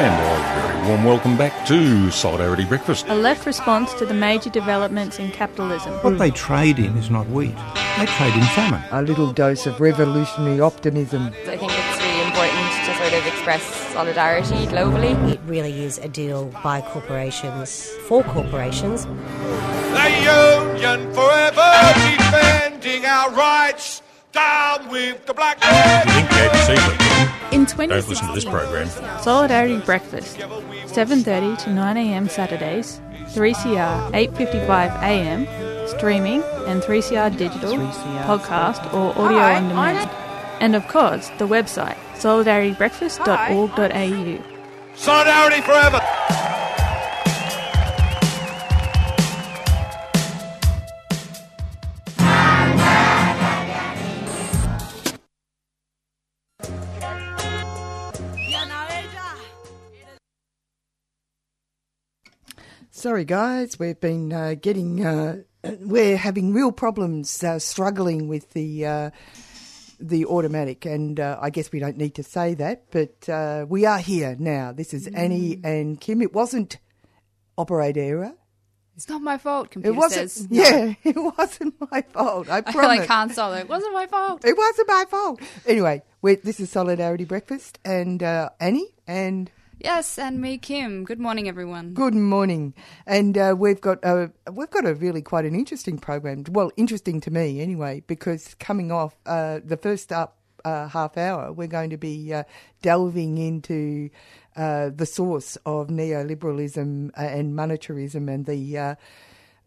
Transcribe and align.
And 0.00 0.14
a 0.14 0.60
very 0.62 0.88
warm 0.88 1.04
welcome 1.04 1.36
back 1.36 1.66
to 1.66 2.10
Solidarity 2.10 2.64
Breakfast. 2.64 3.04
A 3.08 3.14
left 3.14 3.44
response 3.44 3.92
to 3.94 4.06
the 4.06 4.14
major 4.14 4.48
developments 4.48 5.18
in 5.18 5.30
capitalism. 5.30 5.92
What 6.00 6.18
they 6.18 6.30
trade 6.30 6.78
in 6.78 6.96
is 6.96 7.10
not 7.10 7.28
wheat. 7.28 7.54
They 7.98 8.06
trade 8.06 8.32
in 8.32 8.42
famine. 8.54 8.82
A 8.92 9.02
little 9.02 9.30
dose 9.30 9.66
of 9.66 9.78
revolutionary 9.78 10.58
optimism. 10.58 11.26
I 11.46 11.58
think 11.58 11.72
it's 11.74 12.02
really 12.02 12.24
important 12.24 12.70
to 12.86 12.96
sort 12.96 13.12
of 13.12 13.26
express 13.26 13.62
solidarity 13.92 14.66
globally. 14.68 15.12
It 15.30 15.40
really 15.44 15.84
is 15.84 15.98
a 15.98 16.08
deal 16.08 16.46
by 16.64 16.80
corporations 16.80 17.86
for 18.08 18.22
corporations. 18.24 19.04
The 19.04 20.08
union 20.78 21.12
forever 21.12 21.92
defending 22.16 23.04
our 23.04 23.30
rights. 23.32 24.00
Down 24.32 24.88
with 24.90 25.26
the 25.26 25.34
black 25.34 25.60
man. 25.60 26.06
You 26.06 26.12
think 26.12 26.28
the 26.28 26.34
ABC 26.36 26.68
went 27.48 27.52
In 27.52 27.64
Don't 27.88 28.08
listen 28.08 28.28
to 28.28 28.32
this 28.32 28.44
program. 28.44 28.88
Solidarity 29.20 29.78
Breakfast, 29.78 30.36
7.30 30.36 31.58
to 31.64 31.70
9am 31.70 32.30
Saturdays, 32.30 33.00
3CR 33.34 34.12
8.55am, 34.12 35.88
streaming 35.88 36.44
and 36.66 36.80
3CR 36.80 37.36
digital, 37.36 37.74
podcast 38.28 38.94
or 38.94 39.10
audio 39.18 39.38
on 39.38 39.68
demand. 39.68 40.08
And 40.60 40.76
of 40.76 40.86
course, 40.86 41.28
the 41.38 41.48
website, 41.48 41.96
solidaritybreakfast.org.au. 42.14 44.38
Solidarity 44.94 45.60
forever. 45.62 46.00
Sorry, 63.00 63.24
guys, 63.24 63.78
we've 63.78 63.98
been 63.98 64.30
uh, 64.30 64.56
getting, 64.60 65.02
uh, 65.06 65.36
we're 65.80 66.18
having 66.18 66.52
real 66.52 66.70
problems 66.70 67.42
uh, 67.42 67.58
struggling 67.58 68.28
with 68.28 68.50
the 68.50 68.84
uh, 68.84 69.10
the 69.98 70.26
automatic, 70.26 70.84
and 70.84 71.18
uh, 71.18 71.38
I 71.40 71.48
guess 71.48 71.72
we 71.72 71.78
don't 71.78 71.96
need 71.96 72.14
to 72.16 72.22
say 72.22 72.52
that, 72.56 72.90
but 72.90 73.26
uh, 73.26 73.64
we 73.66 73.86
are 73.86 74.00
here 74.00 74.36
now. 74.38 74.72
This 74.72 74.92
is 74.92 75.06
Annie 75.06 75.58
and 75.64 75.98
Kim. 75.98 76.20
It 76.20 76.34
wasn't 76.34 76.76
operator 77.56 78.00
error. 78.00 78.34
It's 78.96 79.08
not 79.08 79.22
my 79.22 79.38
fault, 79.38 79.74
It 79.82 79.92
wasn't. 79.92 80.30
says. 80.30 80.48
Yeah, 80.50 80.92
it 81.02 81.16
wasn't 81.16 81.76
my 81.90 82.02
fault. 82.02 82.50
I 82.50 82.60
promise. 82.60 82.82
I 82.84 82.86
like 82.98 83.08
Han 83.08 83.30
Solo. 83.30 83.54
It 83.54 83.68
wasn't 83.70 83.94
my 83.94 84.08
fault. 84.08 84.44
It 84.44 84.58
wasn't 84.58 84.88
my 84.88 85.06
fault. 85.08 85.40
Anyway, 85.66 86.02
this 86.22 86.60
is 86.60 86.68
Solidarity 86.68 87.24
Breakfast, 87.24 87.78
and 87.82 88.22
uh, 88.22 88.50
Annie 88.60 88.92
and. 89.06 89.50
Yes, 89.82 90.18
and 90.18 90.42
me, 90.42 90.58
Kim. 90.58 91.04
Good 91.04 91.18
morning, 91.18 91.48
everyone. 91.48 91.94
Good 91.94 92.14
morning, 92.14 92.74
and 93.06 93.38
uh, 93.38 93.54
we've 93.56 93.80
got 93.80 94.04
a 94.04 94.30
we've 94.52 94.68
got 94.68 94.84
a 94.84 94.94
really 94.94 95.22
quite 95.22 95.46
an 95.46 95.54
interesting 95.54 95.96
program. 95.96 96.44
Well, 96.50 96.70
interesting 96.76 97.18
to 97.22 97.30
me 97.30 97.62
anyway, 97.62 98.02
because 98.06 98.54
coming 98.60 98.92
off 98.92 99.16
uh, 99.24 99.60
the 99.64 99.78
first 99.78 100.12
up 100.12 100.36
uh, 100.66 100.88
half 100.88 101.16
hour, 101.16 101.50
we're 101.50 101.66
going 101.66 101.88
to 101.90 101.96
be 101.96 102.34
uh, 102.34 102.42
delving 102.82 103.38
into 103.38 104.10
uh, 104.54 104.90
the 104.94 105.06
source 105.06 105.56
of 105.64 105.88
neoliberalism 105.88 107.12
uh, 107.16 107.22
and 107.22 107.54
monetarism 107.54 108.30
and 108.30 108.44
the 108.44 108.98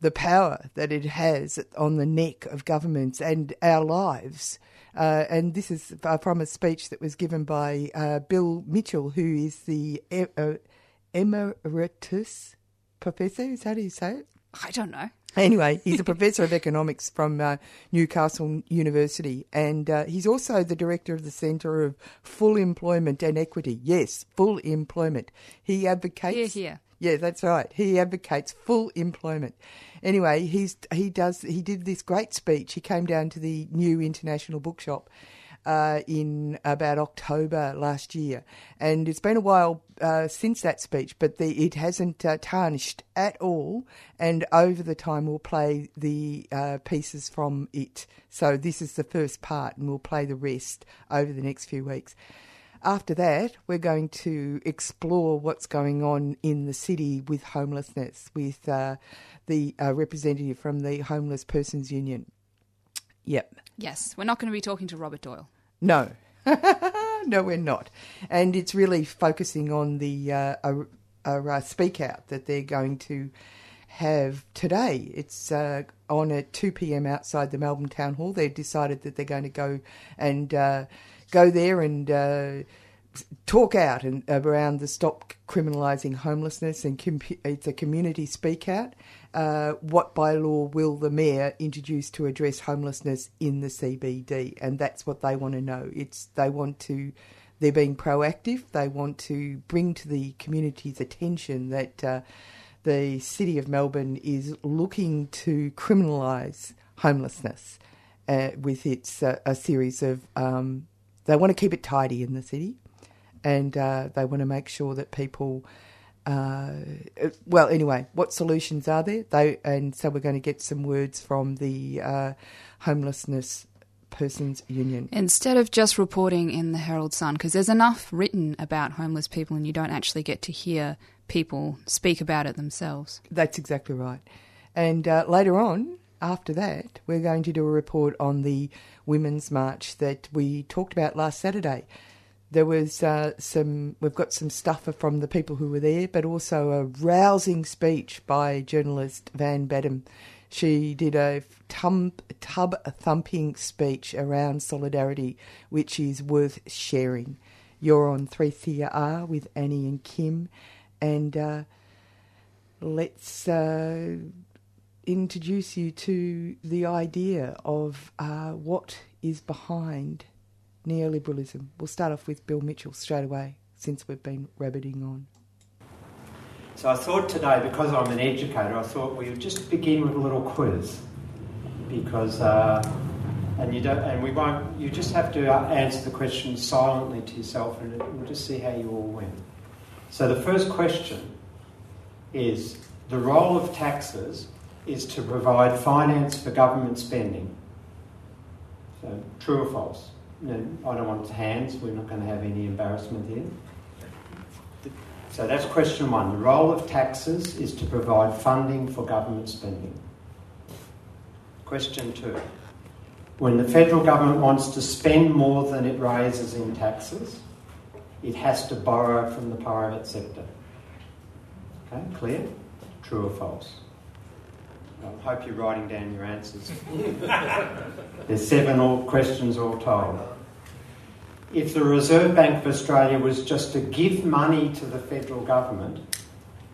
the 0.01 0.11
power 0.11 0.69
that 0.75 0.91
it 0.91 1.05
has 1.05 1.57
on 1.75 1.97
the 1.97 2.05
neck 2.05 2.45
of 2.45 2.65
governments 2.65 3.19
and 3.19 3.55
our 3.63 3.83
lives. 3.83 4.59
Uh, 4.95 5.25
and 5.29 5.53
this 5.53 5.71
is 5.71 5.95
uh, 6.03 6.17
from 6.17 6.41
a 6.41 6.45
speech 6.45 6.89
that 6.89 7.01
was 7.01 7.15
given 7.15 7.43
by 7.43 7.89
uh, 7.95 8.19
Bill 8.19 8.63
Mitchell, 8.67 9.09
who 9.11 9.35
is 9.35 9.61
the 9.61 10.01
e- 10.11 10.25
uh, 10.37 10.53
emeritus 11.13 12.55
professor. 12.99 13.43
Is 13.43 13.61
that 13.61 13.77
how 13.77 13.81
you 13.81 13.89
say 13.89 14.11
it? 14.11 14.27
I 14.63 14.71
don't 14.71 14.91
know. 14.91 15.09
Anyway, 15.35 15.81
he's 15.83 15.99
a 15.99 16.03
professor 16.13 16.43
of 16.43 16.53
economics 16.53 17.09
from 17.09 17.41
uh, 17.41 17.57
Newcastle 17.91 18.61
University, 18.67 19.47
and 19.51 19.89
uh, 19.89 20.05
he's 20.05 20.27
also 20.27 20.63
the 20.63 20.75
director 20.75 21.13
of 21.15 21.23
the 21.23 21.31
Centre 21.31 21.83
of 21.83 21.95
Full 22.21 22.55
Employment 22.55 23.23
and 23.23 23.37
Equity. 23.37 23.79
Yes, 23.81 24.25
full 24.35 24.59
employment. 24.59 25.31
He 25.63 25.87
advocates. 25.87 26.35
Here, 26.35 26.47
here. 26.47 26.79
Yeah, 27.03 27.17
that's 27.17 27.43
right. 27.43 27.69
He 27.73 27.99
advocates 27.99 28.53
full 28.53 28.89
employment. 28.95 29.55
Anyway, 30.01 30.45
he's 30.45 30.77
he 30.93 31.09
does 31.09 31.41
he 31.41 31.61
did 31.61 31.83
this 31.83 32.01
great 32.01 32.33
speech. 32.33 32.71
He 32.71 32.79
came 32.79 33.05
down 33.05 33.29
to 33.31 33.41
the 33.41 33.67
new 33.71 33.99
International 33.99 34.61
Bookshop 34.61 35.09
uh, 35.65 35.99
in 36.07 36.57
about 36.63 36.99
October 36.99 37.73
last 37.75 38.15
year, 38.15 38.45
and 38.79 39.09
it's 39.09 39.19
been 39.19 39.35
a 39.35 39.41
while 39.41 39.83
uh, 39.99 40.29
since 40.29 40.61
that 40.61 40.79
speech, 40.79 41.19
but 41.19 41.39
the, 41.39 41.65
it 41.65 41.73
hasn't 41.73 42.23
uh, 42.23 42.37
tarnished 42.39 43.03
at 43.17 43.35
all. 43.41 43.85
And 44.17 44.45
over 44.53 44.81
the 44.81 44.95
time, 44.95 45.25
we'll 45.25 45.39
play 45.39 45.89
the 45.97 46.47
uh, 46.53 46.77
pieces 46.85 47.27
from 47.27 47.67
it. 47.73 48.07
So 48.29 48.55
this 48.55 48.81
is 48.81 48.93
the 48.93 49.03
first 49.03 49.41
part, 49.41 49.75
and 49.75 49.89
we'll 49.89 49.99
play 49.99 50.23
the 50.23 50.35
rest 50.35 50.85
over 51.11 51.33
the 51.33 51.41
next 51.41 51.65
few 51.65 51.83
weeks. 51.83 52.15
After 52.83 53.13
that, 53.13 53.55
we're 53.65 53.77
going 53.77 54.09
to 54.09 54.59
explore 54.65 55.39
what's 55.39 55.67
going 55.67 56.03
on 56.03 56.35
in 56.43 56.65
the 56.65 56.73
city 56.73 57.21
with 57.21 57.41
homelessness 57.43 58.29
with 58.35 58.67
uh, 58.67 58.97
the 59.47 59.73
uh, 59.81 59.93
representative 59.93 60.59
from 60.59 60.81
the 60.81 60.99
Homeless 60.99 61.45
Persons 61.45 61.91
Union. 61.91 62.25
Yep. 63.23 63.55
Yes, 63.77 64.15
we're 64.17 64.25
not 64.25 64.39
going 64.39 64.51
to 64.51 64.55
be 64.55 64.61
talking 64.61 64.87
to 64.87 64.97
Robert 64.97 65.21
Doyle. 65.21 65.47
No. 65.79 66.11
no, 67.25 67.41
we're 67.41 67.55
not. 67.55 67.89
And 68.29 68.53
it's 68.53 68.75
really 68.75 69.05
focusing 69.05 69.71
on 69.71 69.99
the 69.99 70.33
uh, 70.33 70.55
a, 70.63 70.75
a, 71.23 71.41
uh, 71.41 71.59
speak 71.61 72.01
out 72.01 72.27
that 72.27 72.47
they're 72.47 72.61
going 72.63 72.97
to 72.99 73.29
have 73.87 74.43
today. 74.53 75.11
It's 75.13 75.51
uh, 75.53 75.83
on 76.09 76.31
at 76.31 76.51
2 76.51 76.73
p.m. 76.73 77.05
outside 77.05 77.51
the 77.51 77.57
Melbourne 77.57 77.87
Town 77.87 78.15
Hall. 78.15 78.33
They've 78.33 78.53
decided 78.53 79.03
that 79.03 79.15
they're 79.15 79.23
going 79.23 79.43
to 79.43 79.49
go 79.49 79.79
and 80.17 80.53
uh, 80.53 80.85
go 81.33 81.49
there 81.49 81.81
and 81.81 82.09
uh, 82.11 82.63
talk 83.47 83.73
out 83.73 84.03
and 84.03 84.23
around 84.29 84.79
the 84.79 84.87
stop 84.87 85.33
criminalising 85.47 86.15
homelessness 86.15 86.85
and 86.85 87.03
com- 87.03 87.19
it's 87.43 87.67
a 87.67 87.73
community 87.73 88.25
speak 88.25 88.69
out. 88.69 88.93
Uh, 89.33 89.71
what 89.81 90.13
bylaw 90.13 90.71
will 90.73 90.95
the 90.95 91.09
mayor 91.09 91.55
introduce 91.57 92.11
to 92.11 92.27
address 92.27 92.59
homelessness 92.61 93.31
in 93.39 93.61
the 93.61 93.67
CBD? 93.67 94.55
And 94.61 94.77
that's 94.77 95.07
what 95.07 95.21
they 95.21 95.35
want 95.35 95.55
to 95.55 95.61
know. 95.61 95.89
It's 95.93 96.29
they 96.35 96.49
want 96.49 96.79
to. 96.81 97.11
They're 97.59 97.71
being 97.71 97.95
proactive. 97.95 98.63
They 98.71 98.87
want 98.87 99.17
to 99.19 99.57
bring 99.67 99.93
to 99.95 100.07
the 100.07 100.33
community's 100.37 100.99
attention 100.99 101.69
that 101.69 102.03
uh, 102.03 102.21
the 102.83 103.19
city 103.19 103.57
of 103.57 103.67
Melbourne 103.67 104.17
is 104.17 104.55
looking 104.63 105.27
to 105.29 105.71
criminalise 105.71 106.73
homelessness 106.97 107.79
uh, 108.27 108.49
with 108.59 108.85
its 108.85 109.23
uh, 109.23 109.39
a 109.45 109.55
series 109.55 110.03
of. 110.03 110.27
Um, 110.35 110.87
they 111.25 111.35
want 111.35 111.51
to 111.51 111.55
keep 111.55 111.73
it 111.73 111.83
tidy 111.83 112.23
in 112.23 112.33
the 112.33 112.41
city, 112.41 112.75
and 113.43 113.75
uh, 113.77 114.09
they 114.13 114.25
want 114.25 114.39
to 114.39 114.45
make 114.45 114.69
sure 114.69 114.95
that 114.95 115.11
people. 115.11 115.65
Uh, 116.25 116.71
well, 117.45 117.67
anyway, 117.67 118.07
what 118.13 118.31
solutions 118.31 118.87
are 118.87 119.03
there? 119.03 119.25
They 119.29 119.57
and 119.65 119.93
so 119.93 120.09
we're 120.09 120.21
going 120.21 120.35
to 120.35 120.41
get 120.41 120.61
some 120.61 120.83
words 120.83 121.19
from 121.19 121.55
the 121.55 122.01
uh, 122.01 122.33
homelessness 122.79 123.67
persons 124.13 124.63
union. 124.67 125.09
Instead 125.11 125.57
of 125.57 125.71
just 125.71 125.97
reporting 125.97 126.51
in 126.51 126.71
the 126.71 126.77
Herald 126.77 127.13
Sun, 127.13 127.33
because 127.33 127.53
there's 127.53 127.67
enough 127.67 128.07
written 128.11 128.55
about 128.59 128.93
homeless 128.93 129.27
people 129.27 129.57
and 129.57 129.67
you 129.67 129.73
don't 129.73 129.89
actually 129.89 130.23
get 130.23 130.41
to 130.43 130.51
hear 130.51 130.97
people 131.27 131.77
speak 131.85 132.21
about 132.21 132.45
it 132.45 132.55
themselves. 132.55 133.21
That's 133.29 133.57
exactly 133.57 133.95
right. 133.95 134.21
And 134.75 135.07
uh, 135.07 135.25
later 135.27 135.59
on, 135.59 135.97
after 136.23 136.53
that, 136.53 137.01
we're 137.05 137.19
going 137.19 137.43
to 137.43 137.51
do 137.51 137.67
a 137.67 137.69
report 137.69 138.15
on 138.17 138.43
the 138.43 138.69
Women's 139.05 139.51
March 139.51 139.97
that 139.97 140.29
we 140.31 140.63
talked 140.63 140.93
about 140.93 141.17
last 141.17 141.39
Saturday. 141.39 141.85
There 142.49 142.65
was 142.65 143.03
uh, 143.03 143.33
some, 143.37 143.97
we've 143.99 144.15
got 144.15 144.31
some 144.31 144.49
stuff 144.49 144.87
from 144.97 145.19
the 145.19 145.27
people 145.27 145.57
who 145.57 145.69
were 145.69 145.81
there, 145.81 146.07
but 146.07 146.23
also 146.23 146.71
a 146.71 146.85
rousing 146.85 147.65
speech 147.65 148.25
by 148.25 148.61
journalist 148.61 149.31
Van 149.35 149.65
Badham. 149.65 150.05
She 150.49 150.93
did 150.93 151.13
a 151.13 151.43
tum, 151.67 152.13
tub 152.39 152.75
thumping 152.85 153.55
speech 153.55 154.13
around 154.13 154.63
solidarity, 154.63 155.37
which 155.69 155.99
is 155.99 156.23
worth 156.23 156.59
sharing. 156.67 157.37
You're 157.81 158.07
on 158.07 158.27
3CR 158.27 159.27
with 159.27 159.49
Annie 159.55 159.87
and 159.87 160.01
Kim, 160.03 160.47
and 161.01 161.35
uh, 161.35 161.63
let's 162.79 163.47
uh, 163.47 164.17
introduce 165.05 165.75
you 165.75 165.91
to 165.91 166.55
the 166.63 166.85
idea 166.85 167.55
of 167.65 168.11
uh, 168.19 168.51
what 168.51 168.99
is 169.21 169.41
behind 169.41 170.25
neoliberalism. 170.87 171.67
We'll 171.79 171.87
start 171.87 172.11
off 172.11 172.27
with 172.27 172.45
Bill 172.47 172.61
Mitchell 172.61 172.93
straight 172.93 173.23
away, 173.23 173.57
since 173.75 174.07
we've 174.07 174.23
been 174.23 174.47
rabbiting 174.57 175.03
on. 175.03 175.27
So 176.75 176.89
I 176.89 176.95
thought 176.95 177.29
today, 177.29 177.59
because 177.63 177.93
I'm 177.93 178.11
an 178.11 178.19
educator, 178.19 178.77
I 178.77 178.83
thought 178.83 179.15
we 179.15 179.29
would 179.29 179.39
just 179.39 179.69
begin 179.69 180.01
with 180.01 180.15
a 180.15 180.19
little 180.19 180.41
quiz, 180.41 180.99
because 181.87 182.41
uh, 182.41 182.81
and 183.59 183.73
you 183.73 183.81
don't, 183.81 183.99
and 183.99 184.23
we 184.23 184.31
won't. 184.31 184.79
You 184.79 184.89
just 184.89 185.13
have 185.13 185.31
to 185.33 185.51
answer 185.51 186.01
the 186.09 186.15
question 186.15 186.57
silently 186.57 187.21
to 187.21 187.35
yourself, 187.35 187.79
and 187.81 188.01
we'll 188.01 188.27
just 188.27 188.47
see 188.47 188.57
how 188.57 188.71
you 188.71 188.89
all 188.89 189.03
win. 189.03 189.31
So 190.09 190.27
the 190.27 190.41
first 190.41 190.69
question 190.69 191.37
is: 192.33 192.77
the 193.09 193.19
role 193.19 193.55
of 193.55 193.73
taxes 193.75 194.47
is 194.85 195.05
to 195.05 195.21
provide 195.21 195.79
finance 195.79 196.41
for 196.41 196.51
government 196.51 196.99
spending. 196.99 197.55
So 199.01 199.23
true 199.39 199.63
or 199.63 199.71
false? 199.71 200.09
No, 200.41 200.55
I 200.85 200.95
don't 200.95 201.07
want 201.07 201.29
hands. 201.29 201.75
We're 201.75 201.93
not 201.93 202.07
going 202.07 202.21
to 202.21 202.27
have 202.27 202.43
any 202.43 202.65
embarrassment 202.65 203.29
here. 203.29 203.43
So 205.31 205.47
that's 205.47 205.65
question 205.65 206.11
one. 206.11 206.31
The 206.31 206.37
role 206.37 206.71
of 206.71 206.87
taxes 206.87 207.57
is 207.57 207.73
to 207.75 207.85
provide 207.85 208.39
funding 208.39 208.87
for 208.87 209.05
government 209.05 209.49
spending. 209.49 209.99
Question 211.65 212.13
two. 212.13 212.39
When 213.39 213.57
the 213.57 213.63
federal 213.63 214.03
government 214.03 214.41
wants 214.41 214.69
to 214.69 214.81
spend 214.81 215.33
more 215.33 215.71
than 215.71 215.85
it 215.85 215.99
raises 215.99 216.53
in 216.53 216.75
taxes, 216.75 217.39
it 218.21 218.35
has 218.35 218.67
to 218.67 218.75
borrow 218.75 219.29
from 219.31 219.49
the 219.49 219.55
private 219.55 220.05
sector. 220.05 220.43
Okay, 221.91 222.03
clear? 222.15 222.47
True 223.01 223.27
or 223.27 223.31
false? 223.31 223.75
I 225.03 225.21
hope 225.21 225.45
you're 225.45 225.55
writing 225.55 225.87
down 225.87 226.13
your 226.13 226.23
answers. 226.23 226.71
There's 228.27 228.47
seven 228.47 228.79
all 228.79 229.03
questions 229.03 229.57
all 229.57 229.77
told. 229.77 230.19
If 231.53 231.73
the 231.73 231.83
Reserve 231.83 232.35
Bank 232.35 232.65
of 232.65 232.71
Australia 232.71 233.19
was 233.19 233.45
just 233.45 233.73
to 233.73 233.79
give 233.79 234.25
money 234.25 234.73
to 234.75 234.85
the 234.85 234.99
federal 234.99 235.41
government 235.41 236.17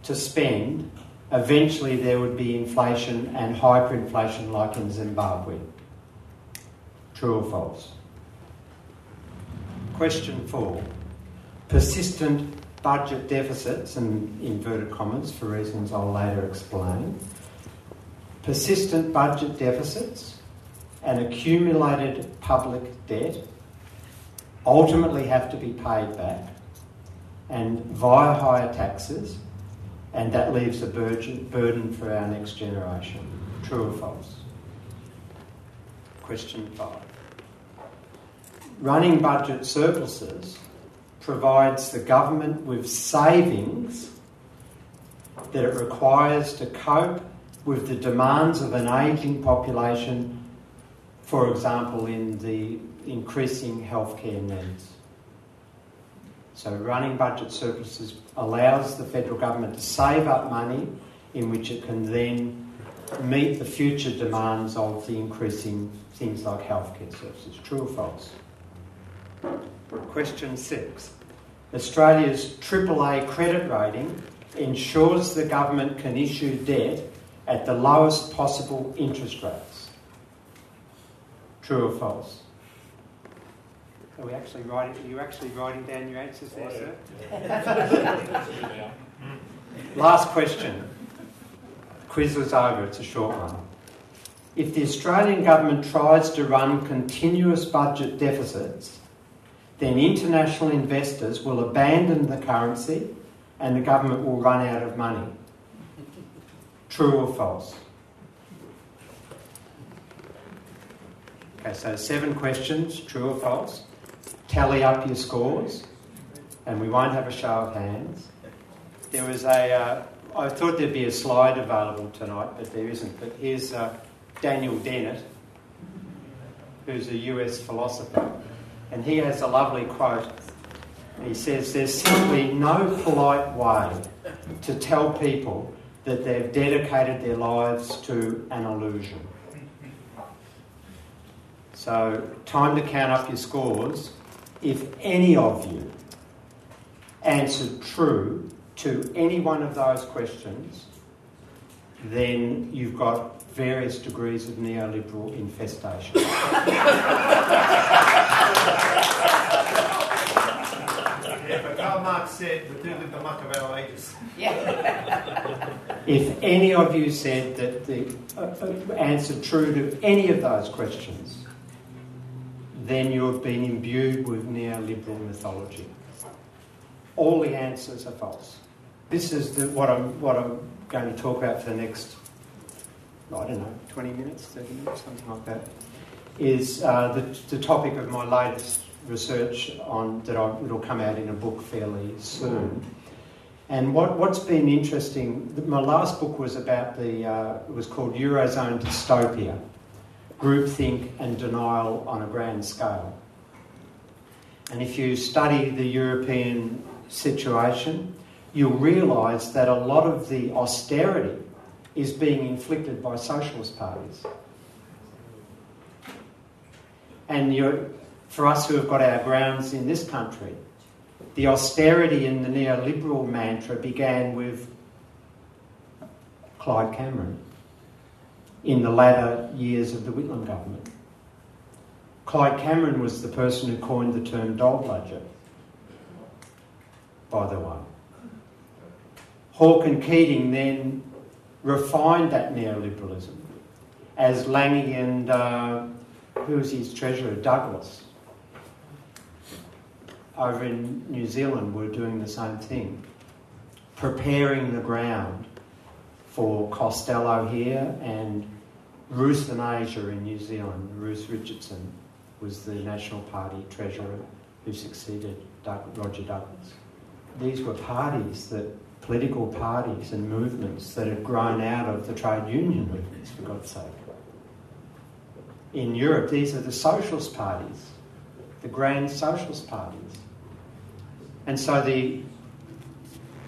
to 0.04 0.16
spend, 0.16 0.90
eventually 1.31 1.98
there 1.98 2.20
would 2.20 2.38
be 2.38 2.56
inflation 2.56 3.36
and 3.36 3.56
hyperinflation 3.56 4.52
like 4.52 4.78
in 4.78 4.92
Zimbabwe. 4.92 5.58
True 7.14 7.40
or 7.40 7.52
false? 7.52 7.92
Question 9.96 10.48
four. 10.48 10.81
Persistent 11.68 12.56
budget 12.81 13.28
deficits, 13.28 13.98
and 13.98 14.42
inverted 14.42 14.92
commas 14.92 15.31
for 15.31 15.46
reasons 15.46 15.92
I'll 15.92 16.12
later 16.12 16.46
explain, 16.46 17.20
persistent 18.44 19.13
budget 19.13 19.57
deficits 19.57 20.38
and 21.03 21.19
accumulated 21.19 22.39
public 22.41 22.81
debt 23.07 23.38
ultimately 24.65 25.25
have 25.25 25.50
to 25.51 25.57
be 25.57 25.74
paid 25.74 26.15
back 26.18 26.50
and 27.50 27.83
via 27.86 28.33
higher 28.39 28.71
taxes, 28.74 29.38
and 30.13 30.31
that 30.31 30.53
leaves 30.53 30.81
a 30.81 30.88
burden 30.88 31.94
for 31.94 32.13
our 32.13 32.27
next 32.27 32.53
generation. 32.53 33.19
True 33.63 33.89
or 33.89 33.94
false? 33.97 34.36
Question 36.21 36.69
five. 36.75 37.01
Running 38.80 39.19
budget 39.19 39.65
surpluses 39.65 40.57
provides 41.21 41.92
the 41.92 42.00
government 42.00 42.62
with 42.65 42.89
savings 42.89 44.12
that 45.51 45.65
it 45.65 45.74
requires 45.74 46.53
to 46.53 46.65
cope 46.68 47.21
with 47.69 47.88
the 47.88 47.94
demands 47.94 48.63
of 48.63 48.74
an 48.74 48.88
ageing 48.88 49.44
population, 49.44 50.44
for 51.21 51.51
example, 51.51 52.07
in 52.07 52.36
the 52.39 52.80
increasing 53.06 53.88
healthcare 53.88 54.42
needs. 54.42 54.89
So, 56.56 56.74
running 56.74 57.16
budget 57.16 57.51
surpluses 57.51 58.16
allows 58.38 58.98
the 58.98 59.04
federal 59.04 59.38
government 59.38 59.75
to 59.75 59.81
save 59.81 60.25
up 60.25 60.50
money 60.50 60.88
in 61.36 61.51
which 61.51 61.69
it 61.69 61.86
can 61.86 62.12
then 62.12 62.74
meet 63.21 63.60
the 63.60 63.66
future 63.66 64.18
demands 64.18 64.75
of 64.75 65.06
the 65.06 65.16
increasing 65.19 65.92
things 66.13 66.45
like 66.45 66.68
healthcare 66.68 67.16
services. 67.19 67.56
True 67.63 67.81
or 67.81 67.88
false? 67.88 68.31
Question 70.10 70.57
six. 70.57 71.12
Australia's 71.75 72.45
AAA 72.62 73.27
credit 73.27 73.69
rating 73.69 74.24
ensures 74.57 75.36
the 75.36 75.45
government 75.45 76.00
can 76.00 76.18
issue 76.18 76.56
debt 76.66 77.04
at 77.50 77.66
the 77.66 77.74
lowest 77.74 78.31
possible 78.31 78.94
interest 78.96 79.42
rates. 79.42 79.90
True 81.63 81.90
or 81.90 81.98
false? 81.98 82.44
Are 84.19 84.25
we 84.25 84.34
actually 84.34 84.63
writing? 84.63 85.04
Are 85.04 85.10
you 85.10 85.19
actually 85.19 85.50
writing 85.50 85.84
down 85.84 86.10
your 86.10 86.19
answers 86.19 86.51
there, 86.51 86.69
sir? 86.69 86.96
Last 89.96 90.28
question. 90.30 90.88
Quiz 92.07 92.36
was 92.36 92.54
over. 92.54 92.86
It's 92.86 93.00
a 93.00 93.04
short 93.04 93.36
one. 93.36 93.57
If 94.56 94.75
the 94.75 94.84
Australian 94.84 95.44
government 95.44 95.86
tries 95.86 96.30
to 96.31 96.44
run 96.44 96.86
continuous 96.86 97.66
budget 97.66 98.19
deficits, 98.19 99.00
then 99.80 99.98
international 99.98 100.69
investors 100.69 101.44
will 101.44 101.68
abandon 101.68 102.28
the 102.28 102.38
currency 102.45 103.16
and 103.60 103.75
the 103.75 103.81
government 103.81 104.24
will 104.24 104.40
run 104.40 104.68
out 104.68 104.84
of 104.84 104.98
money. 104.98 105.34
True 106.89 107.12
or 107.12 107.33
false? 107.33 107.75
Okay, 111.59 111.74
so 111.74 111.95
seven 111.95 112.33
questions, 112.33 113.00
true 113.00 113.30
or 113.30 113.39
false. 113.39 113.83
Tally 114.47 114.83
up 114.83 115.06
your 115.06 115.15
scores, 115.15 115.83
and 116.65 116.81
we 116.81 116.89
won't 116.89 117.13
have 117.13 117.27
a 117.27 117.31
show 117.31 117.47
of 117.47 117.75
hands. 117.75 118.27
There 119.12 119.25
was 119.25 119.44
a. 119.44 119.74
Uh, 119.74 120.03
I 120.36 120.50
thought 120.50 120.77
there'd 120.77 120.94
be 120.94 121.06
a 121.06 121.12
slide 121.12 121.57
available 121.57 122.09
tonight, 122.12 122.50
but 122.57 122.71
there 122.74 122.88
isn't. 122.88 123.19
But 123.19 123.33
here's 123.39 123.74
uh, 123.74 123.95
Daniel 124.42 124.77
Dennett, 124.80 125.24
who's 126.85 127.07
a 127.09 127.18
US 127.18 127.62
philosopher, 127.62 128.31
and 128.92 129.03
he 129.03 129.18
has 129.18 129.42
a 129.42 129.47
lovely 129.47 129.85
quote. 129.85 130.31
He 131.24 131.33
says, 131.33 131.74
There's 131.74 131.94
simply 131.94 132.53
no 132.53 133.00
polite 133.03 133.53
way 133.56 134.01
to 134.62 134.75
tell 134.75 135.13
people 135.13 135.74
that 136.06 136.24
they've 136.24 136.51
dedicated 136.51 137.22
their 137.22 137.38
lives 137.38 137.98
to 138.01 138.48
an 138.51 138.66
illusion. 138.66 139.19
So, 141.74 142.30
time 142.46 142.76
to 142.76 142.81
count 142.81 143.12
up 143.12 143.30
your 143.30 143.38
scores. 143.38 144.12
If 144.62 144.94
any 145.02 145.38
of 145.38 145.71
you 145.71 145.90
answered 147.23 147.81
true 147.81 148.50
to 148.78 149.12
any 149.16 149.40
one 149.40 149.64
of 149.64 149.76
those 149.76 150.04
questions, 150.04 150.85
then 152.06 152.69
you've 152.73 152.97
got 152.97 153.42
various 153.54 153.97
degrees 154.00 154.47
of 154.47 154.56
neoliberal 154.56 155.33
infestation. 155.38 156.16
Yeah, 161.50 161.64
but 161.64 161.78
Karl 161.78 162.02
Marx 162.02 162.31
said 162.31 162.69
the 162.69 162.76
two 162.83 162.94
the 163.07 163.21
muck 163.21 163.44
of 163.44 163.64
our 163.64 163.80
ages. 163.80 164.14
Yeah. 164.38 165.95
if 166.09 166.42
any 166.42 166.73
of 166.73 166.95
you 166.95 167.11
said 167.11 167.56
that 167.57 167.85
the 167.85 168.11
uh, 168.35 168.42
uh, 168.42 168.94
answer 168.94 169.39
true 169.42 169.71
to 169.75 170.04
any 170.04 170.30
of 170.31 170.42
those 170.42 170.68
questions, 170.68 171.45
then 172.85 173.11
you 173.11 173.31
have 173.31 173.44
been 173.44 173.63
imbued 173.63 174.28
with 174.28 174.44
neoliberal 174.51 175.19
mythology. 175.28 175.87
All 177.16 177.42
the 177.42 177.56
answers 177.56 178.07
are 178.07 178.11
false. 178.13 178.57
This 179.11 179.31
is 179.31 179.56
the, 179.56 179.68
what 179.69 179.92
I'm 179.92 180.19
what 180.19 180.35
I'm 180.35 180.59
going 180.87 181.16
to 181.16 181.21
talk 181.21 181.37
about 181.37 181.61
for 181.61 181.69
the 181.69 181.75
next, 181.75 182.16
I 183.28 183.45
don't 183.45 183.59
know, 183.59 183.73
20 183.89 184.09
minutes, 184.13 184.45
30 184.45 184.73
minutes, 184.73 185.04
something 185.04 185.30
like 185.30 185.45
that. 185.45 185.61
Is 186.39 186.81
uh, 186.81 187.13
the, 187.13 187.21
the 187.56 187.61
topic 187.61 187.94
of 187.97 188.09
my 188.09 188.25
latest 188.25 188.81
research 189.06 189.78
on 189.81 190.23
that 190.23 190.31
it'll 190.31 190.80
come 190.80 191.01
out 191.01 191.19
in 191.19 191.30
a 191.30 191.33
book 191.33 191.61
fairly 191.61 192.16
soon. 192.18 192.83
And 193.69 193.94
what, 193.94 194.18
what's 194.18 194.40
been 194.40 194.68
interesting, 194.68 195.54
my 195.68 195.80
last 195.80 196.19
book 196.19 196.40
was 196.40 196.56
about 196.56 196.97
the, 196.97 197.26
uh, 197.26 197.59
was 197.68 197.85
called 197.85 198.16
Eurozone 198.16 198.81
Dystopia 198.81 199.59
Groupthink 200.40 201.11
and 201.19 201.38
Denial 201.38 202.04
on 202.07 202.23
a 202.23 202.26
Grand 202.26 202.66
Scale. 202.66 203.16
And 204.71 204.81
if 204.81 204.97
you 204.97 205.16
study 205.16 205.69
the 205.69 205.85
European 205.85 206.83
situation, 207.09 208.16
you'll 208.54 208.71
realise 208.71 209.49
that 209.49 209.68
a 209.68 209.76
lot 209.76 210.07
of 210.07 210.30
the 210.30 210.52
austerity 210.54 211.44
is 211.94 212.11
being 212.11 212.47
inflicted 212.47 213.04
by 213.04 213.18
socialist 213.18 213.78
parties. 213.78 214.23
And 217.28 217.56
for 218.30 218.47
us 218.47 218.68
who 218.68 218.78
have 218.78 218.90
got 218.90 219.02
our 219.02 219.23
grounds 219.23 219.73
in 219.73 219.85
this 219.85 220.09
country, 220.09 220.56
the 221.40 221.48
austerity 221.48 222.26
in 222.26 222.44
the 222.44 222.50
neoliberal 222.50 223.26
mantra 223.26 223.74
began 223.74 224.36
with 224.36 224.69
Clyde 226.60 226.94
Cameron. 226.94 227.38
in 228.66 228.84
the 228.84 228.90
latter 228.90 229.50
years 229.56 229.94
of 229.94 230.04
the 230.04 230.12
Whitlam 230.12 230.46
government. 230.46 230.90
Clyde 232.26 232.60
Cameron 232.60 233.00
was 233.00 233.22
the 233.22 233.30
person 233.30 233.69
who 233.69 233.78
coined 233.78 234.14
the 234.14 234.30
term 234.30 234.58
dole 234.58 234.80
bludger, 234.80 235.22
by 237.30 237.48
the 237.48 237.58
way. 237.58 237.78
Hawke 239.54 239.86
and 239.86 240.04
Keating 240.04 240.52
then 240.52 241.02
refined 241.64 242.34
that 242.34 242.54
neoliberalism 242.54 243.38
as 244.18 244.46
Lange 244.46 244.94
and 244.94 245.30
uh, 245.30 245.86
who 246.36 246.58
was 246.58 246.69
his 246.69 246.94
treasurer, 246.94 247.36
Douglas, 247.36 248.04
over 250.40 250.64
in 250.64 251.06
New 251.10 251.28
Zealand 251.28 251.76
were 251.76 251.88
doing 251.88 252.19
the 252.19 252.28
same 252.28 252.58
thing, 252.58 253.04
preparing 253.98 254.74
the 254.74 254.81
ground 254.81 255.46
for 256.28 256.69
Costello 256.69 257.48
here 257.48 257.94
and 258.02 258.48
Ruthanasia 259.10 260.08
in 260.10 260.24
New 260.24 260.40
Zealand. 260.40 260.90
Ruth 260.96 261.30
Richardson 261.30 261.92
was 262.40 262.64
the 262.64 262.76
National 262.76 263.22
Party 263.24 263.64
treasurer 263.69 264.19
who 264.66 264.72
succeeded 264.72 265.36
Roger 265.66 266.24
Douglas. 266.24 266.74
These 267.40 267.62
were 267.62 267.74
parties 267.74 268.48
that, 268.50 268.66
political 269.02 269.48
parties 269.48 270.14
and 270.14 270.30
movements 270.30 270.94
that 270.94 271.08
had 271.08 271.24
grown 271.24 271.62
out 271.62 271.88
of 271.90 272.08
the 272.08 272.14
trade 272.14 272.48
union 272.48 272.88
movements, 272.88 273.31
for 273.31 273.42
God's 273.42 273.72
sake. 273.72 273.84
In 275.74 275.96
Europe, 275.96 276.30
these 276.30 276.56
are 276.56 276.62
the 276.62 276.72
socialist 276.72 277.36
parties, 277.36 277.88
the 278.62 278.68
grand 278.68 279.10
socialist 279.10 279.68
parties. 279.68 280.18
And 281.49 281.59
so 281.59 281.81
the, 281.81 282.21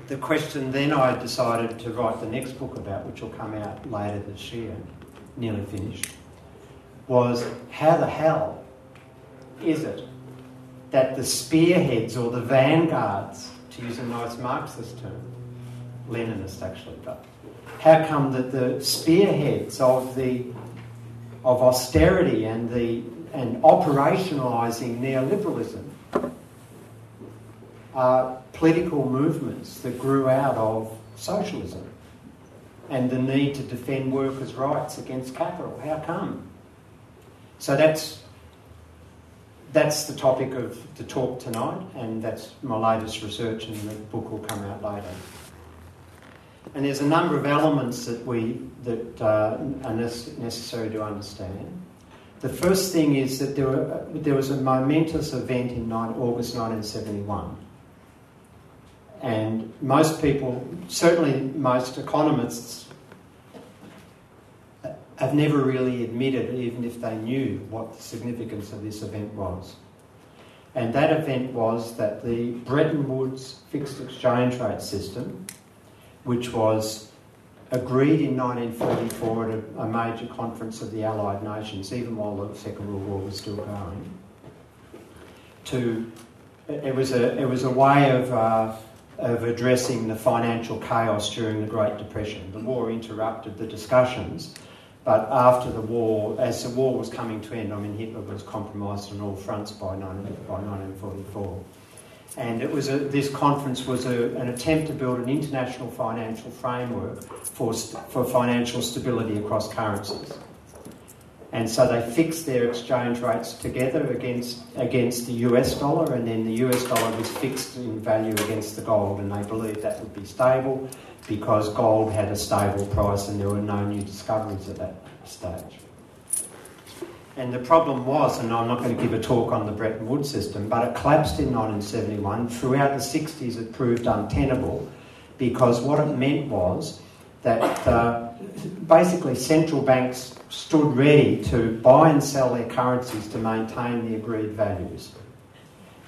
the 0.07 0.17
question 0.17 0.71
then 0.71 0.91
I 0.91 1.15
decided 1.19 1.77
to 1.81 1.91
write 1.91 2.19
the 2.19 2.25
next 2.25 2.53
book 2.53 2.75
about, 2.75 3.05
which 3.05 3.21
will 3.21 3.29
come 3.29 3.53
out 3.53 3.91
later 3.91 4.17
this 4.27 4.51
year, 4.51 4.75
nearly 5.37 5.63
finished, 5.65 6.07
was 7.07 7.45
how 7.69 7.97
the 7.97 8.07
hell 8.07 8.63
is 9.63 9.83
it 9.83 10.03
that 10.89 11.15
the 11.15 11.23
spearheads 11.23 12.17
or 12.17 12.31
the 12.31 12.41
vanguards, 12.41 13.51
to 13.69 13.83
use 13.83 13.99
a 13.99 14.03
nice 14.05 14.35
Marxist 14.39 14.99
term, 14.99 15.21
Leninist 16.09 16.63
actually, 16.63 16.97
but 17.05 17.23
how 17.81 18.03
come 18.07 18.31
that 18.31 18.51
the 18.51 18.83
spearheads 18.83 19.79
of 19.79 20.15
the 20.15 20.47
of 21.45 21.61
austerity 21.61 22.45
and 22.45 22.67
the 22.71 23.03
and 23.31 23.61
operationalising 23.61 24.99
neoliberalism 24.99 25.83
are 27.93 28.41
political 28.53 29.09
movements 29.09 29.79
that 29.81 29.99
grew 29.99 30.29
out 30.29 30.55
of 30.55 30.97
socialism 31.15 31.87
and 32.89 33.09
the 33.09 33.19
need 33.19 33.55
to 33.55 33.63
defend 33.63 34.11
workers' 34.11 34.53
rights 34.53 34.97
against 34.97 35.35
capital. 35.35 35.79
How 35.83 35.99
come? 35.99 36.47
So 37.59 37.75
that's 37.75 38.21
that's 39.73 40.03
the 40.03 40.15
topic 40.15 40.53
of 40.53 40.77
the 40.97 41.03
talk 41.05 41.39
tonight, 41.39 41.81
and 41.95 42.21
that's 42.21 42.51
my 42.61 42.75
latest 42.75 43.23
research, 43.23 43.67
and 43.67 43.75
the 43.89 43.95
book 43.95 44.29
will 44.29 44.39
come 44.39 44.61
out 44.65 44.83
later. 44.83 45.07
And 46.75 46.83
there's 46.83 46.99
a 46.99 47.05
number 47.05 47.37
of 47.37 47.45
elements 47.45 48.05
that 48.05 48.25
we 48.25 48.59
that 48.83 49.21
uh, 49.21 49.57
are 49.85 49.93
necessary 49.93 50.89
to 50.89 51.03
understand. 51.03 51.81
The 52.41 52.49
first 52.49 52.91
thing 52.91 53.15
is 53.15 53.37
that 53.39 53.55
there, 53.55 53.67
were, 53.67 54.05
there 54.13 54.33
was 54.33 54.49
a 54.49 54.57
momentous 54.57 55.31
event 55.31 55.71
in 55.71 55.91
August 55.93 56.55
1971 56.55 57.55
and 59.21 59.71
most 59.81 60.21
people, 60.21 60.67
certainly 60.87 61.41
most 61.55 61.97
economists, 61.97 62.87
have 65.17 65.35
never 65.35 65.59
really 65.59 66.03
admitted, 66.03 66.55
even 66.55 66.83
if 66.83 66.99
they 66.99 67.15
knew 67.15 67.59
what 67.69 67.95
the 67.95 68.01
significance 68.01 68.73
of 68.73 68.81
this 68.81 69.03
event 69.03 69.31
was. 69.35 69.75
And 70.73 70.91
that 70.93 71.11
event 71.11 71.53
was 71.53 71.95
that 71.97 72.25
the 72.25 72.51
Bretton 72.51 73.07
Woods 73.07 73.59
fixed 73.69 74.01
exchange 74.01 74.55
rate 74.55 74.81
system, 74.81 75.45
which 76.23 76.51
was 76.51 77.11
agreed 77.69 78.21
in 78.21 78.35
1944 78.35 79.51
at 79.51 79.63
a, 79.77 79.87
major 79.87 80.25
conference 80.33 80.81
of 80.81 80.91
the 80.91 81.03
Allied 81.03 81.43
Nations, 81.43 81.93
even 81.93 82.15
while 82.15 82.35
the 82.35 82.55
Second 82.57 82.87
World 82.87 83.07
War 83.07 83.19
was 83.19 83.37
still 83.37 83.57
going, 83.57 84.19
to 85.65 86.11
it 86.67 86.95
was 86.95 87.11
a 87.11 87.37
it 87.37 87.45
was 87.45 87.63
a 87.63 87.69
way 87.69 88.09
of 88.11 88.31
uh, 88.31 88.75
of 89.21 89.43
addressing 89.43 90.07
the 90.07 90.15
financial 90.15 90.77
chaos 90.79 91.33
during 91.33 91.61
the 91.61 91.67
Great 91.67 91.97
Depression. 91.97 92.51
The 92.51 92.59
war 92.59 92.91
interrupted 92.91 93.57
the 93.57 93.67
discussions, 93.67 94.53
but 95.03 95.27
after 95.31 95.71
the 95.71 95.81
war, 95.81 96.35
as 96.39 96.63
the 96.63 96.69
war 96.71 96.97
was 96.97 97.09
coming 97.09 97.39
to 97.41 97.53
end, 97.53 97.73
I 97.73 97.79
mean, 97.79 97.97
Hitler 97.97 98.21
was 98.21 98.43
compromised 98.43 99.11
on 99.11 99.21
all 99.21 99.35
fronts 99.35 99.71
by, 99.71 99.95
19, 99.95 100.23
by 100.47 100.59
1944. 100.59 101.63
And 102.37 102.61
it 102.61 102.71
was 102.71 102.87
a, 102.87 102.97
this 102.97 103.29
conference 103.29 103.85
was 103.85 104.05
a, 104.05 104.35
an 104.37 104.49
attempt 104.49 104.87
to 104.87 104.93
build 104.93 105.19
an 105.19 105.29
international 105.29 105.91
financial 105.91 106.49
framework 106.49 107.23
for, 107.23 107.73
for 107.73 108.25
financial 108.25 108.81
stability 108.81 109.37
across 109.37 109.71
currencies 109.71 110.33
and 111.53 111.69
so 111.69 111.87
they 111.87 112.01
fixed 112.13 112.45
their 112.45 112.69
exchange 112.69 113.19
rates 113.19 113.53
together 113.53 114.07
against 114.11 114.61
against 114.75 115.27
the 115.27 115.33
US 115.49 115.77
dollar, 115.79 116.13
and 116.13 116.27
then 116.27 116.45
the 116.45 116.65
US 116.65 116.83
dollar 116.85 117.17
was 117.17 117.29
fixed 117.37 117.77
in 117.77 117.99
value 117.99 118.33
against 118.33 118.75
the 118.75 118.81
gold, 118.81 119.19
and 119.19 119.31
they 119.31 119.43
believed 119.47 119.81
that 119.81 119.99
would 119.99 120.13
be 120.13 120.25
stable 120.25 120.89
because 121.27 121.73
gold 121.73 122.11
had 122.11 122.29
a 122.29 122.35
stable 122.35 122.85
price 122.87 123.27
and 123.27 123.39
there 123.39 123.49
were 123.49 123.61
no 123.61 123.85
new 123.85 124.01
discoveries 124.01 124.67
at 124.69 124.77
that 124.77 124.95
stage. 125.25 125.79
And 127.37 127.53
the 127.53 127.59
problem 127.59 128.05
was, 128.05 128.39
and 128.39 128.51
I'm 128.51 128.67
not 128.67 128.79
going 128.79 128.95
to 128.95 129.01
give 129.01 129.13
a 129.13 129.21
talk 129.21 129.51
on 129.51 129.65
the 129.65 129.71
Bretton 129.71 130.05
Woods 130.07 130.29
system, 130.29 130.67
but 130.67 130.87
it 130.87 130.95
collapsed 130.95 131.39
in 131.39 131.53
1971. 131.53 132.49
Throughout 132.49 132.91
the 132.91 132.97
60s, 132.97 133.57
it 133.57 133.71
proved 133.71 134.05
untenable 134.05 134.89
because 135.37 135.79
what 135.81 135.99
it 135.99 136.17
meant 136.17 136.49
was 136.49 136.99
that 137.43 137.87
uh, 137.87 138.29
basically 138.87 139.35
central 139.35 139.81
banks 139.81 140.35
stood 140.51 140.97
ready 140.97 141.41
to 141.45 141.79
buy 141.81 142.09
and 142.09 142.21
sell 142.21 142.53
their 142.53 142.67
currencies 142.67 143.27
to 143.29 143.37
maintain 143.37 144.09
the 144.09 144.17
agreed 144.17 144.51
values. 144.51 145.13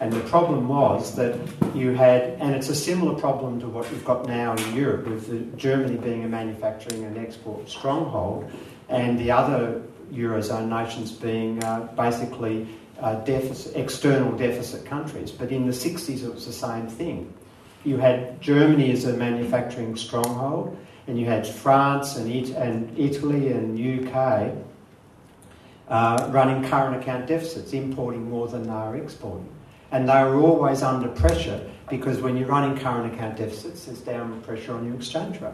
And 0.02 0.12
the 0.12 0.20
problem 0.22 0.68
was 0.68 1.16
that 1.16 1.40
you 1.74 1.92
had, 1.92 2.24
and 2.42 2.54
it's 2.54 2.68
a 2.68 2.76
similar 2.76 3.18
problem 3.18 3.62
to 3.62 3.68
what 3.68 3.90
you've 3.90 4.04
got 4.04 4.28
now 4.28 4.54
in 4.54 4.76
Europe, 4.76 5.08
with 5.08 5.58
Germany 5.58 5.96
being 5.96 6.26
a 6.26 6.28
manufacturing 6.28 7.06
and 7.06 7.18
export 7.18 7.70
stronghold, 7.70 8.52
and 8.90 9.18
the 9.18 9.32
other 9.32 9.82
Eurozone 10.12 10.68
nations 10.68 11.14
being 11.14 11.64
uh, 11.64 11.88
basically 11.96 12.68
uh, 13.00 13.16
deficit, 13.24 13.78
external 13.78 14.34
deficit 14.34 14.86
countries. 14.86 15.32
But 15.32 15.54
in 15.54 15.66
the 15.66 15.72
60s, 15.72 16.22
it 16.22 16.34
was 16.34 16.46
the 16.46 16.52
same 16.52 16.88
thing. 16.88 17.34
You 17.86 17.98
had 17.98 18.42
Germany 18.42 18.92
as 18.92 19.06
a 19.06 19.14
manufacturing 19.14 19.96
stronghold, 19.96 20.78
and 21.08 21.20
you 21.20 21.26
had 21.26 21.46
France 21.46 22.16
and, 22.16 22.32
it, 22.32 22.50
and 22.52 22.98
Italy 22.98 23.52
and 23.52 24.10
UK 24.10 24.54
uh, 25.90 26.30
running 26.32 26.68
current 26.70 27.02
account 27.02 27.28
deficits, 27.28 27.74
importing 27.74 28.30
more 28.30 28.48
than 28.48 28.64
they 28.64 28.70
were 28.70 28.96
exporting. 28.96 29.48
And 29.92 30.08
they 30.08 30.24
were 30.24 30.40
always 30.40 30.82
under 30.82 31.10
pressure 31.10 31.70
because 31.90 32.20
when 32.20 32.38
you're 32.38 32.48
running 32.48 32.78
current 32.78 33.14
account 33.14 33.38
deficits, 33.38 33.86
there's 33.86 34.00
downward 34.02 34.44
pressure 34.44 34.74
on 34.74 34.86
your 34.86 34.96
exchange 34.96 35.40
rate. 35.42 35.54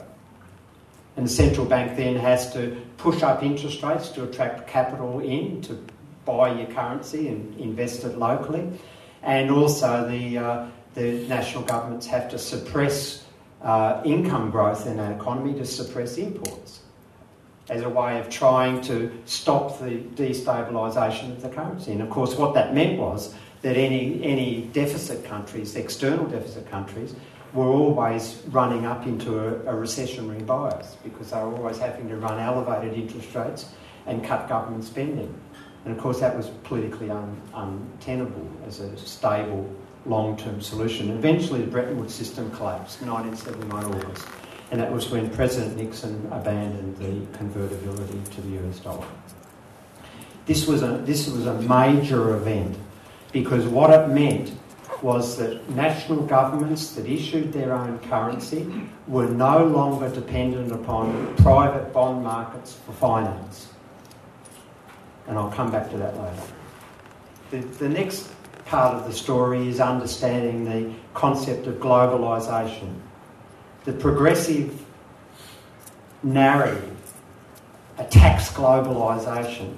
And 1.18 1.25
the 1.25 1.32
central 1.32 1.65
bank 1.65 1.98
then 1.98 2.15
has 2.15 2.53
to 2.53 2.82
push 2.98 3.24
up 3.24 3.44
interest 3.44 3.84
rates 3.84 4.10
to 4.10 4.24
attract 4.24 4.68
capital 4.68 5.20
in 5.20 5.62
to 5.63 5.84
buy 6.24 6.53
your 6.58 6.68
currency 6.68 7.27
and 7.27 7.60
invest 7.60 8.03
it 8.06 8.18
locally. 8.18 8.70
And 9.24 9.51
also, 9.51 10.08
the, 10.08 10.38
uh, 10.38 10.68
the 10.94 11.27
national 11.27 11.63
governments 11.63 12.08
have 12.08 12.29
to 12.29 12.38
suppress 12.38 13.25
uh, 13.62 14.01
income 14.06 14.51
growth 14.51 14.88
in 14.88 15.00
an 15.00 15.12
economy 15.12 15.54
to 15.60 15.66
suppress 15.66 16.18
imports 16.18 16.82
as 17.70 17.84
a 17.84 17.89
way 17.89 18.20
of 18.20 18.30
trying 18.30 18.82
to 18.82 19.12
stop 19.25 19.80
the 19.80 20.00
destabilisation 20.16 21.32
of 21.32 21.42
the 21.42 21.50
currency. 21.50 21.92
And 21.92 22.01
of 22.01 22.10
course, 22.10 22.36
what 22.36 22.54
that 22.56 22.74
meant 22.74 22.98
was 23.00 23.36
that 23.62 23.78
any, 23.78 24.24
any 24.24 24.62
deficit 24.74 25.24
countries, 25.25 25.75
external 25.75 26.25
deficit 26.25 26.70
countries, 26.70 27.13
were 27.54 27.68
always 27.68 28.42
running 28.50 28.86
up 28.86 29.06
into 29.06 29.39
a, 29.39 29.54
a 29.62 29.74
recessionary 29.74 30.44
bias 30.46 30.98
because 31.04 31.32
they 31.32 31.38
were 31.38 31.56
always 31.56 31.78
having 31.78 32.08
to 32.10 32.16
run 32.16 32.39
elevated 32.39 32.94
interest 32.94 33.34
rates 33.36 33.70
and 34.06 34.24
cut 34.24 34.48
government 34.48 34.84
spending. 34.84 35.34
And 35.86 35.96
of 35.96 36.01
course, 36.01 36.20
that 36.20 36.36
was 36.36 36.48
politically 36.63 37.10
un, 37.10 37.42
untenable 37.54 38.48
as 38.66 38.80
a 38.80 38.96
stable 38.98 39.70
long-term 40.06 40.62
solution. 40.62 41.10
Eventually, 41.12 41.62
the 41.62 41.68
Bretton 41.68 42.00
Woods 42.00 42.13
system 42.13 42.50
collapsed, 42.51 43.01
1971 43.01 43.86
August, 43.86 44.27
and 44.72 44.79
that 44.79 44.91
was 44.91 45.10
when 45.10 45.29
President 45.32 45.77
Nixon 45.77 46.27
abandoned 46.32 46.98
the 46.98 47.38
convertibility 47.38 48.22
to 48.32 48.41
the 48.41 48.68
US 48.68 48.79
dollar. 48.79 49.08
This 50.46 50.68
was 50.68 50.84
a, 50.84 50.98
this 51.06 51.27
was 51.27 51.46
a 51.46 51.62
major 51.62 52.36
event 52.36 52.77
because 53.32 53.65
what 53.65 53.91
it 53.91 54.10
meant 54.10 54.51
was 55.01 55.38
that 55.38 55.70
national 55.70 56.25
governments 56.25 56.94
that 56.94 57.06
issued 57.06 57.53
their 57.53 57.74
own 57.74 58.00
currency 58.00 58.70
were 59.08 59.27
no 59.27 59.65
longer 59.65 60.10
dependent 60.10 60.72
upon 60.72 61.36
private 61.38 61.94
bond 61.94 62.24
markets 62.24 62.74
for 62.86 62.91
finance. 62.94 63.68
And 65.27 65.38
I'll 65.38 65.51
come 65.51 65.72
back 65.72 65.89
to 65.91 65.98
that 65.98 66.18
later. 66.18 66.44
The, 67.51 67.58
the 67.77 67.89
next 67.89 68.29
part 68.70 68.96
of 68.96 69.08
the 69.08 69.14
story 69.14 69.68
is 69.68 69.80
understanding 69.80 70.64
the 70.64 70.94
concept 71.16 71.66
of 71.66 71.76
globalisation. 71.76 72.94
The 73.86 73.94
progressive 73.94 74.86
narrative 76.22 76.96
attacks 77.98 78.52
globalisation 78.52 79.76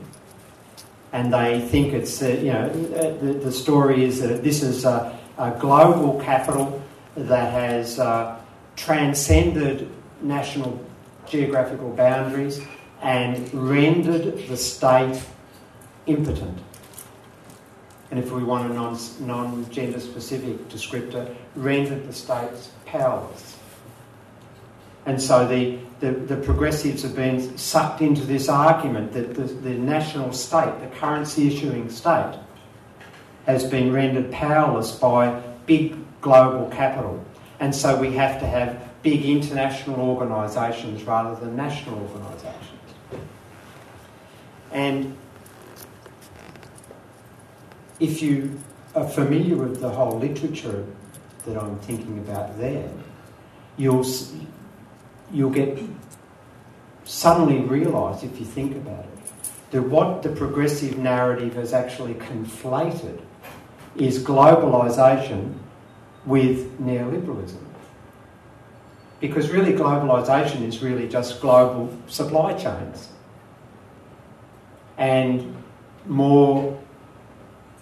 and 1.13 1.33
they 1.33 1.61
think 1.61 1.93
it's, 1.93 2.21
uh, 2.21 2.27
you 2.27 2.53
know, 2.53 2.69
the, 2.69 3.33
the 3.33 3.51
story 3.51 4.03
is 4.03 4.21
that 4.21 4.43
this 4.43 4.61
is 4.61 4.85
a, 4.85 5.17
a 5.37 5.51
global 5.59 6.19
capital 6.21 6.81
that 7.15 7.51
has 7.51 7.99
uh, 7.99 8.39
transcended 8.75 9.89
national 10.21 10.83
geographical 11.27 11.91
boundaries 11.91 12.61
and 13.01 13.53
rendered 13.53 14.47
the 14.47 14.55
state 14.57 15.21
impotent. 16.05 16.57
And 18.11 18.19
if 18.19 18.31
we 18.31 18.43
want 18.43 18.69
a 18.69 18.73
non, 18.73 18.97
non-gender 19.21 19.99
specific 19.99 20.67
descriptor, 20.67 21.33
render 21.55 21.97
the 21.97 22.13
states 22.13 22.69
powerless. 22.85 23.57
And 25.05 25.19
so 25.19 25.47
the, 25.47 25.79
the, 25.99 26.11
the, 26.11 26.35
progressives 26.37 27.01
have 27.01 27.15
been 27.15 27.57
sucked 27.57 28.01
into 28.01 28.23
this 28.23 28.49
argument 28.49 29.13
that 29.13 29.33
the, 29.33 29.43
the 29.43 29.71
national 29.71 30.31
state, 30.33 30.79
the 30.79 30.95
currency 30.97 31.47
issuing 31.47 31.89
state, 31.89 32.37
has 33.47 33.63
been 33.63 33.91
rendered 33.91 34.31
powerless 34.31 34.91
by 34.91 35.41
big 35.65 35.95
global 36.21 36.69
capital. 36.69 37.23
And 37.59 37.75
so 37.75 37.99
we 37.99 38.11
have 38.13 38.39
to 38.41 38.45
have 38.45 38.89
big 39.01 39.25
international 39.25 39.99
organisations 40.01 41.03
rather 41.03 41.39
than 41.39 41.55
national 41.55 41.99
organisations. 41.99 42.67
And 44.71 45.17
if 48.01 48.21
you 48.21 48.59
are 48.95 49.07
familiar 49.07 49.55
with 49.55 49.79
the 49.79 49.89
whole 49.89 50.19
literature 50.19 50.85
that 51.45 51.57
I'm 51.57 51.77
thinking 51.79 52.17
about 52.17 52.57
there, 52.57 52.91
you'll 53.77 54.05
you'll 55.31 55.51
get 55.51 55.79
suddenly 57.05 57.59
realise, 57.59 58.23
if 58.23 58.39
you 58.39 58.45
think 58.45 58.75
about 58.75 59.05
it, 59.05 59.71
that 59.71 59.83
what 59.83 60.23
the 60.23 60.29
progressive 60.29 60.97
narrative 60.97 61.53
has 61.53 61.73
actually 61.73 62.15
conflated 62.15 63.21
is 63.95 64.23
globalisation 64.23 65.53
with 66.25 66.79
neoliberalism. 66.79 67.63
Because 69.19 69.51
really, 69.51 69.73
globalisation 69.73 70.63
is 70.63 70.81
really 70.81 71.07
just 71.07 71.39
global 71.39 71.95
supply 72.07 72.53
chains 72.53 73.09
and 74.97 75.55
more 76.05 76.79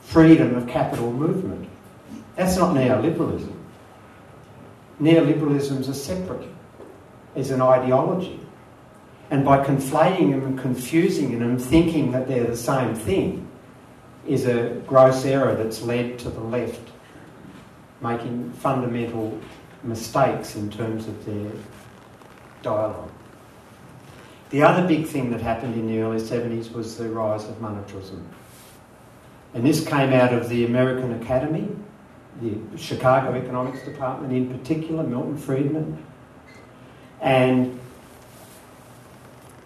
freedom 0.10 0.56
of 0.56 0.68
capital 0.68 1.13
movement. 1.13 1.70
That's 2.36 2.58
not 2.58 2.75
neoliberalism. 2.75 3.54
Neoliberalism 5.00 5.80
is 5.80 5.88
a 5.88 5.94
separate 5.94 6.48
is 7.36 7.51
an 7.51 7.62
ideology. 7.62 8.39
And 9.30 9.46
by 9.46 9.63
conflating 9.63 10.32
them 10.32 10.44
and 10.46 10.60
confusing 10.60 11.32
them 11.32 11.44
and 11.44 11.62
thinking 11.62 12.12
that 12.13 12.28
they're 12.28 12.46
the 12.46 12.58
same 12.58 12.96
thing 12.96 13.48
is 14.28 14.48
a 14.48 14.82
gross 14.88 15.25
error 15.25 15.54
that's 15.54 15.84
led 15.84 16.18
to 16.20 16.30
the 16.32 16.42
left 16.42 16.82
making 18.01 18.51
fundamental 18.54 19.39
mistakes 19.84 20.56
in 20.56 20.72
terms 20.72 21.08
of 21.08 21.25
their 21.25 21.51
dialogue. 22.63 23.12
The 24.50 24.63
other 24.63 24.88
big 24.88 25.06
thing 25.06 25.30
that 25.30 25.42
happened 25.42 25.75
in 25.75 25.86
the 25.88 26.00
early 26.00 26.20
70s 26.20 26.72
was 26.72 26.98
the 26.98 27.10
rise 27.10 27.46
of 27.46 27.60
monetarism. 27.60 28.24
And 29.53 29.65
this 29.65 29.86
came 29.86 30.13
out 30.13 30.34
of 30.34 30.50
the 30.50 30.65
American 30.65 31.22
Academy, 31.22 31.68
the 32.42 32.77
Chicago 32.77 33.33
Economics 33.33 33.83
Department 33.83 34.31
in 34.31 34.57
particular, 34.57 35.03
Milton 35.03 35.38
Friedman, 35.38 36.03
and 37.22 37.79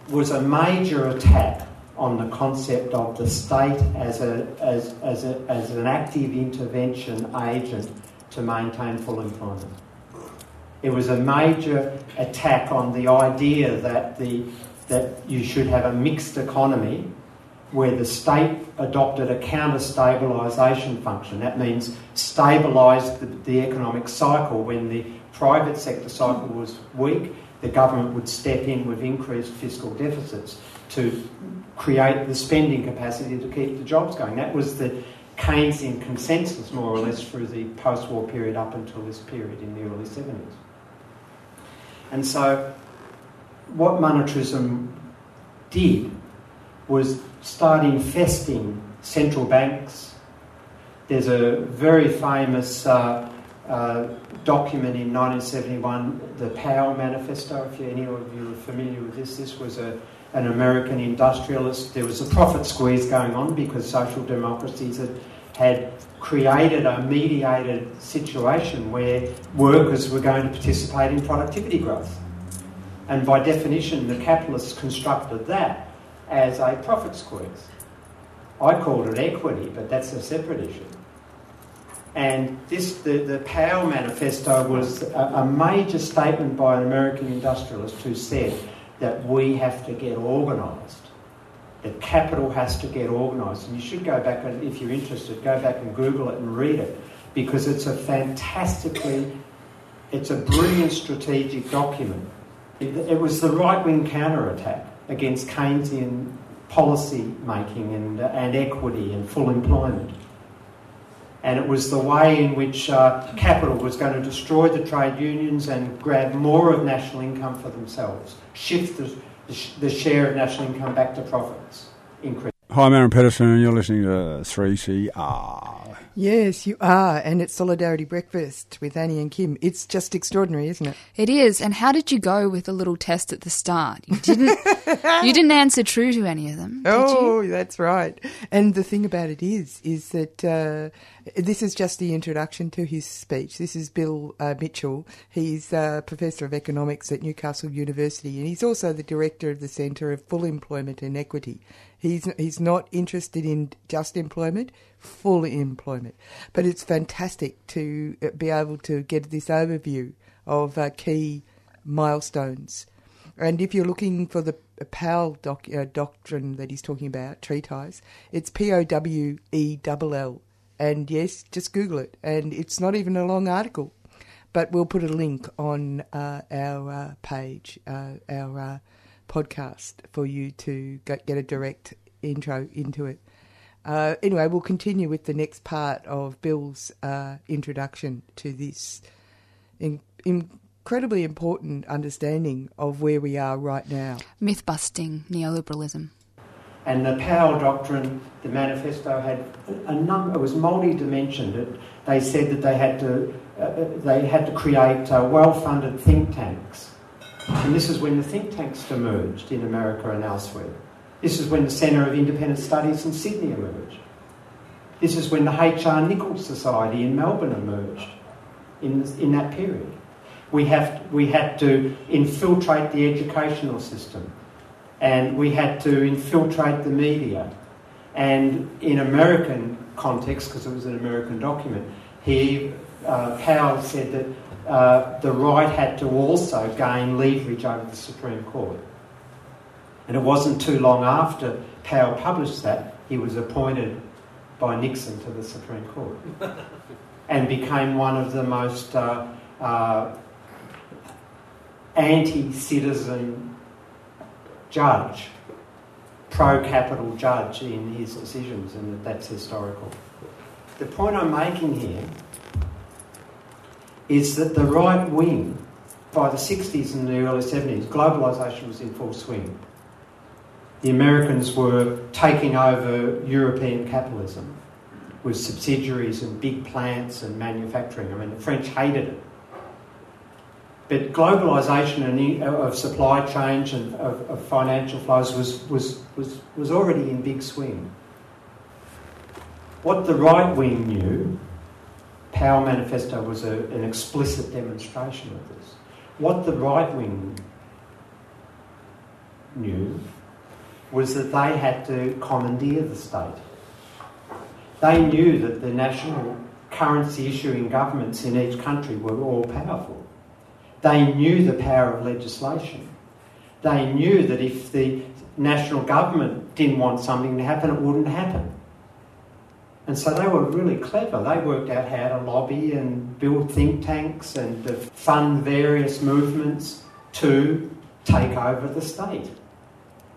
was 0.08 0.30
a 0.30 0.40
major 0.40 1.08
attack 1.08 1.66
on 1.96 2.16
the 2.16 2.34
concept 2.34 2.92
of 2.92 3.16
the 3.16 3.28
state 3.28 3.80
as, 3.94 4.20
a, 4.20 4.46
as, 4.60 4.94
as, 5.02 5.24
a, 5.24 5.40
as 5.48 5.70
an 5.70 5.86
active 5.86 6.32
intervention 6.32 7.34
agent 7.36 7.90
to 8.30 8.42
maintain 8.42 8.98
full 8.98 9.20
employment. 9.20 9.72
It 10.82 10.90
was 10.90 11.08
a 11.08 11.16
major 11.16 11.98
attack 12.18 12.72
on 12.72 12.92
the 12.92 13.08
idea 13.08 13.76
that, 13.80 14.18
the, 14.18 14.44
that 14.88 15.28
you 15.30 15.44
should 15.44 15.66
have 15.68 15.84
a 15.86 15.92
mixed 15.92 16.36
economy 16.36 17.08
where 17.70 17.96
the 17.96 18.04
state 18.04 18.63
adopted 18.78 19.30
a 19.30 19.38
counter 19.38 19.78
stabilisation 19.78 21.02
function. 21.02 21.40
That 21.40 21.58
means 21.58 21.96
stabilise 22.14 23.20
the, 23.20 23.26
the 23.26 23.60
economic 23.60 24.08
cycle 24.08 24.64
when 24.64 24.88
the 24.88 25.04
private 25.32 25.76
sector 25.76 26.08
cycle 26.08 26.48
was 26.48 26.78
weak 26.94 27.32
the 27.64 27.70
government 27.70 28.14
would 28.14 28.28
step 28.28 28.68
in 28.68 28.86
with 28.86 29.02
increased 29.02 29.50
fiscal 29.54 29.90
deficits 29.94 30.60
to 30.90 31.26
create 31.76 32.28
the 32.28 32.34
spending 32.34 32.84
capacity 32.84 33.38
to 33.38 33.48
keep 33.48 33.78
the 33.78 33.84
jobs 33.84 34.14
going. 34.16 34.36
That 34.36 34.54
was 34.54 34.78
the 34.78 35.02
Keynesian 35.38 36.02
consensus, 36.02 36.72
more 36.72 36.90
or 36.90 36.98
less, 36.98 37.26
through 37.26 37.46
the 37.46 37.64
post 37.76 38.08
war 38.08 38.28
period 38.28 38.54
up 38.54 38.74
until 38.74 39.02
this 39.02 39.18
period 39.18 39.60
in 39.62 39.74
the 39.74 39.82
early 39.82 40.04
70s. 40.04 40.36
And 42.12 42.24
so, 42.24 42.72
what 43.72 43.94
monetarism 43.94 44.92
did 45.70 46.10
was 46.88 47.20
start 47.42 47.84
infesting 47.84 48.80
central 49.02 49.44
banks. 49.44 50.14
There's 51.08 51.28
a 51.28 51.60
very 51.60 52.08
famous 52.08 52.86
uh, 52.86 53.30
uh, 53.68 54.08
document 54.44 54.96
in 54.96 55.12
1971, 55.12 56.34
the 56.38 56.50
Powell 56.50 56.94
Manifesto. 56.94 57.64
If 57.64 57.80
any 57.80 58.06
of 58.06 58.34
you 58.34 58.52
are 58.52 58.56
familiar 58.56 59.00
with 59.00 59.16
this, 59.16 59.36
this 59.36 59.58
was 59.58 59.78
a, 59.78 59.98
an 60.32 60.48
American 60.48 61.00
industrialist. 61.00 61.94
There 61.94 62.04
was 62.04 62.20
a 62.20 62.26
profit 62.26 62.66
squeeze 62.66 63.06
going 63.06 63.34
on 63.34 63.54
because 63.54 63.88
social 63.88 64.22
democracies 64.24 64.98
had, 64.98 65.20
had 65.56 65.92
created 66.20 66.86
a 66.86 67.02
mediated 67.02 68.00
situation 68.02 68.90
where 68.90 69.32
workers 69.54 70.10
were 70.10 70.20
going 70.20 70.42
to 70.42 70.48
participate 70.50 71.12
in 71.12 71.24
productivity 71.24 71.78
growth. 71.78 72.18
And 73.08 73.26
by 73.26 73.42
definition, 73.42 74.06
the 74.08 74.22
capitalists 74.24 74.78
constructed 74.78 75.46
that 75.46 75.83
as 76.30 76.58
a 76.58 76.80
profit 76.84 77.14
squeeze. 77.14 77.68
I 78.60 78.80
called 78.80 79.08
it 79.08 79.18
equity, 79.18 79.70
but 79.74 79.90
that's 79.90 80.12
a 80.12 80.22
separate 80.22 80.60
issue. 80.60 80.84
And 82.14 82.58
this, 82.68 82.98
the, 82.98 83.18
the 83.18 83.38
Powell 83.40 83.88
Manifesto 83.88 84.68
was 84.68 85.02
a, 85.02 85.32
a 85.34 85.46
major 85.46 85.98
statement 85.98 86.56
by 86.56 86.80
an 86.80 86.86
American 86.86 87.26
industrialist 87.26 88.00
who 88.02 88.14
said 88.14 88.56
that 89.00 89.26
we 89.26 89.56
have 89.56 89.84
to 89.86 89.92
get 89.92 90.16
organised, 90.16 91.02
that 91.82 92.00
capital 92.00 92.48
has 92.50 92.78
to 92.78 92.86
get 92.86 93.10
organised. 93.10 93.66
And 93.66 93.76
you 93.76 93.82
should 93.82 94.04
go 94.04 94.20
back, 94.20 94.44
and 94.44 94.62
if 94.62 94.80
you're 94.80 94.92
interested, 94.92 95.42
go 95.42 95.60
back 95.60 95.76
and 95.78 95.94
Google 95.96 96.30
it 96.30 96.38
and 96.38 96.56
read 96.56 96.78
it, 96.78 97.00
because 97.34 97.66
it's 97.66 97.86
a 97.86 97.96
fantastically, 97.96 99.36
it's 100.12 100.30
a 100.30 100.36
brilliant 100.36 100.92
strategic 100.92 101.68
document. 101.72 102.28
It, 102.78 102.96
it 102.96 103.20
was 103.20 103.40
the 103.40 103.50
right-wing 103.50 104.06
counterattack 104.06 104.86
against 105.08 105.48
Keynesian 105.48 106.32
policy 106.68 107.34
making 107.46 107.94
and, 107.94 108.20
and 108.20 108.56
equity 108.56 109.12
and 109.12 109.28
full 109.28 109.50
employment 109.50 110.10
and 111.44 111.58
it 111.58 111.68
was 111.68 111.90
the 111.90 111.98
way 111.98 112.42
in 112.42 112.54
which 112.54 112.88
uh, 112.88 113.30
capital 113.36 113.76
was 113.76 113.98
going 113.98 114.14
to 114.14 114.22
destroy 114.22 114.66
the 114.66 114.82
trade 114.84 115.20
unions 115.20 115.68
and 115.68 116.00
grab 116.02 116.32
more 116.32 116.72
of 116.72 116.84
national 116.84 117.20
income 117.20 117.54
for 117.62 117.68
themselves, 117.68 118.36
shift 118.54 118.96
the, 118.96 119.14
the 119.78 119.90
share 119.90 120.30
of 120.30 120.36
national 120.36 120.72
income 120.72 120.94
back 120.94 121.14
to 121.14 121.20
profits, 121.20 121.88
increase. 122.22 122.53
Hi, 122.74 122.86
I'm 122.86 122.92
Aaron 122.92 123.08
Pedersen, 123.08 123.46
and 123.46 123.62
you're 123.62 123.70
listening 123.70 124.02
to 124.02 124.08
3CR. 124.42 125.96
Yes, 126.16 126.66
you 126.66 126.76
are, 126.80 127.18
and 127.18 127.40
it's 127.40 127.54
Solidarity 127.54 128.04
Breakfast 128.04 128.78
with 128.80 128.96
Annie 128.96 129.20
and 129.20 129.30
Kim. 129.30 129.56
It's 129.60 129.86
just 129.86 130.12
extraordinary, 130.12 130.66
isn't 130.68 130.86
it? 130.88 130.96
It 131.14 131.28
is. 131.28 131.60
And 131.60 131.72
how 131.72 131.92
did 131.92 132.10
you 132.10 132.18
go 132.18 132.48
with 132.48 132.64
the 132.64 132.72
little 132.72 132.96
test 132.96 133.32
at 133.32 133.42
the 133.42 133.50
start? 133.50 134.00
You 134.08 134.16
didn't. 134.16 134.58
you 135.24 135.32
didn't 135.32 135.52
answer 135.52 135.84
true 135.84 136.12
to 136.14 136.24
any 136.24 136.50
of 136.50 136.56
them. 136.56 136.82
oh, 136.84 137.42
you? 137.42 137.50
that's 137.50 137.78
right. 137.78 138.18
And 138.50 138.74
the 138.74 138.82
thing 138.82 139.04
about 139.04 139.30
it 139.30 139.40
is, 139.40 139.80
is 139.84 140.08
that 140.08 140.44
uh, 140.44 140.90
this 141.36 141.62
is 141.62 141.76
just 141.76 142.00
the 142.00 142.12
introduction 142.12 142.70
to 142.72 142.84
his 142.84 143.06
speech. 143.06 143.58
This 143.58 143.76
is 143.76 143.88
Bill 143.88 144.34
uh, 144.40 144.54
Mitchell. 144.60 145.06
He's 145.30 145.72
a 145.72 146.02
professor 146.04 146.44
of 146.44 146.52
economics 146.52 147.12
at 147.12 147.22
Newcastle 147.22 147.70
University, 147.70 148.38
and 148.38 148.48
he's 148.48 148.64
also 148.64 148.92
the 148.92 149.04
director 149.04 149.50
of 149.50 149.60
the 149.60 149.68
Centre 149.68 150.10
of 150.10 150.24
Full 150.24 150.44
Employment 150.44 151.02
and 151.02 151.16
Equity 151.16 151.60
He's 152.04 152.28
he's 152.36 152.60
not 152.60 152.86
interested 152.92 153.46
in 153.46 153.70
just 153.88 154.14
employment, 154.14 154.72
full 154.98 155.42
employment. 155.42 156.16
But 156.52 156.66
it's 156.66 156.84
fantastic 156.84 157.66
to 157.68 158.14
uh, 158.22 158.28
be 158.36 158.50
able 158.50 158.76
to 158.78 159.02
get 159.02 159.30
this 159.30 159.48
overview 159.48 160.12
of 160.46 160.76
uh, 160.76 160.90
key 160.90 161.44
milestones. 161.82 162.86
And 163.38 163.58
if 163.58 163.72
you're 163.72 163.86
looking 163.86 164.26
for 164.26 164.42
the 164.42 164.54
Powell 164.90 165.38
doc, 165.40 165.66
uh, 165.74 165.86
doctrine 165.90 166.56
that 166.56 166.70
he's 166.70 166.82
talking 166.82 167.06
about, 167.06 167.40
treatise, 167.40 168.02
it's 168.32 168.50
P 168.50 168.70
O 168.70 168.84
W 168.84 169.38
E 169.50 169.78
L 169.86 170.14
L. 170.14 170.42
And 170.78 171.10
yes, 171.10 171.42
just 171.50 171.72
Google 171.72 172.00
it. 172.00 172.18
And 172.22 172.52
it's 172.52 172.80
not 172.80 172.94
even 172.94 173.16
a 173.16 173.24
long 173.24 173.48
article, 173.48 173.94
but 174.52 174.72
we'll 174.72 174.84
put 174.84 175.04
a 175.04 175.08
link 175.08 175.48
on 175.58 176.04
uh, 176.12 176.42
our 176.50 176.90
uh, 176.90 177.14
page, 177.22 177.78
uh, 177.86 178.14
our 178.28 178.60
uh, 178.60 178.78
podcast, 179.28 179.94
for 180.12 180.26
you 180.26 180.50
to 180.52 181.00
get, 181.04 181.26
get 181.26 181.36
a 181.36 181.42
direct 181.42 181.94
intro 182.22 182.68
into 182.72 183.06
it. 183.06 183.20
Uh, 183.84 184.14
anyway, 184.22 184.46
we'll 184.46 184.60
continue 184.60 185.08
with 185.08 185.24
the 185.24 185.34
next 185.34 185.62
part 185.64 186.04
of 186.06 186.40
Bill's 186.40 186.90
uh, 187.02 187.36
introduction 187.48 188.22
to 188.36 188.52
this 188.52 189.02
in, 189.78 190.00
incredibly 190.24 191.22
important 191.24 191.86
understanding 191.86 192.70
of 192.78 193.02
where 193.02 193.20
we 193.20 193.36
are 193.36 193.58
right 193.58 193.88
now. 193.90 194.18
Myth 194.40 194.64
busting 194.64 195.24
neoliberalism. 195.30 196.10
And 196.86 197.06
the 197.06 197.16
Powell 197.16 197.58
Doctrine, 197.58 198.20
the 198.42 198.50
manifesto 198.50 199.20
had 199.20 199.42
a 199.86 199.94
number. 199.94 200.34
It 200.34 200.40
was 200.40 200.54
multi-dimensioned. 200.54 201.78
They 202.06 202.20
said 202.20 202.50
that 202.50 202.60
they 202.60 202.76
had 202.76 203.00
to 203.00 203.34
uh, 203.58 203.84
they 203.98 204.26
had 204.26 204.46
to 204.46 204.52
create 204.52 205.10
uh, 205.12 205.28
well-funded 205.30 206.00
think 206.00 206.34
tanks, 206.34 206.93
and 207.48 207.74
this 207.74 207.88
is 207.88 207.98
when 207.98 208.16
the 208.16 208.22
think 208.22 208.54
tanks 208.54 208.90
emerged 208.90 209.52
in 209.52 209.62
America 209.62 210.10
and 210.10 210.24
elsewhere. 210.24 210.72
This 211.20 211.40
is 211.40 211.48
when 211.48 211.64
the 211.64 211.70
Centre 211.70 212.06
of 212.06 212.14
Independent 212.14 212.58
Studies 212.58 213.04
in 213.04 213.12
Sydney 213.12 213.52
emerged. 213.52 213.98
This 215.00 215.16
is 215.16 215.30
when 215.30 215.44
the 215.44 215.62
H.R. 215.62 216.06
Nicholls 216.06 216.46
Society 216.46 217.02
in 217.02 217.16
Melbourne 217.16 217.52
emerged 217.52 218.08
in, 218.82 219.02
in 219.20 219.32
that 219.32 219.54
period. 219.54 219.90
We, 220.52 220.66
have, 220.66 221.12
we 221.12 221.26
had 221.26 221.58
to 221.58 221.96
infiltrate 222.08 222.92
the 222.92 223.12
educational 223.12 223.80
system 223.80 224.30
and 225.00 225.36
we 225.36 225.50
had 225.50 225.80
to 225.80 226.06
infiltrate 226.06 226.84
the 226.84 226.90
media. 226.90 227.50
And 228.14 228.70
in 228.80 229.00
American 229.00 229.76
context, 229.96 230.48
because 230.48 230.66
it 230.66 230.72
was 230.72 230.86
an 230.86 230.96
American 230.96 231.40
document, 231.40 231.90
he, 232.22 232.72
uh, 233.04 233.36
Powell 233.42 233.82
said 233.82 234.12
that 234.12 234.26
uh, 234.66 235.18
the 235.20 235.32
right 235.32 235.68
had 235.68 235.98
to 235.98 236.08
also 236.08 236.72
gain 236.76 237.18
leverage 237.18 237.64
over 237.64 237.88
the 237.88 237.96
Supreme 237.96 238.42
Court. 238.44 238.78
And 240.08 240.16
it 240.16 240.20
wasn't 240.20 240.60
too 240.60 240.78
long 240.78 241.04
after 241.04 241.62
Powell 241.82 242.14
published 242.14 242.62
that, 242.62 242.96
he 243.08 243.18
was 243.18 243.36
appointed 243.36 244.00
by 244.58 244.80
Nixon 244.80 245.18
to 245.24 245.30
the 245.30 245.42
Supreme 245.42 245.84
Court 245.86 246.16
and 247.28 247.48
became 247.48 247.96
one 247.96 248.16
of 248.16 248.32
the 248.32 248.42
most 248.42 248.94
uh, 248.96 249.26
uh, 249.60 250.16
anti 251.96 252.52
citizen 252.52 253.56
judge, 254.70 255.28
pro 256.30 256.64
capital 256.64 257.14
judge 257.16 257.62
in 257.62 257.94
his 257.94 258.14
decisions, 258.14 258.74
and 258.74 258.92
that 258.94 259.04
that's 259.04 259.26
historical. 259.26 259.90
The 260.78 260.86
point 260.86 261.14
I'm 261.14 261.30
making 261.30 261.78
here 261.78 262.04
is 264.08 264.36
that 264.36 264.54
the 264.54 264.64
right 264.64 265.08
wing, 265.10 265.58
by 266.12 266.28
the 266.28 266.36
60s 266.36 266.94
and 266.94 267.08
the 267.08 267.18
early 267.18 267.42
70s, 267.42 267.84
globalisation 267.84 268.68
was 268.68 268.80
in 268.80 268.92
full 268.94 269.12
swing 269.12 269.58
the 270.84 270.90
Americans 270.90 271.56
were 271.56 271.98
taking 272.12 272.56
over 272.56 273.24
European 273.26 273.88
capitalism 273.88 274.54
with 275.22 275.34
subsidiaries 275.34 276.22
and 276.22 276.38
big 276.42 276.62
plants 276.66 277.22
and 277.22 277.38
manufacturing. 277.38 278.12
I 278.12 278.16
mean, 278.18 278.28
the 278.28 278.36
French 278.36 278.68
hated 278.68 279.08
it. 279.08 279.22
But 280.90 281.14
globalisation 281.14 282.42
uh, 282.42 282.44
of 282.44 282.76
supply 282.76 283.24
chains 283.24 283.72
and 283.72 283.94
of, 283.94 284.30
of 284.30 284.44
financial 284.44 285.00
flows 285.00 285.34
was, 285.34 285.66
was, 285.70 286.02
was, 286.16 286.38
was 286.54 286.70
already 286.70 287.08
in 287.08 287.22
big 287.22 287.40
swing. 287.40 287.90
What 289.82 290.04
the 290.04 290.14
right 290.14 290.54
wing 290.54 290.86
knew, 290.86 291.40
Powell 292.34 292.66
Manifesto 292.66 293.22
was 293.22 293.44
a, 293.44 293.52
an 293.68 293.84
explicit 293.84 294.52
demonstration 294.52 295.32
of 295.32 295.48
this. 295.48 295.74
What 296.18 296.44
the 296.44 296.52
right 296.52 296.92
wing 296.94 297.38
knew 299.54 300.00
was 300.90 301.14
that 301.14 301.32
they 301.32 301.56
had 301.56 301.84
to 301.86 302.18
commandeer 302.20 302.82
the 302.82 302.96
state. 302.96 303.34
They 304.80 305.00
knew 305.00 305.38
that 305.38 305.60
the 305.60 305.72
national 305.72 306.36
currency 306.70 307.28
issuing 307.28 307.68
governments 307.68 308.24
in 308.24 308.36
each 308.36 308.60
country 308.60 308.96
were 308.96 309.22
all 309.22 309.44
powerful. 309.44 310.04
They 310.82 311.14
knew 311.14 311.44
the 311.44 311.54
power 311.54 311.94
of 311.94 312.04
legislation. 312.04 312.88
They 313.62 313.92
knew 313.92 314.26
that 314.26 314.40
if 314.40 314.72
the 314.72 315.02
national 315.36 315.82
government 315.84 316.54
didn't 316.56 316.78
want 316.78 317.00
something 317.00 317.38
to 317.38 317.44
happen, 317.44 317.70
it 317.70 317.80
wouldn't 317.80 318.08
happen. 318.08 318.53
And 319.86 319.98
so 319.98 320.14
they 320.14 320.26
were 320.26 320.44
really 320.44 320.76
clever. 320.76 321.22
They 321.22 321.38
worked 321.38 321.70
out 321.70 321.88
how 321.88 322.18
to 322.18 322.24
lobby 322.24 322.72
and 322.72 323.18
build 323.18 323.52
think 323.52 323.84
tanks 323.84 324.36
and 324.36 324.66
fund 324.92 325.44
various 325.44 326.00
movements 326.00 326.82
to 327.12 327.70
take 328.04 328.36
over 328.36 328.66
the 328.66 328.80
state 328.80 329.30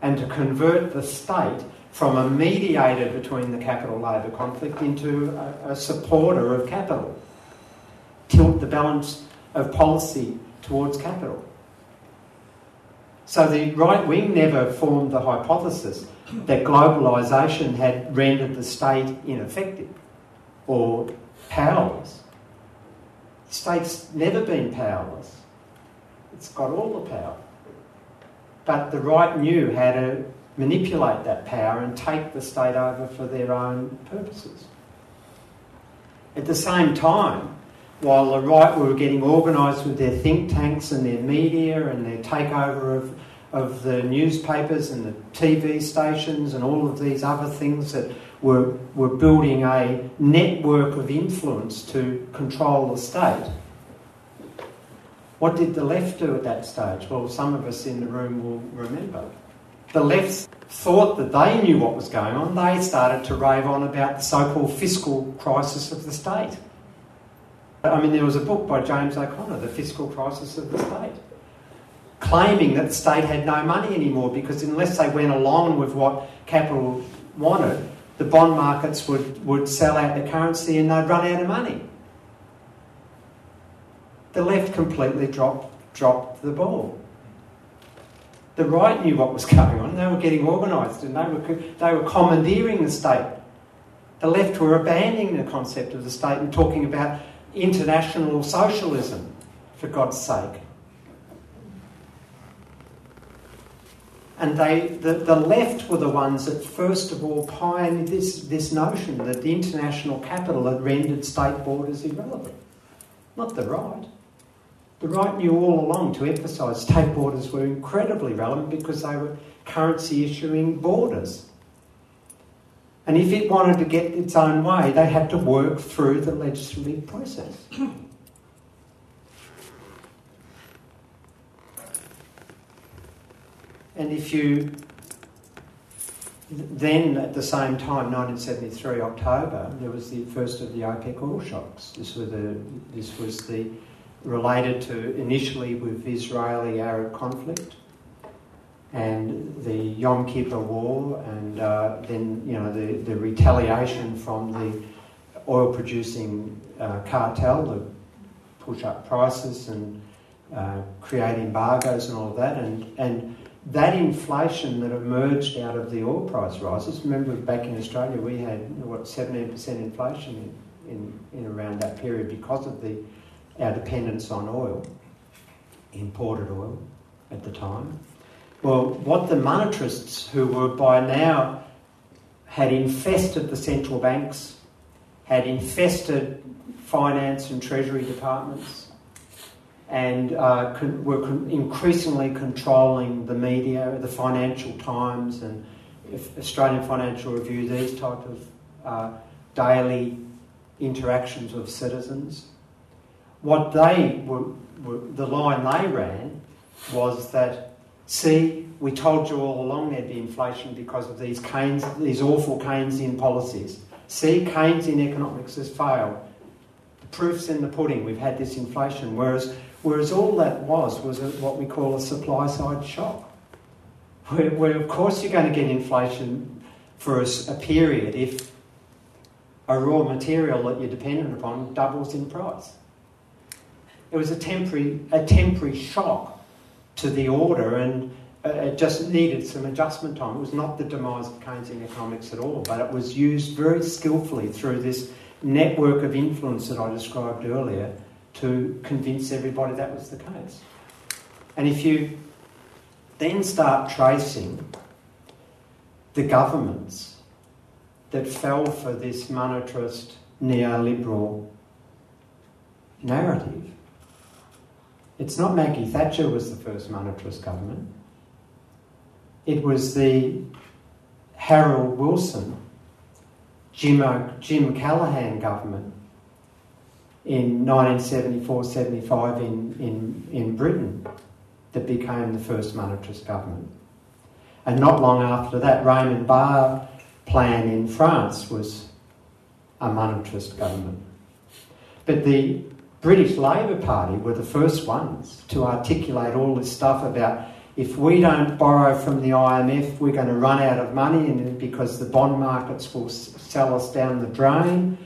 and 0.02 0.18
to 0.18 0.26
convert 0.28 0.94
the 0.94 1.04
state 1.04 1.64
from 1.92 2.16
a 2.16 2.30
mediator 2.30 3.12
between 3.12 3.52
the 3.52 3.58
capital 3.58 4.00
labour 4.00 4.30
conflict 4.38 4.82
into 4.82 5.32
a, 5.32 5.72
a 5.72 5.76
supporter 5.76 6.56
of 6.56 6.70
capital, 6.70 7.20
tilt 8.30 8.62
the 8.62 8.68
balance 8.68 9.24
of 9.54 9.72
policy 9.72 10.38
towards 10.62 10.98
capital. 10.98 11.44
So 13.26 13.48
the 13.48 13.72
right 13.72 14.06
wing 14.08 14.34
never 14.34 14.72
formed 14.72 15.12
the 15.12 15.20
hypothesis 15.20 16.06
that 16.46 16.64
globalisation 16.64 17.76
had 17.76 18.16
rendered 18.16 18.56
the 18.56 18.64
state 18.64 19.16
ineffective 19.26 19.90
or 20.66 21.10
powerless. 21.50 22.22
The 23.48 23.54
state's 23.54 24.14
never 24.14 24.46
been 24.46 24.74
powerless. 24.74 25.38
It's 26.34 26.50
got 26.50 26.72
all 26.72 27.02
the 27.02 27.10
power. 27.10 27.38
But 28.66 28.92
the 28.92 29.00
right 29.00 29.40
knew 29.40 29.72
how 29.72 29.94
to 29.94 30.26
manipulate 30.58 31.24
that 31.24 31.46
power 31.46 31.80
and 31.80 31.96
take 31.96 32.34
the 32.34 32.42
state 32.42 32.76
over 32.76 33.08
for 33.08 33.26
their 33.26 33.54
own 33.54 33.98
purposes. 34.10 34.66
At 36.36 36.46
the 36.46 36.56
same 36.56 36.94
time, 36.94 37.56
while 38.02 38.32
the 38.32 38.48
right 38.48 38.78
were 38.78 38.94
getting 38.94 39.24
organised 39.24 39.86
with 39.86 39.98
their 39.98 40.16
think 40.18 40.52
tanks 40.52 40.92
and 40.92 41.06
their 41.06 41.22
media 41.22 41.90
and 41.90 42.06
their 42.06 42.18
takeover 42.18 42.98
of, 42.98 43.20
of 43.52 43.84
the 43.84 44.04
newspapers 44.04 44.92
and 44.92 45.06
the 45.06 45.14
TV 45.32 45.82
stations 45.82 46.54
and 46.54 46.64
all 46.64 46.88
of 46.88 47.00
these 47.00 47.24
other 47.24 47.50
things 47.50 47.94
that 47.94 48.12
were, 48.42 48.78
were 48.94 49.10
building 49.10 49.64
a 49.64 50.10
network 50.20 50.96
of 50.98 51.10
influence 51.10 51.84
to 51.92 52.28
control 52.34 52.94
the 52.94 52.98
state, 53.02 53.52
what 55.40 55.56
did 55.56 55.76
the 55.76 55.84
left 55.84 56.20
do 56.20 56.36
at 56.36 56.44
that 56.44 56.66
stage? 56.66 57.10
Well, 57.10 57.30
some 57.30 57.54
of 57.54 57.66
us 57.66 57.86
in 57.86 58.00
the 58.00 58.08
room 58.08 58.44
will 58.44 58.60
remember. 58.74 59.30
The 59.94 60.04
left 60.04 60.50
thought 60.70 61.18
that 61.18 61.32
they 61.32 61.62
knew 61.62 61.78
what 61.78 61.96
was 61.96 62.10
going 62.10 62.36
on. 62.36 62.56
They 62.56 62.82
started 62.82 63.24
to 63.26 63.36
rave 63.36 63.66
on 63.66 63.84
about 63.84 64.18
the 64.18 64.22
so 64.22 64.52
called 64.54 64.74
fiscal 64.74 65.34
crisis 65.40 65.92
of 65.92 66.06
the 66.06 66.12
state. 66.12 66.58
I 67.84 68.02
mean, 68.02 68.12
there 68.12 68.26
was 68.26 68.36
a 68.36 68.42
book 68.42 68.68
by 68.68 68.82
James 68.82 69.16
O'Connor, 69.16 69.60
The 69.60 69.68
Fiscal 69.68 70.08
Crisis 70.10 70.58
of 70.58 70.72
the 70.72 70.80
State, 70.80 71.14
claiming 72.20 72.74
that 72.76 72.88
the 72.88 72.94
state 72.94 73.24
had 73.24 73.46
no 73.46 73.64
money 73.64 73.96
anymore 73.96 74.34
because 74.34 74.64
unless 74.64 74.98
they 74.98 75.10
went 75.10 75.32
along 75.32 75.78
with 75.78 75.94
what 75.94 76.30
capital 76.46 77.04
wanted, 77.38 77.88
the 78.18 78.26
bond 78.26 78.54
markets 78.54 79.08
would, 79.08 79.46
would 79.46 79.70
sell 79.70 79.98
out 79.98 80.22
the 80.22 80.30
currency 80.30 80.78
and 80.78 80.90
they'd 80.90 81.08
run 81.08 81.28
out 81.28 81.42
of 81.42 81.48
money 81.48 81.82
the 84.38 84.44
left 84.44 84.72
completely 84.74 85.26
dropped, 85.26 85.68
dropped 85.96 86.44
the 86.44 86.52
ball. 86.52 87.00
The 88.56 88.66
right 88.66 89.04
knew 89.04 89.18
what 89.18 89.34
was 89.34 89.46
going 89.58 89.80
on. 89.80 89.96
They 89.96 90.06
were 90.06 90.22
getting 90.22 90.48
organised 90.48 91.02
and 91.02 91.16
they 91.16 91.24
were, 91.24 91.56
they 91.56 91.94
were 91.94 92.08
commandeering 92.08 92.84
the 92.84 92.92
state. 92.92 93.34
The 94.20 94.28
left 94.28 94.60
were 94.60 94.80
abandoning 94.80 95.38
the 95.38 95.50
concept 95.50 95.94
of 95.94 96.04
the 96.04 96.12
state 96.12 96.38
and 96.38 96.54
talking 96.54 96.86
about 96.86 97.20
international 97.56 98.44
socialism, 98.44 99.34
for 99.78 99.88
God's 99.88 100.20
sake. 100.20 100.62
And 104.40 104.56
they, 104.56 104.88
the, 104.88 105.14
the 105.14 105.36
left 105.36 105.90
were 105.90 105.98
the 105.98 106.10
ones 106.10 106.46
that 106.46 106.64
first 106.64 107.12
of 107.12 107.24
all 107.24 107.48
pioneered 107.48 108.08
this, 108.08 108.42
this 108.44 108.72
notion 108.72 109.18
that 109.26 109.42
the 109.42 109.52
international 109.52 110.20
capital 110.20 110.68
had 110.68 110.82
rendered 110.82 111.26
state 111.26 111.64
borders 111.64 112.04
irrelevant, 112.04 112.56
not 113.36 113.56
the 113.56 113.64
right. 113.64 114.06
The 115.00 115.08
right 115.08 115.38
knew 115.38 115.58
all 115.58 115.80
along 115.80 116.16
to 116.16 116.26
emphasise 116.26 116.82
state 116.82 117.16
borders 117.16 117.52
were 117.52 117.66
incredibly 117.66 118.34
relevant 118.34 118.70
because 118.70 119.02
they 119.02 119.16
were 119.16 119.38
currency 119.66 120.26
issuing 120.26 120.78
borders. 120.78 121.48
And 123.08 123.18
if 123.18 123.32
it 123.32 123.50
wanted 123.50 123.80
to 123.80 123.86
get 123.86 124.12
its 124.12 124.36
own 124.36 124.64
way, 124.64 124.92
they 124.92 125.06
had 125.06 125.30
to 125.32 125.38
work 125.38 125.80
through 125.80 126.22
the 126.22 126.34
legislative 126.34 127.08
process. 127.08 127.56
And 133.98 134.12
if 134.12 134.34
you 134.34 134.72
then 136.50 137.18
at 137.18 137.34
the 137.34 137.44
same 137.44 137.78
time, 137.78 138.12
1973 138.12 139.02
October, 139.02 139.70
there 139.82 139.92
was 139.92 140.10
the 140.10 140.24
first 140.26 140.62
of 140.62 140.72
the 140.74 140.80
OPEC 140.80 141.22
oil 141.22 141.42
shocks. 141.42 141.92
This, 141.98 142.14
the, 142.14 142.58
this 142.94 143.20
was 143.20 143.46
the 143.48 143.70
related 144.24 144.82
to 144.84 145.16
initially 145.16 145.76
with 145.76 146.08
Israeli-Arab 146.08 147.14
conflict 147.14 147.76
and 148.94 149.62
the 149.64 149.76
Yom 149.76 150.26
Kippur 150.26 150.60
War, 150.60 151.22
and 151.28 151.60
uh, 151.60 151.98
then 152.08 152.42
you 152.46 152.54
know 152.54 152.72
the, 152.72 152.94
the 153.00 153.16
retaliation 153.16 154.16
from 154.16 154.54
the 154.54 154.84
oil-producing 155.50 156.60
uh, 156.80 157.00
cartel 157.02 157.66
to 157.66 157.94
push 158.60 158.84
up 158.84 159.08
prices 159.08 159.68
and 159.68 160.02
uh, 160.56 160.82
create 161.02 161.38
embargoes 161.38 162.10
and 162.10 162.18
all 162.18 162.30
of 162.30 162.38
that, 162.38 162.58
and 162.58 162.98
and 162.98 163.37
that 163.72 163.96
inflation 163.96 164.80
that 164.80 164.92
emerged 164.92 165.58
out 165.58 165.78
of 165.78 165.92
the 165.92 166.04
oil 166.04 166.28
price 166.30 166.60
rises. 166.60 167.02
Remember, 167.02 167.36
back 167.36 167.66
in 167.66 167.78
Australia, 167.78 168.20
we 168.20 168.38
had 168.38 168.60
what 168.84 169.04
17% 169.04 169.68
inflation 169.68 170.56
in, 170.88 170.92
in, 170.92 171.40
in 171.40 171.46
around 171.46 171.82
that 171.82 172.00
period 172.00 172.30
because 172.30 172.66
of 172.66 172.82
the 172.82 172.98
our 173.60 173.74
dependence 173.74 174.30
on 174.30 174.48
oil, 174.48 174.86
imported 175.94 176.52
oil 176.52 176.82
at 177.32 177.44
the 177.44 177.52
time. 177.52 178.00
Well, 178.62 178.90
what 178.94 179.30
the 179.30 179.36
monetarists, 179.36 180.30
who 180.30 180.48
were 180.48 180.70
by 180.70 181.00
now 181.00 181.64
had 182.46 182.72
infested 182.72 183.50
the 183.50 183.56
central 183.56 184.00
banks, 184.00 184.58
had 185.26 185.48
infested 185.48 186.44
finance 186.86 187.50
and 187.50 187.62
treasury 187.62 188.04
departments, 188.04 188.87
and 189.90 190.34
uh, 190.34 190.74
con- 190.74 191.04
were 191.04 191.22
con- 191.22 191.50
increasingly 191.50 192.34
controlling 192.34 193.26
the 193.26 193.34
media, 193.34 193.98
the 194.02 194.08
Financial 194.08 194.74
Times 194.78 195.42
and 195.42 195.66
Australian 196.38 196.84
Financial 196.88 197.34
Review, 197.34 197.68
these 197.68 197.98
type 198.00 198.26
of 198.26 198.48
uh, 198.86 199.12
daily 199.56 200.18
interactions 200.80 201.54
with 201.54 201.70
citizens. 201.70 202.48
What 203.42 203.72
they 203.72 204.22
were, 204.26 204.44
were, 204.84 205.00
the 205.16 205.26
line 205.26 205.64
they 205.64 205.88
ran 205.88 206.42
was 206.94 207.32
that, 207.32 207.74
see, 208.06 208.68
we 208.80 208.92
told 208.92 209.30
you 209.30 209.42
all 209.42 209.64
along 209.64 209.92
there'd 209.92 210.08
be 210.08 210.20
inflation 210.20 210.74
because 210.74 211.10
of 211.10 211.18
these 211.18 211.40
Keynes, 211.40 211.84
these 211.98 212.22
awful 212.22 212.60
Keynesian 212.60 213.18
policies. 213.18 213.80
See, 214.08 214.46
Keynesian 214.46 215.00
economics 215.00 215.56
has 215.56 215.70
failed. 215.70 216.18
The 217.02 217.08
proof's 217.08 217.50
in 217.50 217.62
the 217.62 217.68
pudding. 217.68 218.06
We've 218.06 218.18
had 218.18 218.38
this 218.38 218.58
inflation. 218.58 219.16
Whereas 219.16 219.56
Whereas 219.84 220.12
all 220.12 220.36
that 220.38 220.62
was 220.62 221.00
was 221.02 221.20
a, 221.20 221.30
what 221.40 221.58
we 221.58 221.66
call 221.66 221.96
a 221.96 222.02
supply 222.02 222.48
side 222.48 222.86
shock, 222.86 223.32
where, 224.28 224.50
where, 224.52 224.76
of 224.76 224.88
course 224.88 225.24
you're 225.24 225.32
going 225.32 225.48
to 225.48 225.54
get 225.54 225.70
inflation 225.70 226.62
for 226.98 227.22
a, 227.22 227.28
a 227.50 227.56
period 227.56 228.16
if 228.16 228.52
a 229.68 229.78
raw 229.78 230.04
material 230.04 230.64
that 230.64 230.80
you're 230.80 230.90
dependent 230.90 231.38
upon 231.38 231.74
doubles 231.74 232.14
in 232.14 232.30
price. 232.30 232.74
It 234.12 234.18
was 234.18 234.32
a 234.32 234.36
temporary, 234.36 235.00
a 235.12 235.26
temporary 235.26 235.78
shock 235.78 236.44
to 236.98 237.10
the 237.10 237.28
order, 237.28 237.76
and 237.76 238.16
uh, 238.46 238.50
it 238.50 238.78
just 238.78 239.10
needed 239.10 239.46
some 239.46 239.66
adjustment 239.66 240.18
time. 240.18 240.38
It 240.38 240.40
was 240.40 240.54
not 240.54 240.78
the 240.78 240.86
demise 240.86 241.28
of 241.28 241.40
Keynesian 241.42 241.84
economics 241.84 242.34
at 242.34 242.40
all, 242.40 242.64
but 242.66 242.80
it 242.80 242.92
was 242.92 243.18
used 243.18 243.56
very 243.56 243.84
skillfully 243.84 244.48
through 244.48 244.82
this 244.82 245.12
network 245.44 246.04
of 246.04 246.16
influence 246.16 246.70
that 246.70 246.80
I 246.80 246.90
described 246.90 247.46
earlier 247.46 247.94
to 248.40 248.80
convince 248.84 249.32
everybody 249.32 249.74
that 249.76 249.94
was 249.94 250.10
the 250.10 250.18
case. 250.18 250.62
And 251.56 251.68
if 251.68 251.84
you 251.84 252.18
then 253.18 253.44
start 253.44 253.90
tracing 253.90 254.64
the 256.14 256.24
governments 256.24 257.16
that 258.12 258.28
fell 258.28 258.66
for 258.66 258.94
this 258.94 259.28
monetarist 259.28 260.14
neoliberal 260.42 261.50
narrative, 263.02 263.64
it's 265.18 265.38
not 265.40 265.56
Maggie 265.56 265.86
Thatcher 265.86 266.30
was 266.30 266.56
the 266.56 266.64
first 266.64 266.92
monetarist 266.92 267.44
government. 267.44 267.92
It 269.48 269.64
was 269.64 269.96
the 269.96 270.42
Harold 271.38 271.98
Wilson, 271.98 272.56
Jim, 273.74 274.02
uh, 274.02 274.28
Jim 274.40 274.76
Callaghan 274.76 275.40
government 275.40 275.94
in 277.28 277.66
1974-75 277.66 279.40
in, 279.40 279.76
in, 279.80 280.28
in 280.32 280.56
Britain 280.56 281.06
that 281.74 281.86
became 281.86 282.34
the 282.34 282.40
first 282.40 282.74
monetarist 282.76 283.28
government. 283.28 283.70
And 284.66 284.80
not 284.80 285.02
long 285.02 285.22
after 285.22 285.60
that, 285.60 285.86
Raymond 285.86 286.26
Barre 286.26 286.88
plan 287.26 287.68
in 287.68 287.88
France 287.88 288.50
was 288.50 288.88
a 289.82 289.90
monetarist 289.90 290.58
government. 290.58 291.00
But 292.06 292.24
the 292.24 292.64
British 293.02 293.38
Labour 293.38 293.80
Party 293.82 294.18
were 294.18 294.34
the 294.34 294.44
first 294.44 294.88
ones 294.88 295.44
to 295.50 295.66
articulate 295.66 296.34
all 296.34 296.56
this 296.56 296.72
stuff 296.72 297.04
about 297.04 297.50
if 297.76 297.96
we 297.96 298.22
don't 298.22 298.58
borrow 298.58 298.98
from 298.98 299.22
the 299.22 299.30
IMF, 299.30 300.00
we're 300.00 300.14
going 300.14 300.28
to 300.28 300.34
run 300.34 300.64
out 300.64 300.80
of 300.80 300.96
money, 300.96 301.30
and 301.30 301.60
because 301.60 302.00
the 302.00 302.06
bond 302.06 302.40
markets 302.40 302.92
will 302.92 303.08
sell 303.08 303.76
us 303.76 303.94
down 303.94 304.20
the 304.20 304.28
drain, 304.28 304.98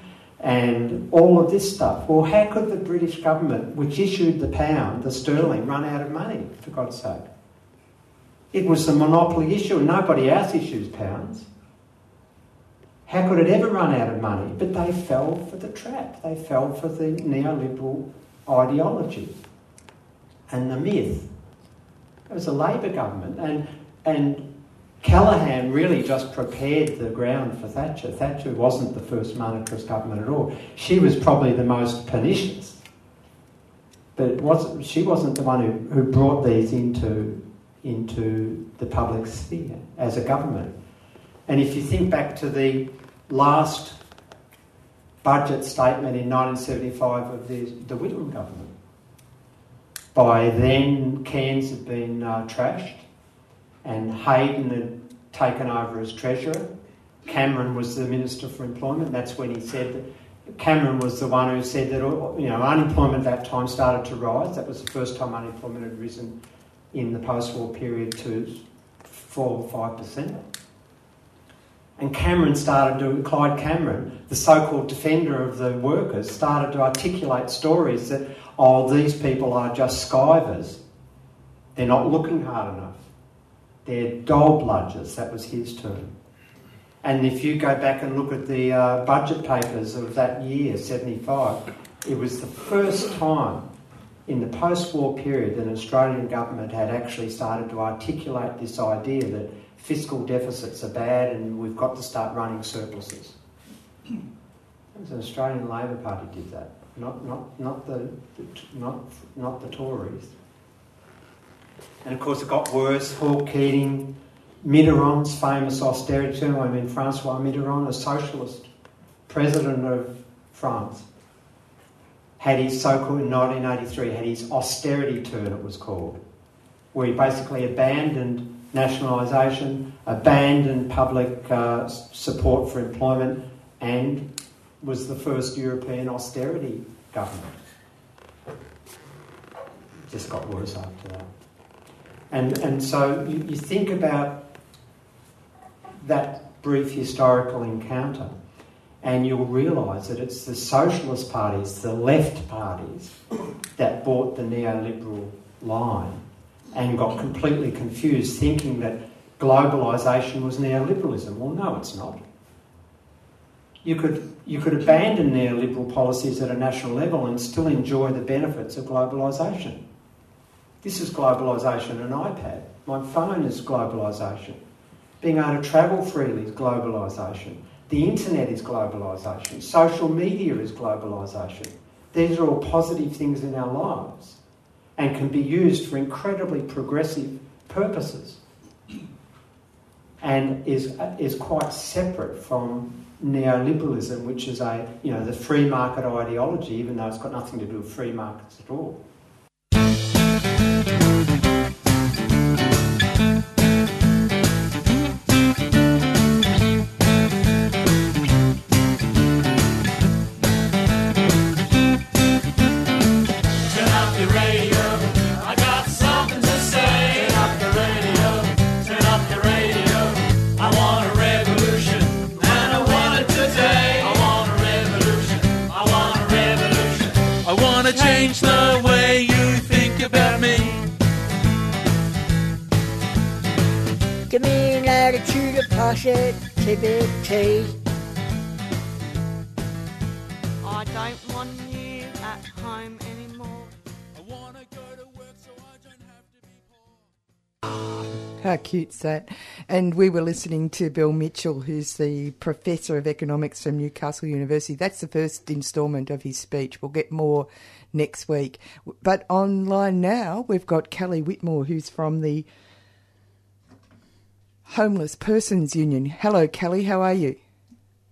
and 0.42 1.08
all 1.14 1.40
of 1.40 1.52
this 1.52 1.76
stuff. 1.76 2.10
Well, 2.10 2.24
how 2.24 2.52
could 2.52 2.70
the 2.70 2.78
British 2.78 3.22
government, 3.22 3.76
which 3.76 4.00
issued 4.00 4.40
the 4.40 4.48
pound, 4.48 5.04
the 5.04 5.12
sterling, 5.12 5.68
run 5.68 5.86
out 5.86 6.02
of 6.02 6.12
money, 6.12 6.50
for 6.62 6.72
God's 6.72 7.00
sake? 7.00 7.22
It 8.52 8.66
was 8.66 8.88
a 8.88 8.94
monopoly 8.94 9.54
issue, 9.56 9.78
and 9.78 9.88
nobody 9.88 10.30
else 10.30 10.54
issues 10.54 10.88
pounds. 10.90 11.46
How 13.06 13.28
could 13.28 13.40
it 13.40 13.50
ever 13.50 13.68
run 13.68 13.94
out 13.94 14.10
of 14.10 14.20
money? 14.20 14.54
But 14.58 14.74
they 14.74 14.92
fell 14.92 15.46
for 15.46 15.58
the 15.58 15.70
trap. 15.70 16.24
They 16.24 16.36
fell 16.36 16.74
for 16.74 16.88
the 16.88 17.12
neoliberal 17.12 18.12
ideology 18.50 19.36
and 20.52 20.72
the 20.72 20.78
myth. 20.78 21.28
It 22.30 22.34
was 22.34 22.48
a 22.48 22.52
Labor 22.52 22.90
government, 22.90 23.40
and 23.40 23.68
and 24.06 24.51
Callaghan 25.02 25.72
really 25.72 26.04
just 26.04 26.32
prepared 26.34 27.00
the 27.00 27.10
ground 27.10 27.60
for 27.60 27.68
Thatcher. 27.68 28.12
Thatcher 28.12 28.52
wasn't 28.52 28.94
the 28.94 29.00
first 29.00 29.36
monetarist 29.36 29.88
government 29.88 30.22
at 30.22 30.30
all. 30.30 30.56
She 30.76 31.00
was 31.00 31.16
probably 31.16 31.54
the 31.54 31.64
most 31.64 32.06
pernicious. 32.06 32.80
But 34.16 34.40
was, 34.42 34.86
she 34.86 35.02
wasn't 35.02 35.36
the 35.36 35.44
one 35.44 35.66
who, 35.66 35.72
who 35.90 36.12
brought 36.12 36.44
these 36.44 36.72
into, 36.74 37.42
into 37.84 38.70
the 38.78 38.86
public 38.86 39.26
sphere 39.26 39.80
as 39.98 40.18
a 40.18 40.22
government. 40.22 40.76
And 41.48 41.60
if 41.60 41.76
you 41.76 41.82
think 41.82 42.12
back 42.12 42.36
to 42.38 42.50
the 42.50 42.88
last 43.30 43.94
budget 45.24 45.64
statement 45.64 46.16
in 46.16 46.30
1975 46.30 47.34
of 47.34 47.48
the, 47.48 47.66
the 47.88 47.96
Whitlam 47.96 48.32
government, 48.32 48.70
by 50.14 50.50
then 50.52 51.24
Cairns 51.24 51.72
had 51.72 51.86
been 51.86 52.22
uh, 52.22 52.46
trashed 52.48 52.94
and 53.86 54.14
Hayden 54.14 54.70
had 54.70 55.00
taken 55.34 55.70
over 55.70 56.00
as 56.00 56.14
treasurer. 56.14 56.68
Cameron 57.28 57.76
was 57.76 57.96
the 57.96 58.06
minister 58.06 58.48
for 58.48 58.64
employment. 58.64 59.12
That's 59.12 59.38
when 59.38 59.54
he 59.54 59.62
said 59.62 59.94
that 59.94 60.58
Cameron 60.58 61.00
was 61.00 61.20
the 61.20 61.28
one 61.28 61.56
who 61.56 61.64
said 61.64 61.90
that 61.92 62.02
oh, 62.02 62.36
you 62.38 62.50
know 62.50 62.62
unemployment 62.62 63.26
at 63.26 63.38
that 63.38 63.50
time 63.50 63.68
started 63.68 64.10
to 64.10 64.16
rise. 64.16 64.56
That 64.56 64.68
was 64.68 64.84
the 64.84 64.92
first 64.92 65.18
time 65.18 65.34
unemployment 65.34 65.84
had 65.84 66.00
risen 66.00 66.42
in 66.94 67.14
the 67.14 67.20
post-war 67.20 67.74
period 67.74 68.18
to 68.20 68.60
four 69.04 69.64
or 69.64 69.70
five 69.70 69.98
percent. 69.98 70.36
And 72.00 72.14
Cameron 72.16 72.56
started 72.56 72.98
to, 73.00 73.22
Clyde 73.22 73.60
Cameron, 73.60 74.26
the 74.28 74.36
so-called 74.36 74.90
defender 74.90 75.44
of 75.44 75.60
the 75.60 75.74
workers, 75.74 76.32
started 76.32 76.72
to 76.74 76.82
articulate 76.82 77.52
stories 77.52 78.10
that, 78.10 78.28
oh, 78.58 78.92
these 78.92 79.14
people 79.14 79.54
are 79.54 79.72
just 79.76 80.10
skivers. 80.10 80.80
They're 81.76 81.86
not 81.86 82.10
looking 82.10 82.44
hard 82.44 82.76
enough. 82.76 82.96
They're 83.92 84.22
dole 84.22 84.62
bludgers, 84.62 85.16
that 85.16 85.34
was 85.34 85.44
his 85.44 85.76
term. 85.76 86.16
And 87.04 87.26
if 87.26 87.44
you 87.44 87.58
go 87.58 87.76
back 87.76 88.04
and 88.04 88.16
look 88.16 88.32
at 88.32 88.48
the 88.48 88.72
uh, 88.72 89.04
budget 89.04 89.46
papers 89.46 89.96
of 89.96 90.16
that 90.16 90.44
year, 90.44 90.78
75, 90.78 91.76
it 92.08 92.18
was 92.18 92.40
the 92.40 92.48
first 92.48 93.12
time 93.16 93.70
in 94.28 94.40
the 94.40 94.58
post 94.60 94.94
war 94.94 95.18
period 95.18 95.58
that 95.58 95.64
an 95.68 95.74
Australian 95.74 96.30
government 96.30 96.72
had 96.72 96.90
actually 96.90 97.30
started 97.30 97.70
to 97.72 97.82
articulate 97.82 98.58
this 98.62 98.80
idea 98.80 99.26
that 99.26 99.50
fiscal 99.76 100.26
deficits 100.26 100.86
are 100.86 100.94
bad 100.94 101.36
and 101.36 101.60
we've 101.60 101.76
got 101.76 101.98
to 101.98 102.02
start 102.02 102.34
running 102.34 102.64
surpluses. 102.64 103.34
It 104.06 104.22
was 105.02 105.12
an 105.12 105.20
Australian 105.20 105.68
Labor 105.68 105.98
Party 105.98 106.34
did 106.34 106.50
that, 106.52 106.70
not, 106.96 107.26
not, 107.26 107.60
not, 107.60 107.86
the 107.86 108.08
not, 108.74 109.04
not 109.36 109.60
the 109.60 109.68
Tories. 109.68 110.28
And 112.06 112.14
of 112.14 112.20
course, 112.20 112.42
it 112.42 112.48
got 112.48 112.74
worse. 112.74 113.14
Hawke 113.18 113.48
Keating 113.50 114.16
Mitterrand's 114.66 115.38
famous 115.40 115.82
austerity 115.82 116.40
term, 116.40 116.60
I 116.60 116.68
mean 116.68 116.88
Francois 116.88 117.40
Mitterrand, 117.40 117.88
a 117.88 117.94
socialist 117.94 118.68
president 119.28 119.86
of 119.86 120.24
France, 120.54 121.02
had 122.38 122.60
his 122.60 122.80
so-called, 122.80 123.22
in 123.22 123.32
1983, 123.32 124.10
had 124.12 124.26
his 124.26 124.52
austerity 124.52 125.22
turn, 125.24 125.48
it 125.48 125.64
was 125.64 125.78
called, 125.78 126.24
where 126.94 127.08
he 127.08 127.14
basically 127.14 127.66
abandoned 127.66 128.48
nationalisation, 128.74 129.94
abandoned 130.06 130.92
public 130.92 131.50
uh, 131.50 131.88
support 131.88 132.72
for 132.72 132.80
employment, 132.80 133.44
and 133.80 134.42
was 134.84 135.08
the 135.08 135.16
first 135.16 135.58
European 135.58 136.08
austerity 136.08 136.84
government. 137.14 137.56
Just 140.10 140.30
got 140.30 140.48
worse 140.50 140.76
after 140.76 141.08
that. 141.10 141.26
And, 142.32 142.58
and 142.60 142.82
so 142.82 143.26
you, 143.28 143.38
you 143.38 143.56
think 143.56 143.90
about 143.90 144.56
that 146.08 146.62
brief 146.62 146.92
historical 146.92 147.64
encounter, 147.64 148.30
and 149.04 149.26
you'll 149.26 149.46
realise 149.46 150.08
that 150.08 150.20
it's 150.20 150.46
the 150.46 150.56
socialist 150.56 151.32
parties, 151.32 151.82
the 151.82 151.94
left 151.94 152.48
parties, 152.48 153.14
that 153.78 154.06
bought 154.06 154.36
the 154.36 154.44
neoliberal 154.44 155.30
line 155.62 156.20
and 156.76 156.98
got 156.98 157.20
completely 157.20 157.72
confused, 157.72 158.40
thinking 158.40 158.80
that 158.80 159.00
globalisation 159.40 160.44
was 160.44 160.58
neoliberalism. 160.58 161.36
Well, 161.36 161.50
no, 161.50 161.76
it's 161.76 161.96
not. 161.96 162.20
You 163.84 163.96
could, 163.96 164.32
you 164.46 164.62
could 164.62 164.74
abandon 164.74 165.32
neoliberal 165.32 165.92
policies 165.92 166.42
at 166.42 166.52
a 166.52 166.54
national 166.54 166.94
level 166.94 167.26
and 167.26 167.42
still 167.42 167.68
enjoy 167.68 168.12
the 168.12 168.22
benefits 168.22 168.78
of 168.78 168.86
globalisation. 168.86 169.84
This 170.82 171.00
is 171.00 171.12
globalisation 171.12 172.02
an 172.02 172.10
iPad. 172.10 172.64
My 172.88 173.06
phone 173.14 173.44
is 173.44 173.62
globalisation. 173.62 174.56
Being 175.22 175.38
able 175.38 175.62
to 175.62 175.70
travel 175.70 176.04
freely 176.04 176.44
is 176.44 176.52
globalisation. 176.52 177.58
The 177.90 178.04
internet 178.04 178.50
is 178.50 178.64
globalisation. 178.64 179.62
Social 179.62 180.10
media 180.10 180.56
is 180.56 180.72
globalisation. 180.72 181.72
These 182.14 182.40
are 182.40 182.48
all 182.48 182.60
positive 182.60 183.16
things 183.16 183.44
in 183.44 183.54
our 183.54 183.72
lives 183.72 184.38
and 184.98 185.16
can 185.16 185.30
be 185.30 185.42
used 185.42 185.88
for 185.90 185.98
incredibly 185.98 186.62
progressive 186.62 187.40
purposes 187.68 188.38
and 190.22 190.68
is, 190.68 190.98
is 191.20 191.36
quite 191.36 191.72
separate 191.72 192.44
from 192.44 192.94
neoliberalism, 193.24 194.24
which 194.24 194.48
is 194.48 194.62
a, 194.62 194.92
you 195.04 195.12
know, 195.12 195.24
the 195.24 195.34
free 195.34 195.68
market 195.70 196.06
ideology, 196.06 196.74
even 196.76 196.96
though 196.96 197.08
it's 197.08 197.18
got 197.18 197.32
nothing 197.32 197.60
to 197.60 197.66
do 197.66 197.78
with 197.78 197.92
free 197.92 198.12
markets 198.12 198.60
at 198.60 198.70
all. 198.72 199.04
Positivity. 235.92 237.66
I 240.66 240.86
don't 240.86 241.34
want 241.34 241.50
you 241.70 242.06
at 242.22 242.46
home 242.62 242.98
anymore. 243.12 243.68
I 244.18 244.22
want 244.22 244.58
to 244.58 244.66
go 244.74 244.82
to 244.96 245.06
work 245.18 245.36
so 245.36 245.52
I 245.58 245.76
don't 245.84 246.02
have 246.08 246.26
to 246.32 246.40
be 246.48 246.56
poor. 247.62 248.42
How 248.44 248.56
cute's 248.56 249.00
that? 249.00 249.28
And 249.68 249.96
we 249.96 250.10
were 250.10 250.22
listening 250.22 250.70
to 250.72 250.90
Bill 250.90 251.12
Mitchell, 251.12 251.60
who's 251.62 251.98
the 251.98 252.32
Professor 252.32 252.98
of 252.98 253.06
Economics 253.06 253.64
from 253.64 253.78
Newcastle 253.78 254.30
University. 254.30 254.76
That's 254.76 255.02
the 255.02 255.08
first 255.08 255.50
instalment 255.52 256.10
of 256.10 256.22
his 256.22 256.38
speech. 256.38 256.82
We'll 256.82 256.90
get 256.90 257.12
more 257.12 257.48
next 257.92 258.30
week. 258.30 258.60
But 259.04 259.26
online 259.30 260.00
now, 260.00 260.46
we've 260.48 260.66
got 260.66 260.90
Kelly 260.90 261.22
Whitmore, 261.22 261.66
who's 261.66 261.90
from 261.90 262.22
the 262.22 262.46
Homeless 264.76 265.16
Persons 265.16 265.76
Union. 265.76 266.06
Hello, 266.06 266.48
Kelly, 266.48 266.84
how 266.84 267.02
are 267.02 267.14
you? 267.14 267.36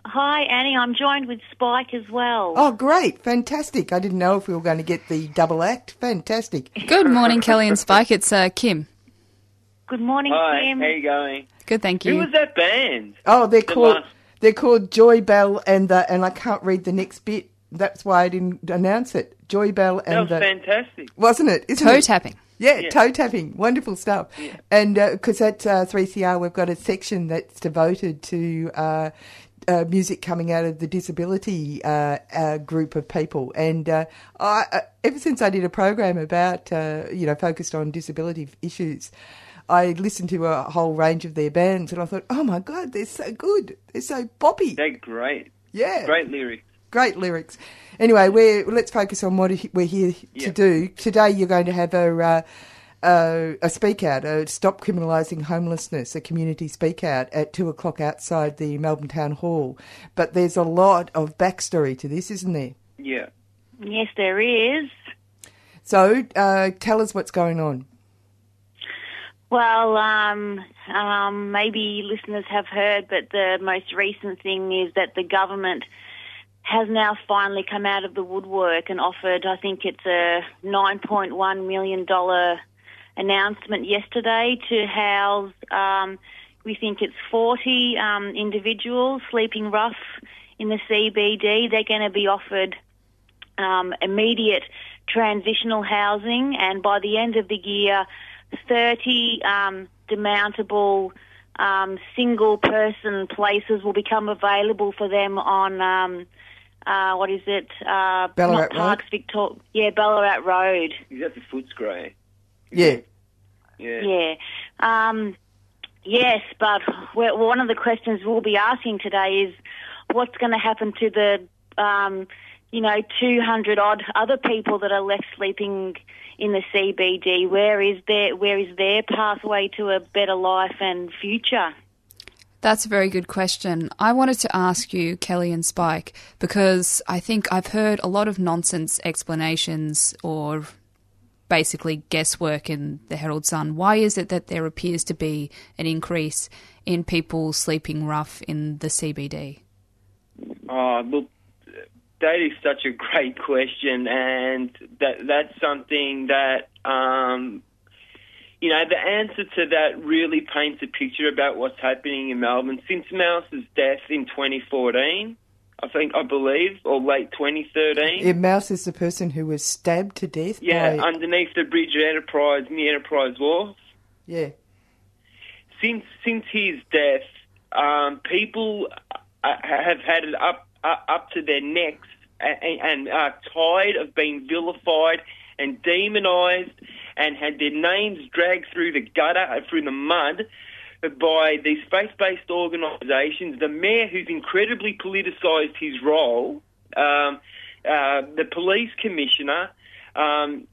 Hi, 0.06 0.42
Annie. 0.42 0.76
I'm 0.76 0.96
joined 0.96 1.28
with 1.28 1.40
Spike 1.52 1.94
as 1.94 2.10
well. 2.10 2.54
Oh, 2.58 2.72
great. 2.72 3.22
Fantastic. 3.24 3.94
I 3.94 4.00
didn't 4.00 4.18
know 4.18 4.38
if 4.38 4.48
we 4.48 4.54
were 4.56 4.62
going 4.62 4.78
to 4.78 4.84
get 4.84 5.08
the 5.08 5.28
double 5.30 5.62
act. 5.64 5.92
Fantastic. 6.02 6.72
Good 6.88 7.10
morning, 7.10 7.42
Kelly 7.42 7.68
and 7.68 7.78
Spike. 7.78 8.10
It's 8.12 8.32
uh, 8.32 8.50
Kim. 8.56 8.88
Good 9.88 10.02
morning, 10.02 10.34
Hi, 10.36 10.62
Kim. 10.62 10.80
how 10.80 10.86
are 10.86 10.90
you 10.92 11.04
going? 11.04 11.48
Good, 11.66 11.82
thank 11.82 12.06
you. 12.06 12.14
Who 12.14 12.20
was 12.20 12.32
that 12.34 12.56
band? 12.56 13.16
Oh, 13.26 13.48
they're 13.48 13.62
The 13.62 13.68
called 13.74 13.96
last- 13.96 14.08
they're 14.42 14.54
called 14.54 14.90
Joy 14.92 15.20
Bell 15.22 15.62
and 15.68 15.90
the 15.90 16.10
and 16.12 16.24
I 16.24 16.30
can't 16.30 16.64
read 16.64 16.86
the 16.86 16.94
next 16.94 17.20
bit. 17.26 17.50
That's 17.72 18.06
why 18.06 18.24
I 18.24 18.30
didn't 18.30 18.70
announce 18.70 19.14
it. 19.14 19.36
Joy 19.50 19.72
Bell 19.74 20.00
and 20.00 20.16
That 20.16 20.20
was 20.22 20.30
the 20.30 20.40
fantastic. 20.40 21.10
wasn't 21.18 21.50
it? 21.50 21.66
Isn't 21.68 21.86
Toe 21.88 21.96
it? 21.96 22.04
tapping. 22.06 22.36
Yeah, 22.60 22.80
Yeah. 22.80 22.90
toe 22.90 23.10
tapping, 23.12 23.58
wonderful 23.58 23.96
stuff. 23.96 24.28
And 24.70 24.96
because 24.96 25.42
at 25.42 25.66
uh, 25.66 25.86
3CR 25.86 26.40
we've 26.40 26.54
got 26.54 26.70
a 26.70 26.76
section 26.76 27.28
that's 27.28 27.60
devoted 27.60 28.22
to 28.24 28.70
uh, 28.76 29.10
uh, 29.68 29.86
music 29.88 30.22
coming 30.22 30.52
out 30.52 30.66
of 30.66 30.80
the 30.80 30.88
disability 30.88 31.82
uh, 31.84 32.18
uh, 32.34 32.58
group 32.58 32.96
of 32.96 33.08
people. 33.08 33.52
And 33.56 33.88
uh, 33.88 34.06
I, 34.40 34.64
uh, 34.72 34.80
ever 35.04 35.20
since 35.20 35.42
I 35.42 35.50
did 35.50 35.64
a 35.64 35.70
program 35.70 36.18
about, 36.18 36.72
uh, 36.72 37.04
you 37.14 37.26
know, 37.26 37.36
focused 37.36 37.74
on 37.74 37.92
disability 37.92 38.50
issues, 38.62 39.12
I 39.70 39.92
listened 39.92 40.30
to 40.30 40.46
a 40.48 40.64
whole 40.64 40.96
range 40.96 41.26
of 41.26 41.36
their 41.36 41.52
bands, 41.52 41.94
and 41.94 42.02
I 42.02 42.06
thought, 42.06 42.26
oh 42.32 42.44
my 42.44 42.60
god, 42.60 42.92
they're 42.92 43.06
so 43.06 43.32
good, 43.32 43.78
they're 43.94 44.02
so 44.02 44.28
poppy. 44.40 44.74
They're 44.74 44.98
great. 44.98 45.52
Yeah. 45.72 46.06
Great 46.08 46.30
lyrics. 46.30 46.64
Great 46.90 47.18
lyrics. 47.18 47.58
Anyway, 48.00 48.30
we're, 48.30 48.66
let's 48.66 48.92
focus 48.92 49.24
on 49.24 49.36
what 49.36 49.52
we're 49.74 49.86
here 49.86 50.14
Yeah. 50.34 50.48
to 50.48 50.52
do. 50.52 50.88
Today, 50.88 51.30
you're 51.30 51.48
going 51.48 51.66
to 51.66 51.74
have 51.74 51.94
a 51.94 52.18
uh, 52.22 52.42
uh, 53.02 53.54
a 53.62 53.70
speak 53.70 54.04
out, 54.04 54.26
a 54.26 54.46
stop 54.48 54.82
criminalising 54.82 55.44
homelessness, 55.44 56.16
a 56.16 56.22
community 56.22 56.68
speak 56.68 57.04
out 57.04 57.32
at 57.34 57.54
two 57.54 57.70
o'clock 57.70 58.02
outside 58.02 58.58
the 58.58 58.78
Melbourne 58.78 59.08
Town 59.08 59.32
Hall. 59.32 59.78
But 60.16 60.34
there's 60.34 60.58
a 60.58 60.64
lot 60.64 61.12
of 61.16 61.38
backstory 61.38 61.98
to 62.00 62.08
this, 62.08 62.30
isn't 62.32 62.54
there? 62.54 62.74
Yeah. 62.98 63.28
Yes, 63.82 64.08
there 64.18 64.40
is. 64.42 64.90
So, 65.84 66.26
uh, 66.36 66.72
tell 66.80 67.02
us 67.02 67.14
what's 67.14 67.32
going 67.32 67.60
on. 67.60 67.86
Well, 69.50 69.98
um, 69.98 70.60
um, 70.94 71.52
maybe 71.52 72.04
listeners 72.06 72.46
have 72.50 72.68
heard, 72.68 73.08
but 73.10 73.30
the 73.32 73.58
most 73.62 73.94
recent 73.94 74.42
thing 74.44 74.72
is 74.72 74.94
that 74.96 75.16
the 75.16 75.24
government 75.24 75.84
has 76.70 76.88
now 76.88 77.18
finally 77.28 77.66
come 77.68 77.86
out 77.86 78.04
of 78.04 78.14
the 78.14 78.24
woodwork 78.24 78.90
and 78.90 79.00
offered, 79.00 79.46
I 79.46 79.58
think 79.58 79.86
it's 79.86 80.06
a 80.06 80.42
$9.1 80.64 81.68
million 81.68 82.06
announcement 83.18 83.88
yesterday 83.88 84.60
to 84.70 84.86
house, 84.86 85.54
um, 85.72 86.20
we 86.64 86.76
think 86.76 87.02
it's 87.02 87.16
40 87.32 87.98
um, 87.98 88.28
individuals 88.36 89.22
sleeping 89.32 89.72
rough 89.72 89.96
in 90.60 90.70
the 90.70 90.78
CBD. 90.90 91.72
They're 91.72 91.84
going 91.84 92.02
to 92.02 92.12
be 92.12 92.28
offered 92.28 92.76
um, 93.58 93.94
immediate 94.02 94.64
transitional 95.08 95.82
housing, 95.82 96.56
and 96.60 96.84
by 96.84 97.00
the 97.00 97.18
end 97.18 97.36
of 97.36 97.48
the 97.48 97.56
year, 97.56 98.06
30 98.68 99.42
um, 99.44 99.88
demountable 100.08 101.12
um, 101.58 101.98
single 102.16 102.58
person 102.58 103.26
places 103.28 103.84
will 103.84 103.94
become 103.94 104.30
available 104.30 104.92
for 104.92 105.10
them 105.10 105.40
on. 105.40 106.28
Uh, 106.86 107.16
what 107.16 107.30
is 107.30 107.42
it? 107.46 107.68
Uh, 107.82 108.30
Ballarat 108.36 108.60
not 108.60 108.72
Parks, 108.72 109.06
Victor- 109.12 109.56
yeah, 109.74 109.90
Ballarat 109.92 110.38
Road. 110.38 110.94
Is 111.10 111.22
that 111.22 111.36
the 111.36 111.42
Footscray? 111.42 112.14
Yeah. 112.72 112.98
Yeah. 113.78 114.02
Yeah. 114.02 114.36
Um, 114.80 115.36
yes, 116.04 116.42
but 116.60 116.82
one 117.14 117.60
of 117.60 117.68
the 117.68 117.76
questions 117.76 118.22
we'll 118.26 118.42
be 118.42 118.58
asking 118.58 119.00
today 119.00 119.48
is 119.48 119.56
what's 120.12 120.36
going 120.38 120.52
to 120.52 120.58
happen 120.58 120.94
to 121.00 121.10
the, 121.10 121.82
um, 121.82 122.28
you 122.72 122.82
know, 122.82 123.02
200 123.20 123.80
odd 123.80 124.04
other 124.16 124.38
people 124.38 124.80
that 124.80 124.92
are 124.92 125.02
left 125.02 125.26
sleeping 125.36 125.96
in 126.40 126.54
the 126.54 126.64
CBD? 126.74 127.48
Where 127.48 127.82
is 127.82 128.02
their 128.08 128.36
Where 128.36 128.58
is 128.58 128.76
their 128.78 129.04
pathway 129.04 129.68
to 129.78 129.90
a 129.90 130.00
better 130.00 130.36
life 130.36 130.78
and 130.80 131.12
future? 131.22 131.74
That's 132.62 132.86
a 132.86 132.90
very 132.90 133.10
good 133.10 133.28
question. 133.28 133.90
I 134.00 134.12
wanted 134.12 134.40
to 134.40 134.56
ask 134.56 134.94
you, 134.94 135.16
Kelly 135.16 135.52
and 135.52 135.66
Spike, 135.66 136.14
because 136.40 137.02
I 137.08 137.20
think 137.20 137.48
I've 137.52 137.68
heard 137.68 138.02
a 138.04 138.10
lot 138.10 138.28
of 138.28 138.38
nonsense 138.38 139.00
explanations 139.06 140.14
or 140.24 140.68
basically 141.48 142.04
guesswork 142.10 142.70
in 142.70 143.00
the 143.08 143.16
Herald 143.16 143.46
Sun. 143.46 143.76
Why 143.76 143.96
is 143.96 144.18
it 144.18 144.30
that 144.30 144.48
there 144.48 144.66
appears 144.66 145.04
to 145.06 145.14
be 145.14 145.50
an 145.78 145.88
increase 145.88 146.50
in 146.86 147.04
people 147.04 147.54
sleeping 147.54 148.06
rough 148.06 148.42
in 148.44 148.78
the 148.80 148.88
CBD? 148.88 149.62
Oh, 150.68 151.02
look, 151.06 151.30
that 152.22 152.36
is 152.40 152.52
such 152.62 152.86
a 152.86 152.92
great 152.92 153.38
question, 153.46 154.08
and 154.08 154.78
that 155.00 155.26
that's 155.26 155.60
something 155.60 156.28
that 156.28 156.70
um, 156.90 157.64
you 158.62 158.70
know 158.70 158.84
the 158.88 158.98
answer 158.98 159.44
to 159.44 159.70
that 159.70 160.04
really 160.04 160.42
paints 160.42 160.82
a 160.84 160.88
picture 160.88 161.28
about 161.28 161.58
what's 161.58 161.80
happening 161.80 162.30
in 162.30 162.40
Melbourne 162.40 162.82
since 162.88 163.06
Mouse's 163.12 163.64
death 163.76 164.00
in 164.10 164.26
2014. 164.26 165.38
I 165.82 165.88
think 165.88 166.14
I 166.14 166.24
believe, 166.24 166.78
or 166.84 167.00
late 167.00 167.32
2013. 167.32 168.26
Yeah, 168.28 168.34
Mouse 168.34 168.70
is 168.70 168.84
the 168.84 168.92
person 168.92 169.30
who 169.30 169.46
was 169.46 169.64
stabbed 169.64 170.18
to 170.18 170.28
death. 170.28 170.62
Yeah, 170.62 170.98
by, 170.98 171.04
underneath 171.04 171.54
the 171.56 171.64
bridge 171.64 171.96
at 171.96 172.02
Enterprise, 172.02 172.66
near 172.70 172.96
Enterprise 172.96 173.36
Wharf. 173.40 173.78
yeah. 174.26 174.50
Since 175.82 176.04
since 176.26 176.44
his 176.52 176.82
death, 176.92 177.22
um, 177.72 178.20
people 178.30 178.90
uh, 179.42 179.56
have 179.64 180.00
had 180.02 180.26
it 180.26 180.36
up 180.36 180.68
uh, 180.84 180.96
up 181.08 181.32
to 181.32 181.42
their 181.42 181.62
necks 181.62 182.08
and, 182.42 182.82
and 182.82 183.08
are 183.08 183.36
tired 183.54 183.96
of 183.96 184.14
being 184.14 184.48
vilified 184.50 185.22
and 185.58 185.82
demonised 185.82 186.72
and 187.20 187.36
had 187.36 187.60
their 187.60 187.70
names 187.70 188.20
dragged 188.34 188.68
through 188.74 188.94
the 188.94 189.02
gutter, 189.02 189.40
uh, 189.40 189.60
through 189.70 189.84
the 189.84 189.92
mud 189.92 190.48
by 191.02 191.58
these 191.64 191.80
faith-based 191.92 192.50
organisations. 192.50 193.60
The 193.60 193.68
mayor, 193.68 194.08
who's 194.08 194.28
incredibly 194.30 194.98
politicised 194.98 195.76
his 195.80 196.02
role, 196.04 196.64
um, 196.98 197.40
uh, 197.86 198.22
the 198.36 198.48
police 198.52 198.90
commissioner, 199.02 199.70
um, 200.16 200.68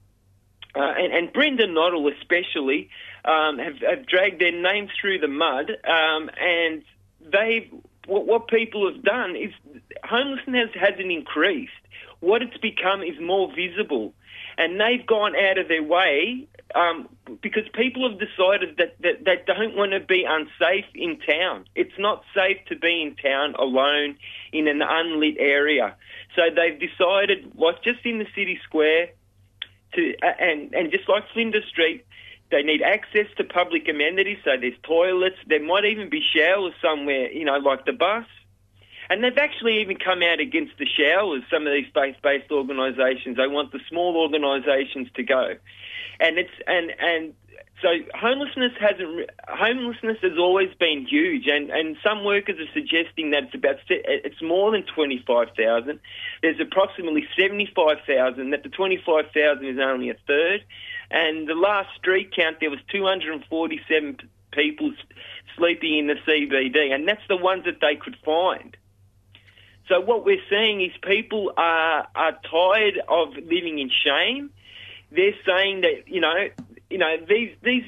uh, 0.75 0.79
and, 0.79 1.13
and 1.13 1.33
Brendan 1.33 1.73
Nottle 1.73 2.07
especially, 2.07 2.89
um, 3.25 3.59
have, 3.59 3.77
have 3.77 4.07
dragged 4.07 4.39
their 4.39 4.51
names 4.51 4.89
through 4.99 5.19
the 5.19 5.27
mud, 5.27 5.69
um, 5.85 6.29
and 6.39 6.83
they've 7.21 7.69
what, 8.07 8.25
what 8.25 8.47
people 8.47 8.89
have 8.91 9.03
done 9.03 9.35
is 9.35 9.51
homelessness 10.03 10.69
hasn't 10.73 11.11
increased. 11.11 11.71
What 12.21 12.41
it's 12.41 12.57
become 12.57 13.03
is 13.03 13.19
more 13.21 13.51
visible, 13.53 14.13
and 14.57 14.79
they've 14.79 15.05
gone 15.05 15.35
out 15.35 15.57
of 15.57 15.67
their 15.67 15.83
way 15.83 16.47
um, 16.75 17.07
because 17.41 17.63
people 17.73 18.09
have 18.09 18.19
decided 18.19 18.77
that, 18.77 18.95
that 19.01 19.25
they 19.25 19.41
don't 19.45 19.75
want 19.75 19.91
to 19.91 19.99
be 19.99 20.25
unsafe 20.27 20.85
in 20.95 21.19
town. 21.19 21.65
It's 21.75 21.97
not 21.97 22.23
safe 22.35 22.57
to 22.67 22.75
be 22.75 23.01
in 23.03 23.15
town 23.15 23.55
alone 23.55 24.17
in 24.51 24.67
an 24.67 24.81
unlit 24.81 25.37
area. 25.39 25.95
So 26.35 26.43
they've 26.53 26.79
decided, 26.79 27.53
like 27.55 27.83
just 27.83 28.05
in 28.05 28.19
the 28.19 28.27
city 28.35 28.59
square, 28.63 29.09
to 29.93 30.15
and 30.21 30.73
and 30.73 30.91
just 30.91 31.07
like 31.07 31.23
Flinders 31.33 31.65
Street, 31.69 32.05
they 32.51 32.63
need 32.63 32.81
access 32.81 33.27
to 33.37 33.43
public 33.43 33.87
amenities. 33.87 34.39
So 34.43 34.51
there's 34.59 34.77
toilets. 34.83 35.37
There 35.47 35.63
might 35.63 35.85
even 35.85 36.09
be 36.09 36.21
showers 36.21 36.73
somewhere, 36.81 37.31
you 37.31 37.45
know, 37.45 37.57
like 37.57 37.85
the 37.85 37.93
bus. 37.93 38.25
And 39.09 39.23
they've 39.23 39.37
actually 39.37 39.81
even 39.81 39.97
come 39.97 40.21
out 40.21 40.39
against 40.39 40.77
the 40.77 40.85
showers. 40.85 41.43
Some 41.51 41.65
of 41.65 41.73
these 41.73 41.87
faith-based 41.93 42.51
organisations, 42.51 43.37
they 43.37 43.47
want 43.47 43.71
the 43.71 43.79
small 43.89 44.17
organisations 44.17 45.07
to 45.15 45.23
go, 45.23 45.55
and 46.19 46.37
it's 46.37 46.51
and 46.67 46.91
and 46.99 47.33
so 47.81 47.89
homelessness 48.15 48.71
hasn't 48.79 49.29
homelessness 49.47 50.17
has 50.23 50.37
always 50.37 50.73
been 50.79 51.05
huge, 51.05 51.47
and 51.47 51.69
and 51.69 51.95
some 52.03 52.23
workers 52.23 52.59
are 52.59 52.73
suggesting 52.73 53.31
that 53.31 53.43
it's 53.45 53.55
about 53.55 53.75
it's 53.87 54.41
more 54.41 54.71
than 54.71 54.83
twenty 54.83 55.23
five 55.27 55.49
thousand. 55.55 55.99
There's 56.41 56.59
approximately 56.59 57.25
seventy 57.37 57.71
five 57.75 57.97
thousand. 58.07 58.49
That 58.49 58.63
the 58.63 58.69
twenty 58.69 58.97
five 59.05 59.25
thousand 59.31 59.65
is 59.67 59.79
only 59.79 60.09
a 60.09 60.15
third, 60.25 60.65
and 61.11 61.47
the 61.47 61.53
last 61.53 61.89
street 61.95 62.33
count 62.35 62.57
there 62.59 62.71
was 62.71 62.79
two 62.91 63.05
hundred 63.05 63.33
and 63.33 63.45
forty 63.45 63.79
seven 63.87 64.17
people 64.51 64.91
sleeping 65.55 65.99
in 65.99 66.07
the 66.07 66.15
CBD, 66.27 66.93
and 66.93 67.07
that's 67.07 67.27
the 67.29 67.37
ones 67.37 67.65
that 67.65 67.79
they 67.79 67.95
could 67.95 68.17
find. 68.25 68.75
So 69.87 70.01
what 70.01 70.25
we're 70.25 70.41
seeing 70.49 70.81
is 70.81 70.91
people 71.01 71.53
are 71.55 72.07
are 72.13 72.33
tired 72.51 72.99
of 73.07 73.35
living 73.35 73.79
in 73.79 73.89
shame. 73.89 74.49
They're 75.11 75.37
saying 75.45 75.81
that 75.81 76.07
you 76.07 76.19
know, 76.19 76.49
you 76.89 76.97
know 76.97 77.15
these 77.27 77.55
these 77.63 77.83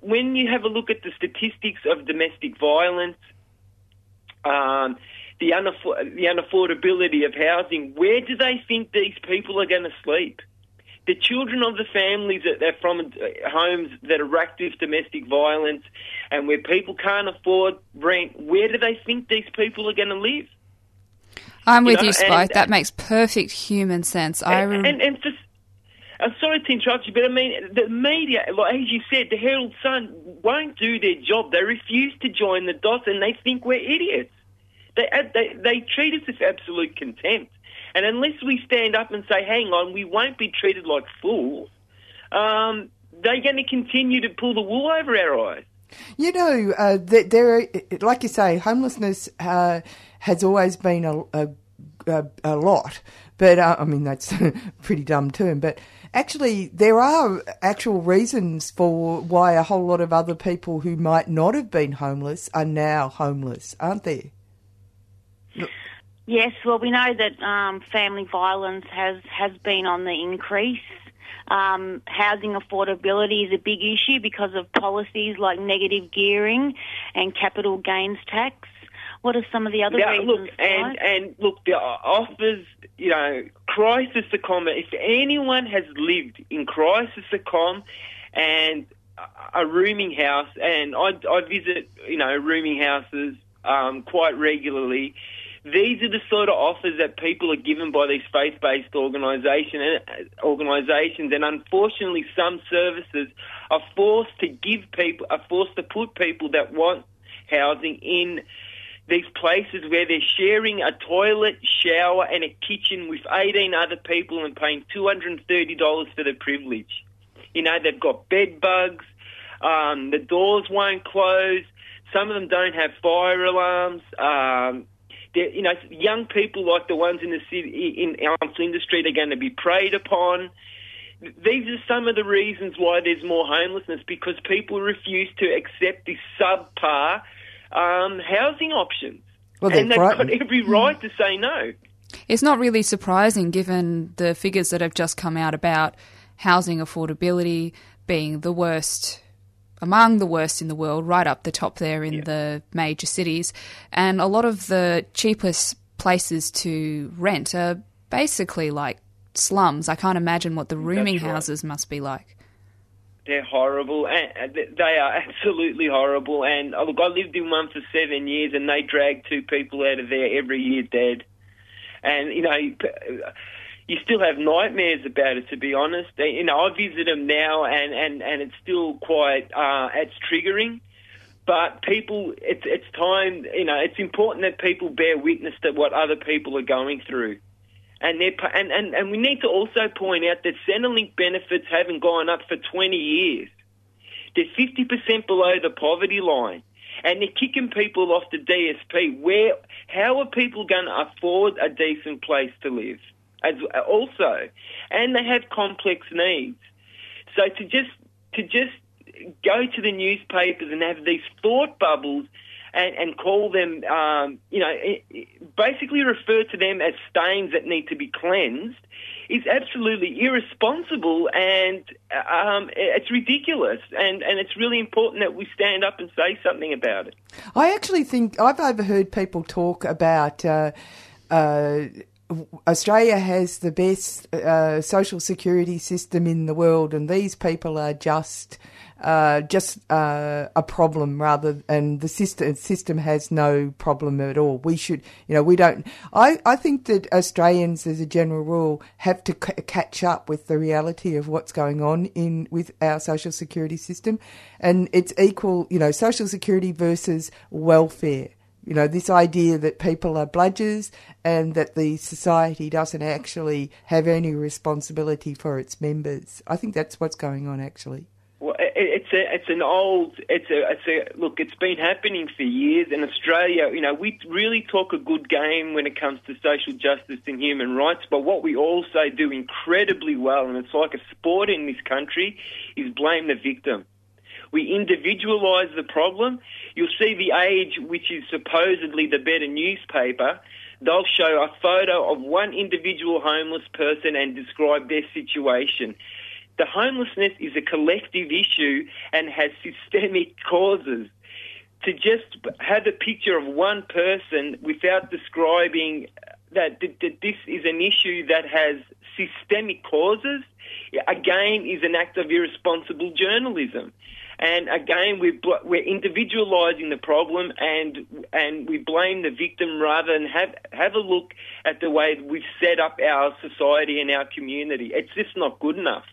when 0.00 0.36
you 0.36 0.50
have 0.50 0.64
a 0.64 0.68
look 0.68 0.90
at 0.90 1.02
the 1.02 1.10
statistics 1.16 1.80
of 1.86 2.06
domestic 2.06 2.58
violence, 2.58 3.16
um, 4.44 4.96
the 5.40 5.52
unafford- 5.52 6.14
the 6.14 6.26
unaffordability 6.26 7.24
of 7.26 7.34
housing, 7.34 7.94
where 7.94 8.20
do 8.20 8.36
they 8.36 8.62
think 8.68 8.92
these 8.92 9.14
people 9.22 9.60
are 9.60 9.66
going 9.66 9.84
to 9.84 9.94
sleep? 10.04 10.40
The 11.06 11.14
children 11.14 11.62
of 11.64 11.76
the 11.76 11.86
families 11.92 12.42
that 12.44 12.62
are 12.62 12.76
from 12.80 13.00
uh, 13.00 13.48
homes 13.48 13.90
that 14.02 14.20
are 14.20 14.24
racked 14.24 14.60
with 14.60 14.78
domestic 14.78 15.26
violence, 15.26 15.82
and 16.30 16.46
where 16.46 16.58
people 16.58 16.94
can't 16.94 17.28
afford 17.28 17.74
rent, 17.94 18.38
where 18.38 18.68
do 18.68 18.78
they 18.78 19.00
think 19.04 19.28
these 19.28 19.48
people 19.54 19.88
are 19.88 19.94
going 19.94 20.10
to 20.10 20.20
live? 20.20 20.46
I'm 21.66 21.84
You 21.84 21.92
with 21.92 22.00
know, 22.00 22.06
you, 22.06 22.12
Spike. 22.12 22.50
and- 22.50 22.56
that 22.56 22.68
makes 22.70 22.90
perfect 22.90 23.50
human 23.52 24.02
sense. 24.02 24.42
I 24.42 24.62
and, 24.62 24.70
rem- 24.70 24.84
and, 24.84 25.02
and 25.02 25.18
for, 25.22 25.30
I'm 26.20 26.34
sorry 26.40 26.60
to 26.60 26.72
interrupt 26.72 27.06
you, 27.06 27.12
but 27.14 27.24
I 27.24 27.28
mean, 27.28 27.52
the 27.72 27.88
media, 27.88 28.44
like 28.54 28.74
as 28.74 28.90
you 28.90 29.00
said, 29.12 29.28
the 29.30 29.36
Herald 29.36 29.74
Sun 29.82 30.14
won't 30.42 30.78
do 30.78 30.98
their 30.98 31.14
job. 31.16 31.52
They 31.52 31.62
refuse 31.62 32.12
to 32.20 32.28
join 32.28 32.66
the 32.66 32.72
dots, 32.74 33.04
and 33.06 33.22
they 33.22 33.36
think 33.42 33.64
we're 33.64 33.74
idiots. 33.80 34.32
They 34.96 35.08
they, 35.34 35.54
they 35.62 35.80
treat 35.94 36.20
us 36.20 36.26
with 36.26 36.42
absolute 36.42 36.96
contempt. 36.96 37.52
And 37.94 38.04
unless 38.04 38.40
we 38.44 38.60
stand 38.66 38.94
up 38.96 39.10
and 39.12 39.24
say, 39.30 39.44
"Hang 39.44 39.68
on, 39.68 39.92
we 39.92 40.04
won't 40.04 40.36
be 40.38 40.48
treated 40.48 40.84
like 40.86 41.04
fools," 41.22 41.68
um, 42.32 42.90
they're 43.22 43.40
going 43.40 43.56
to 43.56 43.64
continue 43.64 44.20
to 44.22 44.28
pull 44.28 44.54
the 44.54 44.60
wool 44.60 44.90
over 44.90 45.16
our 45.16 45.54
eyes. 45.56 45.64
You 46.16 46.32
know, 46.32 46.74
uh, 46.76 46.98
there, 47.00 47.68
like 48.00 48.22
you 48.22 48.28
say, 48.28 48.58
homelessness 48.58 49.28
uh, 49.38 49.80
has 50.20 50.44
always 50.44 50.76
been 50.76 51.04
a, 51.04 51.20
a, 51.32 51.48
a, 52.06 52.26
a 52.44 52.56
lot, 52.56 53.00
but 53.38 53.58
uh, 53.58 53.76
I 53.78 53.84
mean 53.84 54.04
that's 54.04 54.32
a 54.40 54.52
pretty 54.82 55.04
dumb 55.04 55.30
term. 55.30 55.60
But 55.60 55.78
actually, 56.14 56.68
there 56.68 57.00
are 57.00 57.42
actual 57.62 58.02
reasons 58.02 58.70
for 58.70 59.20
why 59.20 59.52
a 59.52 59.62
whole 59.62 59.86
lot 59.86 60.00
of 60.00 60.12
other 60.12 60.34
people 60.34 60.80
who 60.80 60.96
might 60.96 61.28
not 61.28 61.54
have 61.54 61.70
been 61.70 61.92
homeless 61.92 62.50
are 62.54 62.64
now 62.64 63.08
homeless, 63.08 63.74
aren't 63.80 64.04
there? 64.04 64.30
Yes, 66.30 66.52
well, 66.64 66.78
we 66.78 66.92
know 66.92 67.12
that 67.12 67.42
um, 67.42 67.80
family 67.90 68.22
violence 68.30 68.84
has, 68.88 69.16
has 69.36 69.50
been 69.64 69.84
on 69.84 70.04
the 70.04 70.12
increase. 70.12 70.78
Um, 71.50 72.00
housing 72.06 72.52
affordability 72.52 73.46
is 73.46 73.52
a 73.52 73.58
big 73.58 73.80
issue 73.82 74.20
because 74.20 74.54
of 74.54 74.70
policies 74.72 75.36
like 75.36 75.58
negative 75.58 76.12
gearing 76.12 76.74
and 77.14 77.34
capital 77.34 77.76
gains 77.78 78.18
tax. 78.28 78.68
What 79.22 79.36
are 79.36 79.44
some 79.52 79.66
of 79.66 79.72
the 79.72 79.82
other 79.82 79.98
Now, 79.98 80.12
reasons? 80.12 80.28
look, 80.28 80.50
and 80.58 80.98
and 80.98 81.34
look, 81.38 81.64
the 81.66 81.72
offers, 81.72 82.64
you 82.96 83.10
know, 83.10 83.44
crisis 83.66 84.24
accom. 84.32 84.66
If 84.68 84.94
anyone 84.98 85.66
has 85.66 85.84
lived 85.96 86.42
in 86.48 86.66
crisis 86.66 87.24
accom 87.32 87.82
and 88.32 88.86
a 89.52 89.66
rooming 89.66 90.12
house, 90.12 90.48
and 90.62 90.94
I, 90.94 91.10
I 91.28 91.40
visit, 91.42 91.90
you 92.08 92.16
know, 92.16 92.34
rooming 92.34 92.80
houses 92.80 93.34
um, 93.64 94.02
quite 94.02 94.38
regularly. 94.38 95.14
These 95.62 96.02
are 96.02 96.08
the 96.08 96.22
sort 96.30 96.48
of 96.48 96.54
offers 96.54 96.96
that 96.98 97.18
people 97.18 97.52
are 97.52 97.56
given 97.56 97.92
by 97.92 98.06
these 98.06 98.22
faith-based 98.32 98.94
organisation, 98.94 100.00
organisations, 100.42 101.32
and 101.34 101.44
unfortunately, 101.44 102.24
some 102.34 102.62
services 102.70 103.28
are 103.70 103.82
forced 103.94 104.38
to 104.40 104.48
give 104.48 104.90
people, 104.92 105.26
are 105.28 105.42
forced 105.50 105.76
to 105.76 105.82
put 105.82 106.14
people 106.14 106.50
that 106.52 106.72
want 106.72 107.04
housing 107.50 107.96
in 107.96 108.40
these 109.06 109.26
places 109.34 109.90
where 109.90 110.06
they're 110.06 110.20
sharing 110.38 110.80
a 110.82 110.92
toilet, 110.92 111.58
shower, 111.62 112.24
and 112.24 112.42
a 112.42 112.56
kitchen 112.66 113.08
with 113.08 113.20
18 113.30 113.74
other 113.74 113.96
people 113.96 114.44
and 114.44 114.56
paying 114.56 114.84
$230 114.96 116.14
for 116.14 116.24
the 116.24 116.32
privilege. 116.32 117.04
You 117.52 117.62
know, 117.62 117.76
they've 117.82 118.00
got 118.00 118.28
bed 118.30 118.60
bugs, 118.60 119.04
um, 119.60 120.10
the 120.10 120.18
doors 120.18 120.68
won't 120.70 121.04
close, 121.04 121.64
some 122.14 122.30
of 122.30 122.34
them 122.34 122.48
don't 122.48 122.74
have 122.74 122.92
fire 123.02 123.44
alarms. 123.44 124.02
Um, 124.18 124.86
you 125.34 125.62
know, 125.62 125.72
young 125.90 126.26
people 126.26 126.70
like 126.70 126.88
the 126.88 126.96
ones 126.96 127.20
in 127.22 127.30
the 127.30 127.40
city, 127.50 127.94
in 127.98 128.26
on 128.26 128.54
Flinders 128.54 128.82
Street, 128.82 129.06
are 129.06 129.14
going 129.14 129.30
to 129.30 129.36
be 129.36 129.50
preyed 129.50 129.94
upon. 129.94 130.50
These 131.20 131.68
are 131.68 131.82
some 131.86 132.08
of 132.08 132.16
the 132.16 132.24
reasons 132.24 132.74
why 132.78 133.00
there's 133.04 133.22
more 133.22 133.46
homelessness 133.46 134.00
because 134.06 134.34
people 134.44 134.80
refuse 134.80 135.28
to 135.38 135.46
accept 135.46 136.06
this 136.06 136.18
subpar 136.40 137.22
um, 137.72 138.20
housing 138.20 138.72
options. 138.72 139.20
Well, 139.60 139.72
and 139.72 139.90
they've 139.90 139.98
got 139.98 140.30
every 140.30 140.62
right 140.62 140.98
to 141.00 141.10
say 141.18 141.36
no. 141.36 141.72
It's 142.26 142.42
not 142.42 142.58
really 142.58 142.82
surprising 142.82 143.50
given 143.50 144.14
the 144.16 144.34
figures 144.34 144.70
that 144.70 144.80
have 144.80 144.94
just 144.94 145.16
come 145.16 145.36
out 145.36 145.54
about 145.54 145.94
housing 146.36 146.78
affordability 146.78 147.72
being 148.06 148.40
the 148.40 148.52
worst 148.52 149.20
among 149.80 150.18
the 150.18 150.26
worst 150.26 150.60
in 150.60 150.68
the 150.68 150.74
world, 150.74 151.06
right 151.06 151.26
up 151.26 151.42
the 151.42 151.52
top 151.52 151.78
there 151.78 152.04
in 152.04 152.24
the 152.24 152.62
major 152.72 153.06
cities. 153.06 153.52
And 153.92 154.20
a 154.20 154.26
lot 154.26 154.44
of 154.44 154.66
the 154.66 155.06
cheapest 155.14 155.76
places 155.98 156.50
to 156.50 157.12
rent 157.16 157.54
are 157.54 157.80
basically 158.10 158.70
like 158.70 158.98
slums. 159.34 159.88
I 159.88 159.94
can't 159.94 160.18
imagine 160.18 160.54
what 160.54 160.68
the 160.68 160.76
rooming 160.76 161.16
right. 161.16 161.30
houses 161.30 161.64
must 161.64 161.88
be 161.88 162.00
like. 162.00 162.36
They're 163.26 163.44
horrible, 163.44 164.08
and 164.08 164.54
they 164.54 164.98
are 164.98 165.12
absolutely 165.12 165.86
horrible. 165.86 166.44
And 166.44 166.74
oh, 166.74 166.84
look, 166.84 166.96
I 167.00 167.06
lived 167.08 167.36
in 167.36 167.48
one 167.50 167.68
for 167.68 167.80
seven 167.92 168.26
years, 168.26 168.52
and 168.54 168.68
they 168.68 168.82
dragged 168.82 169.26
two 169.28 169.42
people 169.42 169.82
out 169.82 170.00
of 170.00 170.08
there 170.08 170.36
every 170.38 170.60
year 170.60 170.82
dead. 170.82 171.24
And 172.02 172.32
you 172.32 172.42
know, 172.42 172.50
you 173.90 173.96
still 174.04 174.20
have 174.20 174.38
nightmares 174.38 175.04
about 175.04 175.36
it. 175.36 175.48
To 175.48 175.56
be 175.56 175.74
honest, 175.74 176.10
you 176.16 176.44
know, 176.44 176.60
I 176.60 176.70
visit 176.70 177.06
them 177.06 177.26
now, 177.26 177.64
and 177.64 177.92
and 177.92 178.22
and 178.22 178.40
it's 178.40 178.54
still 178.62 178.94
quite 178.98 179.50
uh, 179.52 179.88
it's 179.92 180.14
triggering. 180.30 180.80
But 181.44 181.82
people, 181.82 182.32
it's 182.40 182.62
it's 182.64 182.84
time. 182.96 183.44
You 183.52 183.64
know, 183.64 183.80
it's 183.82 183.98
important 183.98 184.44
that 184.44 184.60
people 184.60 184.90
bear 184.90 185.18
witness 185.18 185.54
to 185.62 185.72
what 185.72 185.92
other 185.92 186.14
people 186.14 186.56
are 186.56 186.62
going 186.62 187.02
through. 187.04 187.40
And, 188.02 188.18
they're, 188.18 188.32
and, 188.54 188.72
and, 188.72 188.94
and 188.94 189.10
we 189.10 189.18
need 189.18 189.42
to 189.42 189.46
also 189.46 189.88
point 189.94 190.24
out 190.24 190.42
that 190.44 190.54
Centrelink 190.66 191.16
benefits 191.16 191.66
haven't 191.70 192.00
gone 192.00 192.30
up 192.30 192.40
for 192.48 192.56
20 192.56 192.96
years. 192.96 193.50
They're 194.34 194.46
50% 194.56 195.26
below 195.26 195.56
the 195.62 195.68
poverty 195.68 196.22
line. 196.22 196.62
And 197.04 197.20
they're 197.20 197.28
kicking 197.28 197.68
people 197.68 198.12
off 198.12 198.22
the 198.32 198.38
DSP. 198.38 199.20
Where, 199.20 199.52
how 199.88 200.20
are 200.20 200.26
people 200.26 200.64
going 200.64 200.86
to 200.86 201.08
afford 201.10 201.58
a 201.58 201.68
decent 201.68 202.22
place 202.22 202.52
to 202.62 202.70
live? 202.70 203.00
As, 203.42 203.54
also, 203.88 204.48
and 204.90 205.14
they 205.14 205.24
have 205.24 205.48
complex 205.50 206.06
needs. 206.12 206.58
So 207.36 207.48
to 207.48 207.64
just 207.64 207.90
to 208.34 208.42
just 208.42 208.72
go 209.44 209.66
to 209.66 209.82
the 209.82 209.92
newspapers 209.92 210.70
and 210.72 210.82
have 210.82 211.04
these 211.04 211.22
thought 211.42 211.78
bubbles 211.78 212.26
and, 212.72 212.94
and 212.96 213.18
call 213.18 213.50
them, 213.50 213.82
um, 213.84 214.38
you 214.50 214.60
know, 214.60 214.72
basically 215.56 216.02
refer 216.02 216.44
to 216.44 216.56
them 216.56 216.80
as 216.80 216.94
stains 217.10 217.52
that 217.52 217.64
need 217.64 217.88
to 217.88 217.96
be 217.96 218.08
cleansed 218.08 218.78
is 219.28 219.46
absolutely 219.46 220.20
irresponsible 220.20 221.28
and 221.32 221.84
um, 222.30 222.70
it's 222.76 223.10
ridiculous. 223.10 223.80
And, 223.96 224.22
and 224.22 224.38
it's 224.38 224.56
really 224.56 224.78
important 224.78 225.22
that 225.22 225.34
we 225.34 225.48
stand 225.54 225.84
up 225.84 225.98
and 225.98 226.10
say 226.16 226.38
something 226.44 226.72
about 226.72 227.08
it. 227.08 227.14
I 227.54 227.74
actually 227.74 228.04
think 228.04 228.40
I've 228.40 228.60
overheard 228.60 229.12
people 229.12 229.42
talk 229.44 229.84
about 229.84 230.44
uh, 230.44 230.72
uh, 231.30 231.82
Australia 232.66 233.18
has 233.18 233.58
the 233.58 233.72
best 233.72 234.32
uh, 234.34 234.80
social 234.80 235.18
security 235.18 235.78
system 235.78 236.26
in 236.26 236.46
the 236.46 236.54
world, 236.54 236.94
and 236.94 237.08
these 237.08 237.34
people 237.34 237.76
are 237.76 237.92
just 237.92 238.58
uh, 239.00 239.40
just 239.40 239.78
uh, 239.90 240.48
a 240.54 240.62
problem 240.62 241.20
rather, 241.20 241.62
and 241.68 242.00
the 242.00 242.08
system 242.08 242.54
system 242.54 242.98
has 242.98 243.30
no 243.30 243.72
problem 243.78 244.20
at 244.20 244.38
all. 244.38 244.58
We 244.58 244.76
should, 244.76 245.02
you 245.26 245.34
know, 245.34 245.42
we 245.42 245.56
don't. 245.56 245.86
I, 246.12 246.38
I 246.46 246.56
think 246.56 246.84
that 246.84 247.12
Australians, 247.12 247.86
as 247.86 248.00
a 248.00 248.06
general 248.06 248.42
rule, 248.42 248.82
have 248.98 249.24
to 249.24 249.32
c- 249.32 249.62
catch 249.66 250.04
up 250.04 250.28
with 250.28 250.46
the 250.46 250.58
reality 250.58 251.16
of 251.16 251.28
what's 251.28 251.52
going 251.52 251.82
on 251.82 252.06
in 252.06 252.46
with 252.50 252.70
our 252.80 253.00
social 253.00 253.32
security 253.32 253.76
system, 253.76 254.20
and 254.60 254.88
it's 254.92 255.12
equal, 255.18 255.66
you 255.70 255.78
know, 255.78 255.90
social 255.90 256.28
security 256.28 256.70
versus 256.70 257.30
welfare. 257.50 258.28
You 258.64 258.74
know, 258.74 258.86
this 258.86 259.08
idea 259.08 259.58
that 259.58 259.78
people 259.78 260.16
are 260.16 260.26
bludgers 260.26 260.90
and 261.24 261.54
that 261.54 261.74
the 261.74 261.96
society 261.96 262.68
doesn't 262.68 263.02
actually 263.02 263.70
have 263.86 264.06
any 264.06 264.34
responsibility 264.34 265.34
for 265.34 265.58
its 265.58 265.80
members. 265.80 266.42
I 266.46 266.56
think 266.56 266.74
that's 266.74 267.00
what's 267.00 267.16
going 267.16 267.48
on, 267.48 267.60
actually. 267.60 268.06
Well, 268.38 268.56
it's 268.58 269.12
a, 269.12 269.34
it's 269.34 269.48
an 269.48 269.60
old, 269.60 270.18
it's 270.30 270.50
a, 270.50 270.70
it's 270.70 271.14
a 271.14 271.18
look. 271.18 271.40
It's 271.40 271.54
been 271.56 271.76
happening 271.76 272.26
for 272.34 272.42
years 272.42 272.88
in 272.90 273.04
Australia. 273.04 273.70
You 273.70 273.82
know, 273.82 273.92
we 273.92 274.18
really 274.26 274.66
talk 274.70 274.94
a 274.94 274.98
good 274.98 275.28
game 275.28 275.74
when 275.74 275.86
it 275.86 276.00
comes 276.00 276.20
to 276.26 276.34
social 276.42 276.72
justice 276.72 277.20
and 277.26 277.40
human 277.40 277.76
rights. 277.76 278.00
But 278.08 278.20
what 278.20 278.42
we 278.42 278.56
also 278.56 279.10
do 279.14 279.30
incredibly 279.30 280.16
well, 280.16 280.46
and 280.46 280.56
it's 280.56 280.72
like 280.72 280.94
a 280.94 281.00
sport 281.10 281.50
in 281.50 281.66
this 281.66 281.80
country, 281.84 282.38
is 282.76 282.90
blame 282.94 283.28
the 283.28 283.34
victim. 283.34 283.84
We 284.52 284.72
individualise 284.74 285.74
the 285.76 285.82
problem. 285.82 286.40
You'll 286.74 286.88
see 286.98 287.14
the 287.14 287.32
Age, 287.36 287.78
which 287.78 288.10
is 288.10 288.24
supposedly 288.30 289.06
the 289.06 289.18
better 289.18 289.46
newspaper. 289.46 290.40
They'll 290.80 291.04
show 291.04 291.42
a 291.42 291.54
photo 291.60 292.12
of 292.12 292.20
one 292.20 292.52
individual 292.54 293.20
homeless 293.20 293.62
person 293.74 294.16
and 294.16 294.34
describe 294.34 294.88
their 294.88 295.02
situation. 295.14 295.94
The 296.58 296.66
homelessness 296.66 297.32
is 297.38 297.56
a 297.56 297.62
collective 297.62 298.30
issue 298.30 298.86
and 299.12 299.28
has 299.28 299.50
systemic 299.62 300.34
causes. 300.48 301.08
To 301.84 301.94
just 301.94 302.36
have 302.58 302.86
a 302.86 302.92
picture 302.92 303.38
of 303.38 303.46
one 303.46 303.82
person 303.88 304.58
without 304.60 305.10
describing 305.10 306.08
that, 306.52 306.80
this 306.80 307.36
is 307.46 307.64
an 307.64 307.80
issue 307.80 308.26
that 308.26 308.44
has 308.46 308.76
systemic 309.16 309.82
causes, 309.84 310.42
again, 311.08 311.66
is 311.66 311.82
an 311.82 311.94
act 311.94 312.18
of 312.18 312.30
irresponsible 312.30 313.12
journalism. 313.16 313.92
And 314.40 314.70
again, 314.70 315.18
we're, 315.20 315.38
bl- 315.38 315.64
we're 315.64 315.84
individualising 315.84 316.88
the 316.88 316.96
problem 316.96 317.52
and 317.58 318.24
and 318.32 318.66
we 318.66 318.78
blame 318.78 319.22
the 319.22 319.30
victim 319.30 319.78
rather 319.78 320.14
than 320.14 320.26
have 320.26 320.54
have 320.72 320.94
a 320.94 320.98
look 320.98 321.34
at 321.66 321.80
the 321.80 321.90
way 321.90 322.18
we've 322.24 322.42
set 322.58 322.80
up 322.80 322.98
our 323.06 323.36
society 323.42 324.00
and 324.00 324.10
our 324.10 324.24
community. 324.24 324.92
It's 324.94 325.12
just 325.14 325.36
not 325.36 325.58
good 325.60 325.78
enough. 325.78 326.04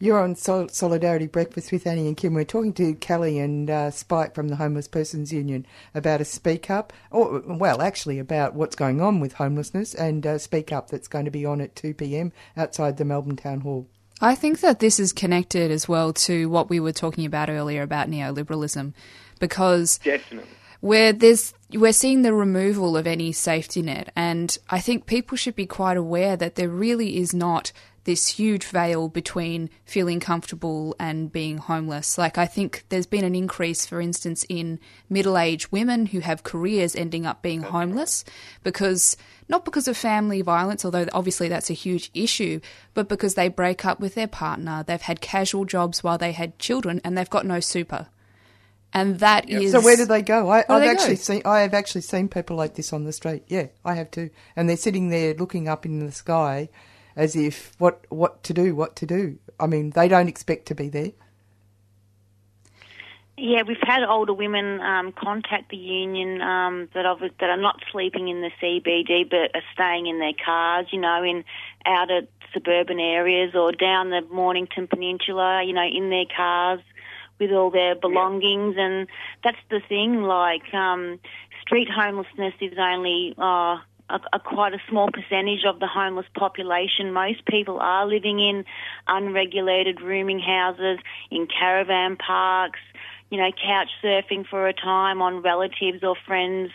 You're 0.00 0.20
on 0.20 0.34
Sol- 0.34 0.68
Solidarity 0.68 1.28
Breakfast 1.28 1.70
with 1.70 1.86
Annie 1.86 2.08
and 2.08 2.16
Kim. 2.16 2.34
We're 2.34 2.44
talking 2.44 2.72
to 2.74 2.94
Kelly 2.94 3.38
and 3.38 3.70
uh, 3.70 3.90
Spike 3.92 4.34
from 4.34 4.48
the 4.48 4.56
Homeless 4.56 4.88
Persons 4.88 5.32
Union 5.32 5.64
about 5.94 6.20
a 6.20 6.24
Speak 6.24 6.70
Up, 6.70 6.92
or 7.12 7.40
well, 7.46 7.80
actually 7.80 8.18
about 8.18 8.54
what's 8.54 8.74
going 8.74 9.00
on 9.00 9.20
with 9.20 9.34
homelessness 9.34 9.94
and 9.94 10.26
uh, 10.26 10.38
Speak 10.38 10.72
Up 10.72 10.90
that's 10.90 11.08
going 11.08 11.24
to 11.26 11.30
be 11.30 11.46
on 11.46 11.60
at 11.60 11.76
2 11.76 11.94
p.m. 11.94 12.32
outside 12.56 12.96
the 12.96 13.04
Melbourne 13.04 13.36
Town 13.36 13.60
Hall. 13.60 13.86
I 14.20 14.34
think 14.34 14.60
that 14.60 14.80
this 14.80 15.00
is 15.00 15.12
connected 15.12 15.70
as 15.70 15.88
well 15.88 16.12
to 16.12 16.48
what 16.50 16.68
we 16.68 16.78
were 16.80 16.92
talking 16.92 17.24
about 17.24 17.48
earlier 17.48 17.82
about 17.82 18.10
neoliberalism, 18.10 18.92
because 19.38 19.98
Definitely. 19.98 20.50
where 20.80 21.12
there's 21.12 21.54
we're 21.72 21.92
seeing 21.92 22.22
the 22.22 22.34
removal 22.34 22.96
of 22.96 23.06
any 23.06 23.32
safety 23.32 23.80
net, 23.80 24.12
and 24.16 24.58
I 24.68 24.80
think 24.80 25.06
people 25.06 25.36
should 25.36 25.54
be 25.54 25.66
quite 25.66 25.96
aware 25.96 26.36
that 26.36 26.56
there 26.56 26.68
really 26.68 27.16
is 27.16 27.32
not 27.32 27.72
this 28.04 28.28
huge 28.28 28.64
veil 28.64 29.08
between 29.08 29.68
feeling 29.84 30.20
comfortable 30.20 30.96
and 30.98 31.30
being 31.30 31.58
homeless. 31.58 32.16
Like 32.16 32.38
I 32.38 32.46
think 32.46 32.84
there's 32.88 33.06
been 33.06 33.24
an 33.24 33.34
increase, 33.34 33.86
for 33.86 34.00
instance, 34.00 34.44
in 34.48 34.78
middle-aged 35.08 35.70
women 35.70 36.06
who 36.06 36.20
have 36.20 36.42
careers 36.42 36.96
ending 36.96 37.26
up 37.26 37.42
being 37.42 37.62
homeless 37.62 38.24
because 38.62 39.16
not 39.48 39.64
because 39.64 39.88
of 39.88 39.96
family 39.96 40.42
violence, 40.42 40.84
although 40.84 41.06
obviously 41.12 41.48
that's 41.48 41.70
a 41.70 41.74
huge 41.74 42.10
issue, 42.14 42.60
but 42.94 43.08
because 43.08 43.34
they 43.34 43.48
break 43.48 43.84
up 43.84 44.00
with 44.00 44.14
their 44.14 44.28
partner, 44.28 44.84
they've 44.86 45.02
had 45.02 45.20
casual 45.20 45.64
jobs 45.64 46.02
while 46.02 46.18
they 46.18 46.32
had 46.32 46.58
children, 46.58 47.00
and 47.04 47.18
they've 47.18 47.28
got 47.28 47.44
no 47.44 47.60
super. 47.60 48.06
And 48.92 49.20
that 49.20 49.48
is 49.48 49.72
So 49.72 49.80
where 49.80 49.96
do 49.96 50.04
they 50.04 50.22
go? 50.22 50.48
I, 50.50 50.64
I've 50.68 50.80
they 50.82 50.88
actually 50.88 51.14
go? 51.14 51.20
seen. 51.22 51.42
I 51.44 51.60
have 51.60 51.74
actually 51.74 52.00
seen 52.00 52.28
people 52.28 52.56
like 52.56 52.74
this 52.74 52.92
on 52.92 53.04
the 53.04 53.12
street. 53.12 53.44
Yeah, 53.46 53.66
I 53.84 53.94
have 53.94 54.10
too. 54.10 54.30
And 54.56 54.68
they're 54.68 54.76
sitting 54.76 55.10
there 55.10 55.34
looking 55.34 55.68
up 55.68 55.84
in 55.86 56.04
the 56.04 56.12
sky, 56.12 56.68
as 57.20 57.36
if 57.36 57.72
what 57.78 58.06
what 58.08 58.42
to 58.42 58.54
do, 58.54 58.74
what 58.74 58.96
to 58.96 59.04
do. 59.04 59.38
I 59.60 59.66
mean, 59.66 59.90
they 59.90 60.08
don't 60.08 60.26
expect 60.26 60.64
to 60.68 60.74
be 60.74 60.88
there. 60.88 61.12
Yeah, 63.36 63.62
we've 63.68 63.76
had 63.82 64.02
older 64.02 64.32
women 64.32 64.80
um, 64.80 65.12
contact 65.12 65.70
the 65.70 65.76
union 65.76 66.40
um, 66.40 66.88
that 66.94 67.04
of 67.04 67.20
that 67.20 67.50
are 67.50 67.60
not 67.60 67.76
sleeping 67.92 68.28
in 68.28 68.40
the 68.40 68.50
CBD 68.60 69.28
but 69.28 69.54
are 69.54 69.66
staying 69.74 70.06
in 70.06 70.18
their 70.18 70.32
cars. 70.44 70.86
You 70.90 71.00
know, 71.00 71.22
in 71.22 71.44
outer 71.84 72.22
suburban 72.54 72.98
areas 72.98 73.54
or 73.54 73.70
down 73.72 74.08
the 74.08 74.22
Mornington 74.32 74.88
Peninsula. 74.88 75.62
You 75.62 75.74
know, 75.74 75.86
in 75.86 76.08
their 76.08 76.28
cars 76.34 76.80
with 77.38 77.52
all 77.52 77.70
their 77.70 77.94
belongings, 77.96 78.76
and 78.78 79.08
that's 79.44 79.62
the 79.68 79.80
thing. 79.86 80.22
Like, 80.22 80.72
um, 80.72 81.20
street 81.60 81.88
homelessness 81.94 82.54
is 82.62 82.78
only. 82.78 83.34
Uh, 83.36 83.76
a, 84.10 84.36
a 84.36 84.40
quite 84.40 84.74
a 84.74 84.78
small 84.88 85.08
percentage 85.10 85.64
of 85.66 85.80
the 85.80 85.86
homeless 85.86 86.26
population. 86.36 87.12
Most 87.12 87.44
people 87.46 87.78
are 87.80 88.06
living 88.06 88.40
in 88.40 88.64
unregulated 89.06 90.00
rooming 90.00 90.40
houses, 90.40 90.98
in 91.30 91.46
caravan 91.46 92.16
parks, 92.16 92.80
you 93.30 93.38
know, 93.38 93.50
couch 93.52 93.88
surfing 94.02 94.46
for 94.46 94.68
a 94.68 94.72
time 94.72 95.22
on 95.22 95.42
relatives 95.42 96.02
or 96.02 96.16
friends' 96.26 96.72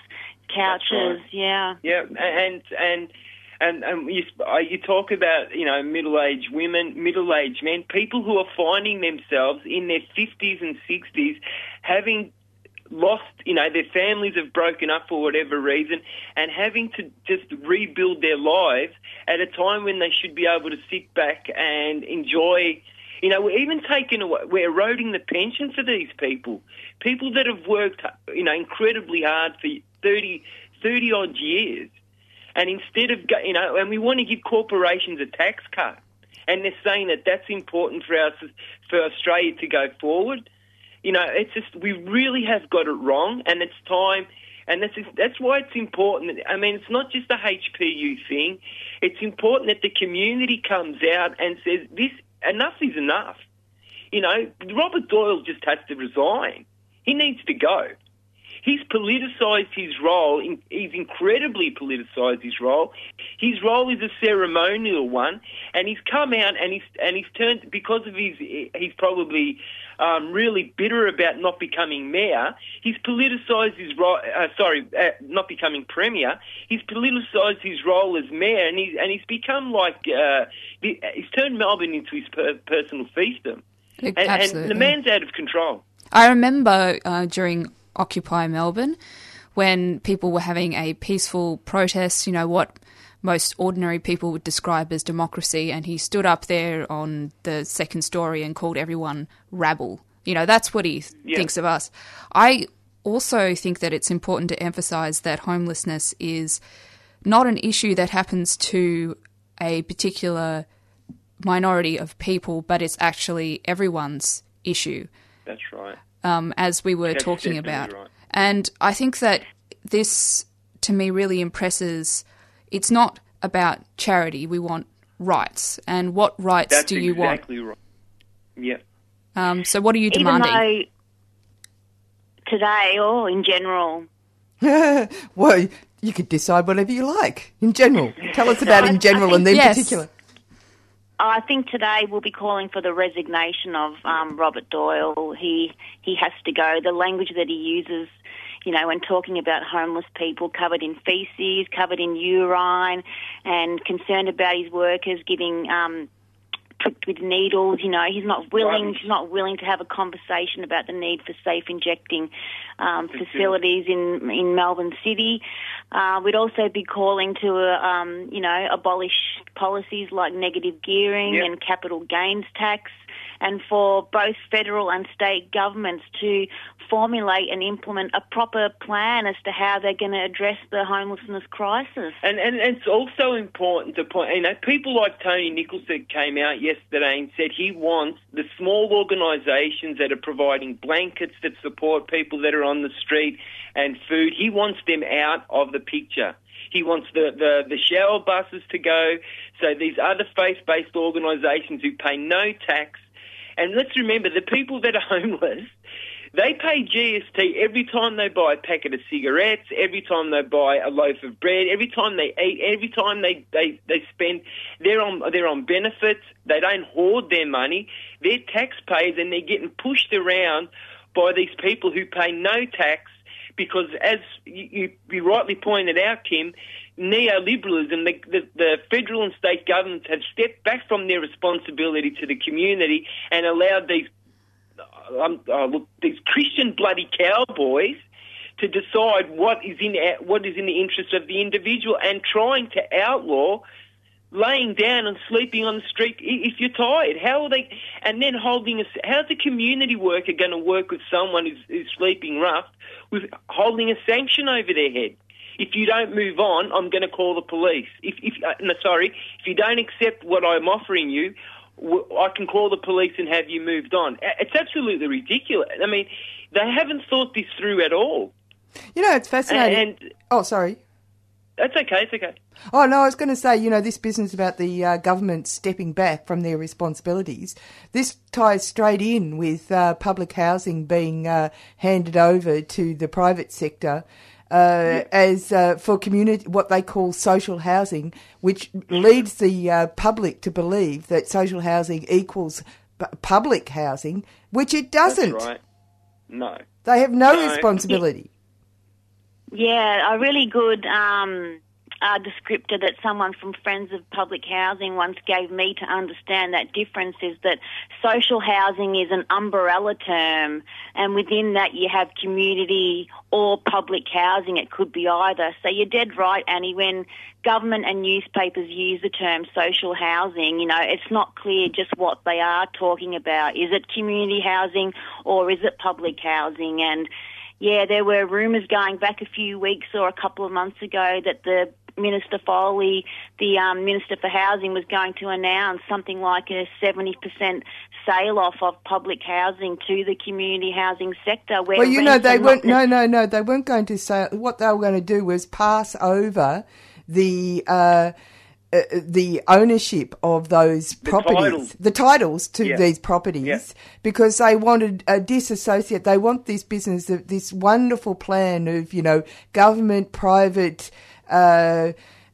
couches. 0.54 1.20
right. 1.20 1.20
Yeah. 1.32 1.76
Yeah, 1.84 2.04
and 2.18 2.62
and 2.80 3.12
and 3.60 3.84
and 3.84 4.10
you 4.14 4.24
uh, 4.40 4.58
you 4.58 4.78
talk 4.78 5.12
about 5.12 5.56
you 5.56 5.66
know 5.66 5.82
middle-aged 5.84 6.50
women, 6.52 7.02
middle-aged 7.02 7.64
men, 7.64 7.84
people 7.90 8.24
who 8.24 8.38
are 8.38 8.48
finding 8.56 9.02
themselves 9.02 9.62
in 9.66 9.88
their 9.88 10.02
fifties 10.16 10.60
and 10.62 10.78
sixties, 10.88 11.38
having 11.82 12.32
lost, 12.90 13.24
you 13.46 13.54
know, 13.54 13.70
their 13.72 13.86
families 13.94 14.36
have 14.36 14.54
broken 14.54 14.90
up 14.90 15.08
for 15.10 15.22
whatever 15.22 15.60
reason, 15.60 16.02
and 16.36 16.52
having 16.52 16.92
to 16.92 17.12
just 17.26 17.52
rebuild 17.64 18.22
their 18.22 18.38
lives 18.38 18.94
at 19.28 19.40
a 19.40 19.48
time 19.48 19.84
when 19.84 20.00
they 20.00 20.12
should 20.12 20.36
be 20.36 20.46
able 20.46 20.70
to 20.70 20.78
sit 20.90 21.14
back 21.14 21.48
and 21.56 22.04
enjoy. 22.04 22.82
You 23.22 23.30
know, 23.30 23.42
we're 23.42 23.58
even 23.58 23.82
taking 23.90 24.22
away, 24.22 24.42
we're 24.46 24.70
eroding 24.70 25.12
the 25.12 25.20
pension 25.20 25.72
for 25.74 25.84
these 25.84 26.10
people. 26.18 26.62
People 27.00 27.34
that 27.34 27.48
have 27.48 27.66
worked, 27.68 28.02
you 28.28 28.44
know, 28.44 28.54
incredibly 28.54 29.24
hard 29.24 29.54
for 29.62 29.70
30, 30.04 30.44
30 30.84 31.12
odd 31.14 31.36
years. 31.38 31.90
And 32.56 32.70
instead 32.70 33.12
of, 33.12 33.20
you 33.44 33.54
know, 33.54 33.76
and 33.76 33.90
we 33.90 33.98
want 33.98 34.20
to 34.20 34.26
give 34.26 34.40
corporations 34.44 35.20
a 35.20 35.26
tax 35.26 35.64
cut. 35.72 36.00
And 36.48 36.64
they're 36.64 36.74
saying 36.84 37.08
that 37.08 37.24
that's 37.26 37.50
important 37.50 38.04
for 38.04 38.16
us, 38.16 38.34
for 38.90 39.04
Australia 39.04 39.56
to 39.56 39.68
go 39.68 39.88
forward. 40.00 40.50
You 41.06 41.12
know, 41.12 41.24
it's 41.24 41.54
just, 41.54 41.76
we 41.76 41.92
really 41.92 42.46
have 42.46 42.68
got 42.68 42.88
it 42.88 42.92
wrong 42.92 43.44
and 43.46 43.62
it's 43.62 43.80
time, 43.88 44.26
and 44.68 44.82
that's, 44.82 44.96
that's 45.16 45.40
why 45.40 45.60
it's 45.60 45.76
important. 45.76 46.40
I 46.50 46.58
mean, 46.58 46.74
it's 46.74 46.90
not 46.90 47.12
just 47.12 47.30
a 47.30 47.36
HPU 47.36 48.16
thing. 48.28 48.58
It's 49.04 49.22
important 49.22 49.70
that 49.70 49.84
the 49.84 49.92
community 49.92 50.64
comes 50.68 50.98
out 51.16 51.40
and 51.40 51.58
says, 51.64 51.88
this, 51.96 52.10
enough 52.42 52.74
is 52.82 52.98
enough. 52.98 53.38
You 54.12 54.22
know, 54.22 54.52
Robert 54.76 55.08
Doyle 55.08 55.44
just 55.44 55.64
has 55.66 55.78
to 55.90 55.96
resign. 55.96 56.66
He 57.04 57.14
needs 57.14 57.44
to 57.44 57.54
go. 57.54 57.90
He's 58.66 58.82
politicised 58.90 59.74
his 59.76 59.94
role. 60.04 60.40
in- 60.40 60.62
He's 60.72 60.92
incredibly 60.92 61.70
politicised 61.70 62.42
his 62.42 62.60
role. 62.60 62.94
His 63.40 63.62
role 63.62 63.90
is 63.96 64.02
a 64.02 64.10
ceremonial 64.26 65.08
one, 65.08 65.40
and 65.76 65.88
he's 65.88 66.00
come 66.10 66.34
out 66.34 66.56
and 66.60 66.74
he's 66.74 66.82
and 67.00 67.16
he's 67.16 67.28
turned 67.38 67.70
because 67.70 68.08
of 68.08 68.16
his. 68.16 68.36
He's 68.40 68.94
probably 68.98 69.60
um, 70.00 70.32
really 70.32 70.74
bitter 70.78 71.06
about 71.08 71.40
not 71.40 71.60
becoming 71.60 72.10
mayor. 72.10 72.56
He's 72.82 72.98
politicised 73.06 73.76
his 73.78 73.96
role. 73.98 74.18
Uh, 74.36 74.48
sorry, 74.58 74.88
uh, 75.00 75.12
not 75.22 75.48
becoming 75.48 75.86
premier. 75.88 76.40
He's 76.68 76.82
politicised 76.82 77.62
his 77.62 77.86
role 77.86 78.18
as 78.18 78.30
mayor, 78.32 78.68
and 78.68 78.80
he's 78.80 78.96
and 79.00 79.12
he's 79.12 79.26
become 79.28 79.72
like 79.72 79.98
uh, 80.08 80.46
he's 80.82 81.30
turned 81.38 81.60
Melbourne 81.60 81.94
into 81.94 82.16
his 82.16 82.28
per, 82.30 82.56
personal 82.66 83.06
fiefdom. 83.16 83.62
And, 84.02 84.18
and 84.18 84.70
the 84.70 84.76
man's 84.76 85.08
out 85.08 85.22
of 85.22 85.32
control. 85.34 85.84
I 86.12 86.30
remember 86.30 87.00
uh, 87.06 87.28
during 87.28 87.72
Occupy 87.96 88.48
Melbourne 88.48 88.96
when 89.54 90.00
people 90.02 90.32
were 90.32 90.42
having 90.42 90.74
a 90.74 90.94
peaceful 90.96 91.58
protest, 91.60 92.28
you 92.28 92.34
know, 92.34 92.48
what 92.48 92.78
most 93.22 93.56
ordinary 93.58 94.00
people 94.00 94.32
would 94.32 94.44
describe 94.44 94.92
as 94.94 95.02
democracy, 95.02 95.72
and 95.72 95.86
he 95.86 95.98
stood 95.98 96.26
up 96.26 96.46
there 96.46 96.90
on 96.92 97.32
the 97.44 97.66
second 97.66 98.04
story 98.04 98.44
and 98.44 98.56
called 98.56 98.78
everyone 98.78 99.28
rabble. 99.52 100.00
You 100.26 100.34
know, 100.34 100.46
that's 100.46 100.74
what 100.74 100.86
he 100.86 101.04
Yeah. 101.24 101.38
thinks 101.38 101.58
of 101.58 101.66
us. 101.66 101.90
I 102.34 102.68
also 103.04 103.56
think 103.56 103.80
that 103.80 103.94
it's 103.94 104.12
important 104.12 104.50
to 104.50 104.62
emphasise 104.62 105.22
that 105.22 105.40
homelessness 105.40 106.14
is 106.20 106.60
not 107.24 107.48
an 107.48 107.58
issue 107.60 107.96
that 107.96 108.10
happens 108.12 108.58
to 108.58 109.18
a 109.62 109.82
particular 109.84 110.66
minority 111.44 111.98
of 111.98 112.18
people, 112.18 112.62
but 112.62 112.82
it's 112.82 112.98
actually 113.00 113.62
everyone's 113.66 114.44
issue 114.64 115.08
That's 115.46 115.62
right. 115.72 115.98
Um, 116.26 116.54
as 116.58 116.84
we 116.84 116.96
were 116.96 117.14
That's 117.14 117.24
talking 117.24 117.58
about. 117.58 117.94
right. 117.94 118.08
And 118.32 118.70
I 118.82 118.94
think 118.94 119.20
that 119.20 119.44
this, 119.90 120.46
to 120.82 120.92
me, 120.92 121.10
really 121.12 121.40
impresses. 121.40 122.26
It's 122.72 122.92
not 122.92 123.20
about 123.42 123.80
charity. 123.98 124.46
We 124.48 124.60
want 124.60 124.88
rights. 125.20 125.80
And 125.88 126.14
what 126.16 126.34
rights 126.42 126.76
That's 126.76 126.86
do 126.86 127.00
you 127.00 127.12
exactly 127.14 127.60
right. 127.60 127.78
Yeah. 128.58 128.78
Um, 129.36 129.64
so, 129.64 129.80
what 129.80 129.96
are 129.96 130.00
you 130.00 130.08
Even 130.14 130.26
demanding? 130.26 130.52
though 130.52 130.84
today 132.58 132.98
or 133.00 133.30
in 133.30 133.44
general, 133.44 134.06
well, 134.62 135.68
you 136.02 136.14
could 136.14 136.30
decide 136.30 136.68
whatever 136.68 136.92
you 136.92 137.06
like 137.20 137.54
in 137.62 137.74
general. 137.74 138.14
Tell 138.34 138.50
us 138.50 138.62
about 138.62 138.88
in 138.90 139.00
general 139.00 139.34
and 139.36 139.46
then 139.46 139.56
Yes. 139.56 139.76
particular. 139.78 140.10
I 141.20 141.42
think 141.42 141.70
today 141.70 142.06
we'll 142.10 142.22
be 142.22 142.32
calling 142.32 142.70
for 142.70 142.82
the 142.82 142.94
resignation 142.94 143.76
of 143.76 143.94
um, 144.04 144.38
Robert 144.38 144.70
Doyle. 144.70 145.34
He 145.38 145.72
he 146.02 146.16
has 146.16 146.34
to 146.46 146.52
go. 146.52 146.80
The 146.84 146.92
language 146.92 147.32
that 147.36 147.48
he 147.48 147.54
uses, 147.54 148.10
you 148.66 148.72
know, 148.72 148.88
when 148.88 149.00
talking 149.00 149.38
about 149.38 149.64
homeless 149.64 150.06
people 150.16 150.50
covered 150.50 150.84
in 150.84 150.96
feces, 151.06 151.68
covered 151.74 152.00
in 152.00 152.16
urine, 152.16 153.04
and 153.46 153.84
concerned 153.86 154.28
about 154.28 154.58
his 154.58 154.72
workers 154.72 155.22
giving 155.26 155.70
um, 155.70 156.10
pricked 156.80 157.08
with 157.08 157.20
needles. 157.20 157.80
You 157.82 157.90
know, 157.90 158.04
he's 158.12 158.26
not 158.26 158.52
willing. 158.52 158.94
He's 159.00 159.08
not 159.08 159.30
willing 159.30 159.58
to 159.58 159.66
have 159.66 159.82
a 159.82 159.86
conversation 159.86 160.64
about 160.64 160.88
the 160.88 160.94
need 160.94 161.22
for 161.26 161.34
safe 161.44 161.66
injecting 161.70 162.30
um, 162.80 163.10
facilities 163.10 163.86
in 163.88 164.30
in 164.30 164.56
Melbourne 164.56 164.94
City. 165.04 165.42
Uh, 165.92 166.20
we'd 166.24 166.36
also 166.36 166.68
be 166.68 166.84
calling 166.84 167.36
to, 167.42 167.48
uh, 167.56 167.80
um, 167.86 168.30
you 168.32 168.42
know, 168.42 168.68
abolish 168.72 169.14
policies 169.56 170.10
like 170.12 170.34
negative 170.34 170.82
gearing 170.82 171.36
Yep. 171.36 171.46
and 171.46 171.62
capital 171.62 172.00
gains 172.02 172.46
tax, 172.56 172.92
and 173.42 173.62
for 173.68 174.08
both 174.12 174.36
federal 174.52 174.92
and 174.92 175.08
state 175.14 175.52
governments 175.52 176.04
to 176.22 176.48
formulate 176.90 177.50
and 177.52 177.64
implement 177.64 178.12
a 178.14 178.22
proper 178.32 178.70
plan 178.82 179.26
as 179.26 179.36
to 179.44 179.52
how 179.52 179.80
they're 179.80 179.94
going 179.94 180.12
to 180.12 180.24
address 180.24 180.58
the 180.72 180.86
homelessness 180.86 181.44
crisis. 181.50 182.14
And, 182.24 182.40
and 182.40 182.56
it's 182.58 182.88
also 182.88 183.34
important 183.34 183.96
to 183.96 184.06
point, 184.06 184.36
you 184.36 184.42
know, 184.42 184.56
people 184.62 184.96
like 184.96 185.22
Tony 185.22 185.50
Nicholson 185.50 186.06
came 186.10 186.38
out 186.38 186.62
yesterday 186.62 187.20
and 187.20 187.32
said 187.36 187.52
he 187.56 187.72
wants 187.72 188.20
the 188.34 188.44
small 188.58 188.90
organisations 188.92 189.98
that 189.98 190.12
are 190.12 190.18
providing 190.22 190.76
blankets 190.76 191.34
that 191.44 191.54
support 191.62 192.08
people 192.08 192.42
that 192.42 192.54
are 192.54 192.64
on 192.64 192.82
the 192.82 192.90
street 193.00 193.40
and 193.76 193.98
food, 194.08 194.34
he 194.38 194.50
wants 194.50 194.80
them 194.88 195.04
out 195.04 195.44
of 195.50 195.72
the 195.72 195.80
picture. 195.80 196.36
He 196.72 196.84
wants 196.84 197.08
the, 197.14 197.32
the, 197.38 197.64
the 197.70 197.78
shower 197.78 198.20
buses 198.20 198.64
to 198.72 198.80
go, 198.80 199.16
so 199.62 199.76
these 199.78 199.98
other 200.02 200.26
faith-based 200.36 200.96
organisations 200.96 201.82
who 201.82 201.92
pay 201.92 202.18
no 202.18 202.54
tax. 202.68 203.00
And 203.58 203.76
let's 203.76 203.96
remember, 203.96 204.30
the 204.30 204.42
people 204.42 204.82
that 204.82 204.96
are 204.96 205.02
homeless, 205.22 205.66
they 206.34 206.54
pay 206.54 206.84
GST 206.84 207.56
every 207.64 207.86
time 207.86 208.18
they 208.18 208.28
buy 208.28 208.54
a 208.54 208.58
packet 208.58 208.94
of 208.94 209.00
cigarettes, 209.10 209.68
every 209.76 210.02
time 210.02 210.32
they 210.32 210.42
buy 210.42 210.78
a 210.78 210.90
loaf 210.90 211.24
of 211.24 211.40
bread, 211.40 211.68
every 211.72 211.88
time 211.88 212.18
they 212.18 212.34
eat, 212.42 212.60
every 212.62 212.90
time 212.90 213.22
they, 213.22 213.46
they, 213.54 213.80
they 213.88 214.04
spend. 214.14 214.42
They're 214.82 215.02
on 215.02 215.22
they're 215.32 215.48
on 215.48 215.66
benefits. 215.66 216.24
They 216.46 216.60
don't 216.60 216.84
hoard 216.86 217.30
their 217.30 217.48
money. 217.48 217.88
They're 218.22 218.40
taxpayers, 218.52 219.16
and 219.18 219.32
they're 219.32 219.42
getting 219.42 219.70
pushed 219.70 220.12
around 220.14 220.70
by 221.16 221.32
these 221.34 221.56
people 221.60 221.92
who 221.92 222.06
pay 222.06 222.34
no 222.34 222.66
tax 222.66 223.10
because, 223.56 223.88
as 224.02 224.20
you, 224.44 224.68
you, 224.72 224.92
you 225.10 225.28
rightly 225.28 225.56
pointed 225.56 225.98
out, 225.98 226.26
Kim, 226.26 226.54
neoliberalism, 226.98 228.06
the, 228.06 228.22
the, 228.30 228.48
the 228.56 228.78
federal 228.90 229.24
and 229.24 229.34
state 229.38 229.66
governments 229.66 230.08
have 230.10 230.20
stepped 230.32 230.64
back 230.64 230.88
from 230.88 231.08
their 231.08 231.20
responsibility 231.20 232.12
to 232.12 232.26
the 232.26 232.36
community 232.36 233.08
and 233.32 233.46
allowed 233.46 233.88
these 233.88 234.08
um, 235.20 235.40
uh, 235.48 235.66
look, 235.66 235.88
these 236.02 236.18
Christian 236.26 236.74
bloody 236.76 237.10
cowboys 237.18 237.98
to 238.60 238.68
decide 238.68 239.30
what 239.30 239.64
is 239.64 239.78
in 239.80 239.96
what 240.22 240.46
is 240.46 240.56
in 240.58 240.66
the 240.66 240.82
interest 240.82 241.14
of 241.14 241.28
the 241.28 241.42
individual 241.42 241.98
and 242.02 242.22
trying 242.24 242.70
to 242.72 242.82
outlaw 243.00 243.62
laying 244.32 244.74
down 244.74 245.08
and 245.08 245.18
sleeping 245.30 245.66
on 245.66 245.76
the 245.76 245.82
street 245.90 246.18
if 246.20 246.60
you're 246.60 246.70
tired. 246.70 247.18
How 247.22 247.44
are 247.44 247.50
they? 247.50 247.70
And 248.02 248.22
then 248.22 248.34
holding 248.34 248.82
a 248.82 248.84
how's 249.04 249.26
a 249.30 249.36
community 249.36 249.96
worker 249.96 250.34
going 250.38 250.52
to 250.52 250.58
work 250.58 250.92
with 250.92 251.02
someone 251.12 251.46
who's, 251.46 251.60
who's 251.68 251.90
sleeping 251.98 252.40
rough 252.40 252.66
with 253.12 253.24
holding 253.50 253.92
a 253.92 253.96
sanction 254.08 254.48
over 254.48 254.74
their 254.74 254.92
head? 254.92 255.16
If 255.58 255.76
you 255.76 255.86
don't 255.86 256.14
move 256.14 256.40
on, 256.40 256.72
I'm 256.72 256.90
going 256.90 257.02
to 257.02 257.08
call 257.08 257.36
the 257.36 257.42
police. 257.42 257.88
If, 258.04 258.16
if 258.22 258.34
uh, 258.44 258.54
no, 258.62 258.74
sorry, 258.82 259.08
if 259.40 259.48
you 259.48 259.56
don't 259.56 259.80
accept 259.80 260.24
what 260.24 260.44
I'm 260.44 260.68
offering 260.68 261.10
you, 261.10 261.34
w- 261.78 262.06
I 262.18 262.30
can 262.36 262.48
call 262.48 262.70
the 262.70 262.78
police 262.78 263.14
and 263.18 263.28
have 263.28 263.50
you 263.50 263.62
moved 263.62 263.94
on. 263.94 264.18
It's 264.40 264.56
absolutely 264.56 265.08
ridiculous. 265.08 265.70
I 265.82 265.86
mean, 265.86 266.08
they 266.54 266.70
haven't 266.70 267.04
thought 267.10 267.34
this 267.34 267.46
through 267.58 267.84
at 267.84 267.94
all. 267.94 268.34
You 268.96 269.02
know, 269.02 269.16
it's 269.16 269.28
fascinating. 269.28 269.98
And- 270.02 270.14
oh, 270.32 270.44
sorry. 270.44 270.78
That's 271.58 271.74
okay. 271.74 272.04
It's 272.04 272.14
okay. 272.14 272.36
Oh 272.74 272.86
no, 272.86 272.98
I 272.98 273.06
was 273.06 273.16
going 273.16 273.30
to 273.30 273.36
say, 273.36 273.56
you 273.56 273.70
know, 273.70 273.80
this 273.80 273.98
business 273.98 274.34
about 274.34 274.58
the 274.58 274.84
uh, 274.84 274.98
government 274.98 275.48
stepping 275.48 275.94
back 275.94 276.28
from 276.28 276.42
their 276.42 276.58
responsibilities. 276.58 277.56
This 277.94 278.18
ties 278.34 278.68
straight 278.68 279.02
in 279.02 279.38
with 279.38 279.72
uh, 279.72 279.94
public 279.94 280.34
housing 280.34 280.86
being 280.86 281.28
uh, 281.28 281.50
handed 281.78 282.18
over 282.18 282.62
to 282.62 282.94
the 282.94 283.08
private 283.08 283.54
sector 283.54 284.04
uh, 284.56 285.04
as 285.12 285.52
uh, 285.52 285.76
for 285.76 285.98
community, 285.98 286.48
what 286.48 286.70
they 286.70 286.82
call 286.82 287.12
social 287.14 287.58
housing, 287.60 288.14
which 288.42 288.70
leads 288.90 289.36
the 289.36 289.70
uh, 289.70 289.88
public 289.88 290.42
to 290.42 290.52
believe 290.52 291.08
that 291.08 291.28
social 291.28 291.62
housing 291.62 292.06
equals 292.10 292.64
pu- 293.00 293.16
public 293.22 293.70
housing, 293.70 294.24
which 294.52 294.74
it 294.74 294.92
doesn't. 294.92 295.32
That's 295.34 295.46
right. 295.46 295.62
No. 296.30 296.58
They 296.86 297.00
have 297.00 297.12
no, 297.12 297.34
No. 297.34 297.50
responsibility. 297.52 298.32
Yeah, 299.52 300.16
a 300.16 300.20
really 300.20 300.46
good 300.48 300.86
um, 300.86 301.60
uh, 302.06 302.20
descriptor 302.20 302.80
that 302.80 302.94
someone 303.02 303.34
from 303.34 303.54
Friends 303.64 303.92
of 303.92 304.08
Public 304.12 304.44
Housing 304.46 304.96
once 304.96 305.18
gave 305.26 305.50
me 305.50 305.74
to 305.80 305.86
understand 305.86 306.54
that 306.54 306.72
difference 306.72 307.16
is 307.24 307.36
that 307.44 307.58
social 308.04 308.40
housing 308.40 308.96
is 308.96 309.08
an 309.10 309.26
umbrella 309.32 309.96
term, 309.96 310.62
and 310.94 311.16
within 311.16 311.54
that 311.54 311.74
you 311.74 311.90
have 311.92 312.10
community 312.22 313.10
or 313.32 313.60
public 313.60 314.04
housing. 314.14 314.58
It 314.58 314.70
could 314.70 314.92
be 314.92 315.08
either. 315.08 315.56
So 315.64 315.70
you're 315.70 315.88
dead 315.88 316.16
right, 316.16 316.44
Annie. 316.48 316.76
When 316.76 317.08
government 317.44 317.86
and 317.88 318.04
newspapers 318.04 318.70
use 318.70 319.02
the 319.02 319.10
term 319.10 319.46
social 319.56 319.96
housing, 319.96 320.60
you 320.60 320.68
know, 320.68 320.80
it's 320.82 321.10
not 321.10 321.36
clear 321.36 321.70
just 321.70 321.90
what 321.98 322.20
they 322.24 322.40
are 322.40 322.68
talking 322.78 323.16
about. 323.16 323.58
Is 323.58 323.72
it 323.72 323.88
community 323.88 324.42
housing 324.46 324.94
or 325.24 325.50
is 325.50 325.60
it 325.64 325.80
public 325.80 326.20
housing? 326.22 326.84
And 326.84 327.10
yeah, 327.58 327.86
there 327.88 328.06
were 328.06 328.28
rumours 328.28 328.68
going 328.68 328.98
back 328.98 329.22
a 329.22 329.26
few 329.26 329.58
weeks 329.58 329.88
or 329.96 330.08
a 330.08 330.14
couple 330.14 330.46
of 330.46 330.52
months 330.52 330.80
ago 330.84 331.20
that 331.26 331.42
the 331.44 331.74
Minister 331.98 332.40
Foley, 332.46 333.06
the 333.40 333.58
um, 333.58 333.86
Minister 333.86 334.16
for 334.20 334.28
Housing, 334.28 334.74
was 334.74 334.84
going 334.90 335.14
to 335.20 335.30
announce 335.30 335.82
something 335.88 336.20
like 336.22 336.50
a 336.50 336.68
70% 336.82 337.14
sale 338.06 338.38
off 338.40 338.56
of 338.62 338.76
public 338.84 339.22
housing 339.24 339.78
to 339.88 340.04
the 340.04 340.16
community 340.16 340.72
housing 340.72 341.14
sector. 341.24 341.64
Where 341.64 341.78
Well, 341.78 341.88
you 341.88 342.02
know, 342.02 342.18
they 342.20 342.38
weren't. 342.38 342.64
No, 342.66 342.86
no, 342.86 343.06
no. 343.06 343.26
They 343.26 343.42
weren't 343.42 343.66
going 343.66 343.86
to 343.88 343.98
say. 343.98 344.28
What 344.32 344.58
they 344.58 344.68
were 344.68 344.80
going 344.80 344.94
to 344.96 345.02
do 345.02 345.24
was 345.26 345.46
pass 345.46 345.96
over 346.02 346.66
the 347.08 347.64
uh, 347.68 348.12
uh, 348.74 348.82
the 348.92 349.42
ownership 349.48 350.16
of 350.22 350.50
those 350.50 350.96
properties, 350.96 351.38
titles. 351.38 351.74
the 351.80 351.92
titles 351.92 352.48
to 352.50 352.66
Yeah. 352.68 352.76
these 352.76 353.00
properties, 353.00 353.44
Yeah. 353.46 353.60
because 354.04 354.38
they 354.38 354.56
wanted 354.56 355.04
a 355.08 355.20
disassociate. 355.20 356.04
They 356.04 356.18
want 356.18 356.46
this 356.46 356.64
business, 356.64 357.06
th- 357.06 357.22
this 357.28 357.54
wonderful 357.54 358.16
plan 358.16 358.68
of 358.68 358.94
you 358.94 359.02
know 359.02 359.24
government, 359.54 360.12
private. 360.12 360.92
Uh, 361.30 361.94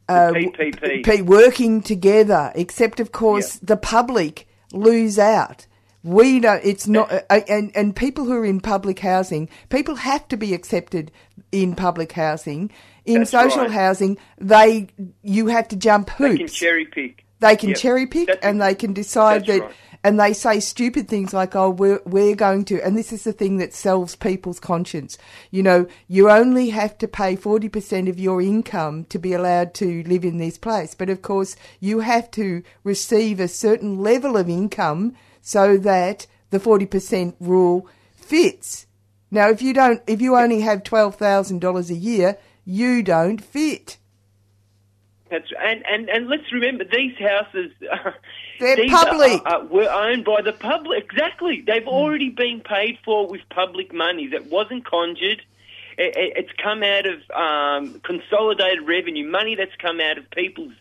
uh, 0.10 0.32
PPP. 0.34 1.22
Working 1.26 1.82
together, 1.82 2.52
except 2.56 3.00
of 3.00 3.12
course 3.12 3.56
the 3.58 3.78
public 3.78 4.48
lose 4.74 5.18
out. 5.18 5.68
We 6.04 6.40
don't. 6.40 6.64
It's 6.66 6.88
not. 6.88 7.12
And 7.30 7.72
and 7.76 7.96
people 7.96 8.26
who 8.26 8.34
are 8.34 8.46
in 8.46 8.60
public 8.60 9.00
housing, 9.00 9.50
people 9.70 9.96
have 9.96 10.28
to 10.30 10.38
be 10.38 10.54
accepted 10.54 11.12
in 11.52 11.76
public 11.76 12.12
housing. 12.14 12.72
In 13.06 13.20
That's 13.20 13.32
social 13.32 13.64
right. 13.64 13.72
housing, 13.72 14.18
they 14.38 14.88
you 15.24 15.48
have 15.48 15.68
to 15.70 15.76
jump 15.76 16.10
hoops. 16.10 16.32
They 16.32 16.38
can 16.38 16.48
cherry 16.48 16.86
pick. 16.86 17.26
They 17.40 17.56
can 17.56 17.70
Yep. 17.70 17.78
cherry 17.78 18.06
pick 18.08 18.28
That's 18.28 18.46
and 18.46 18.62
they 18.62 18.76
can 18.76 18.94
decide 18.94 19.46
that's 19.46 19.60
that, 19.60 19.62
right. 19.62 19.76
And 20.04 20.20
they 20.20 20.34
say 20.34 20.60
stupid 20.60 21.08
things 21.08 21.34
like, 21.34 21.56
"Oh, 21.56 21.70
we're 21.70 22.02
we're 22.06 22.36
going 22.36 22.66
to," 22.66 22.82
and 22.82 22.98
this 22.98 23.14
is 23.14 23.24
the 23.24 23.34
thing 23.34 23.58
that 23.58 23.74
sells 23.74 24.16
people's 24.16 24.60
conscience. 24.60 25.18
You 25.52 25.64
know, 25.64 25.88
you 26.08 26.30
only 26.30 26.70
have 26.70 26.98
to 27.00 27.08
pay 27.08 27.36
forty 27.36 27.70
percent 27.70 28.10
of 28.10 28.20
your 28.20 28.42
income 28.42 29.06
to 29.06 29.20
be 29.20 29.34
allowed 29.34 29.74
to 29.76 30.04
live 30.04 30.26
in 30.26 30.38
this 30.38 30.58
place, 30.58 30.96
but 30.96 31.10
of 31.10 31.22
course, 31.22 31.56
you 31.80 32.00
have 32.00 32.32
to 32.32 32.64
receive 32.84 33.40
a 33.40 33.48
certain 33.48 34.00
level 34.00 34.38
of 34.38 34.50
income 34.50 35.16
so 35.42 35.78
that 35.78 36.28
the 36.50 36.60
forty 36.60 36.86
percent 36.86 37.36
rule 37.40 37.88
fits. 38.16 38.88
Now, 39.30 39.50
if 39.50 39.62
you 39.62 39.74
don't, 39.74 40.02
if 40.08 40.22
you 40.22 40.36
only 40.36 40.62
have 40.62 40.84
twelve 40.84 41.16
thousand 41.16 41.62
dollars 41.62 41.90
a 41.90 41.96
year, 41.96 42.38
you 42.66 43.04
don't 43.04 43.44
fit. 43.44 43.98
That's 45.32 45.48
and, 45.58 45.82
and 45.88 46.10
and 46.10 46.28
let's 46.28 46.52
remember 46.52 46.84
these 46.84 47.18
houses. 47.18 47.72
They're 48.60 48.76
these 48.76 48.92
public. 48.92 49.42
Are, 49.46 49.64
were 49.64 49.90
owned 49.90 50.26
by 50.26 50.42
the 50.42 50.52
public. 50.52 51.06
Exactly, 51.06 51.64
they've 51.66 51.88
already 51.88 52.30
been 52.30 52.60
paid 52.60 53.00
for 53.06 53.28
with 53.28 53.40
public 53.50 53.94
money 53.94 54.28
that 54.28 54.48
wasn't 54.48 54.84
conjured. 54.86 55.42
It, 55.98 56.18
it, 56.18 56.34
it's 56.36 56.52
come 56.62 56.84
out 56.84 57.06
of 57.06 57.32
um, 57.32 58.02
consolidated 58.02 58.86
revenue, 58.86 59.26
money 59.26 59.56
that's 59.56 59.76
come 59.78 60.02
out 60.02 60.18
of 60.18 60.30
people's. 60.32 60.74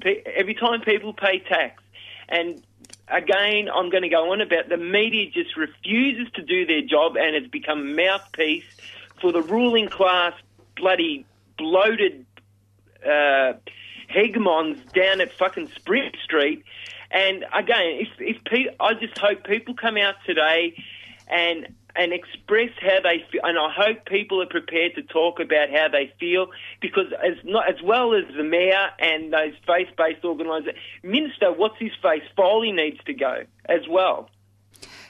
pe- 0.00 0.22
Every 0.34 0.54
time 0.54 0.80
people 0.80 1.12
pay 1.14 1.38
tax, 1.38 1.80
and 2.28 2.60
again, 3.06 3.68
I'm 3.72 3.88
going 3.88 4.02
to 4.02 4.08
go 4.08 4.32
on 4.32 4.40
about 4.40 4.68
the 4.68 4.78
media 4.78 5.30
just 5.30 5.56
refuses 5.56 6.32
to 6.34 6.42
do 6.42 6.66
their 6.66 6.82
job, 6.82 7.16
and 7.16 7.36
it's 7.36 7.46
become 7.46 7.80
a 7.82 7.94
mouthpiece 7.94 8.64
for 9.20 9.30
the 9.30 9.42
ruling 9.42 9.88
class, 9.88 10.34
bloody 10.74 11.24
bloated 11.56 12.26
uh, 13.06 13.52
hegemons 14.12 14.78
down 14.92 15.20
at 15.20 15.32
fucking 15.32 15.68
Spring 15.76 16.10
Street. 16.22 16.62
And 17.10 17.44
again, 17.52 18.00
if 18.00 18.08
if 18.18 18.42
pe- 18.44 18.74
I 18.80 18.94
just 18.94 19.18
hope 19.18 19.44
people 19.44 19.74
come 19.74 19.96
out 19.96 20.14
today 20.26 20.74
and 21.28 21.68
and 21.94 22.12
express 22.14 22.70
how 22.80 23.00
they 23.02 23.22
feel, 23.30 23.42
and 23.44 23.58
I 23.58 23.70
hope 23.70 24.06
people 24.06 24.40
are 24.40 24.46
prepared 24.46 24.94
to 24.94 25.02
talk 25.02 25.40
about 25.40 25.68
how 25.70 25.88
they 25.88 26.10
feel, 26.18 26.46
because 26.80 27.12
as 27.22 27.34
not 27.44 27.68
as 27.68 27.82
well 27.82 28.14
as 28.14 28.24
the 28.34 28.44
mayor 28.44 28.88
and 28.98 29.30
those 29.30 29.52
faith-based 29.66 30.24
organisations, 30.24 30.78
Minister, 31.02 31.52
what's 31.52 31.78
his 31.78 31.92
face, 32.00 32.22
Foley 32.34 32.72
needs 32.72 32.98
to 33.04 33.12
go 33.12 33.44
as 33.68 33.86
well. 33.90 34.30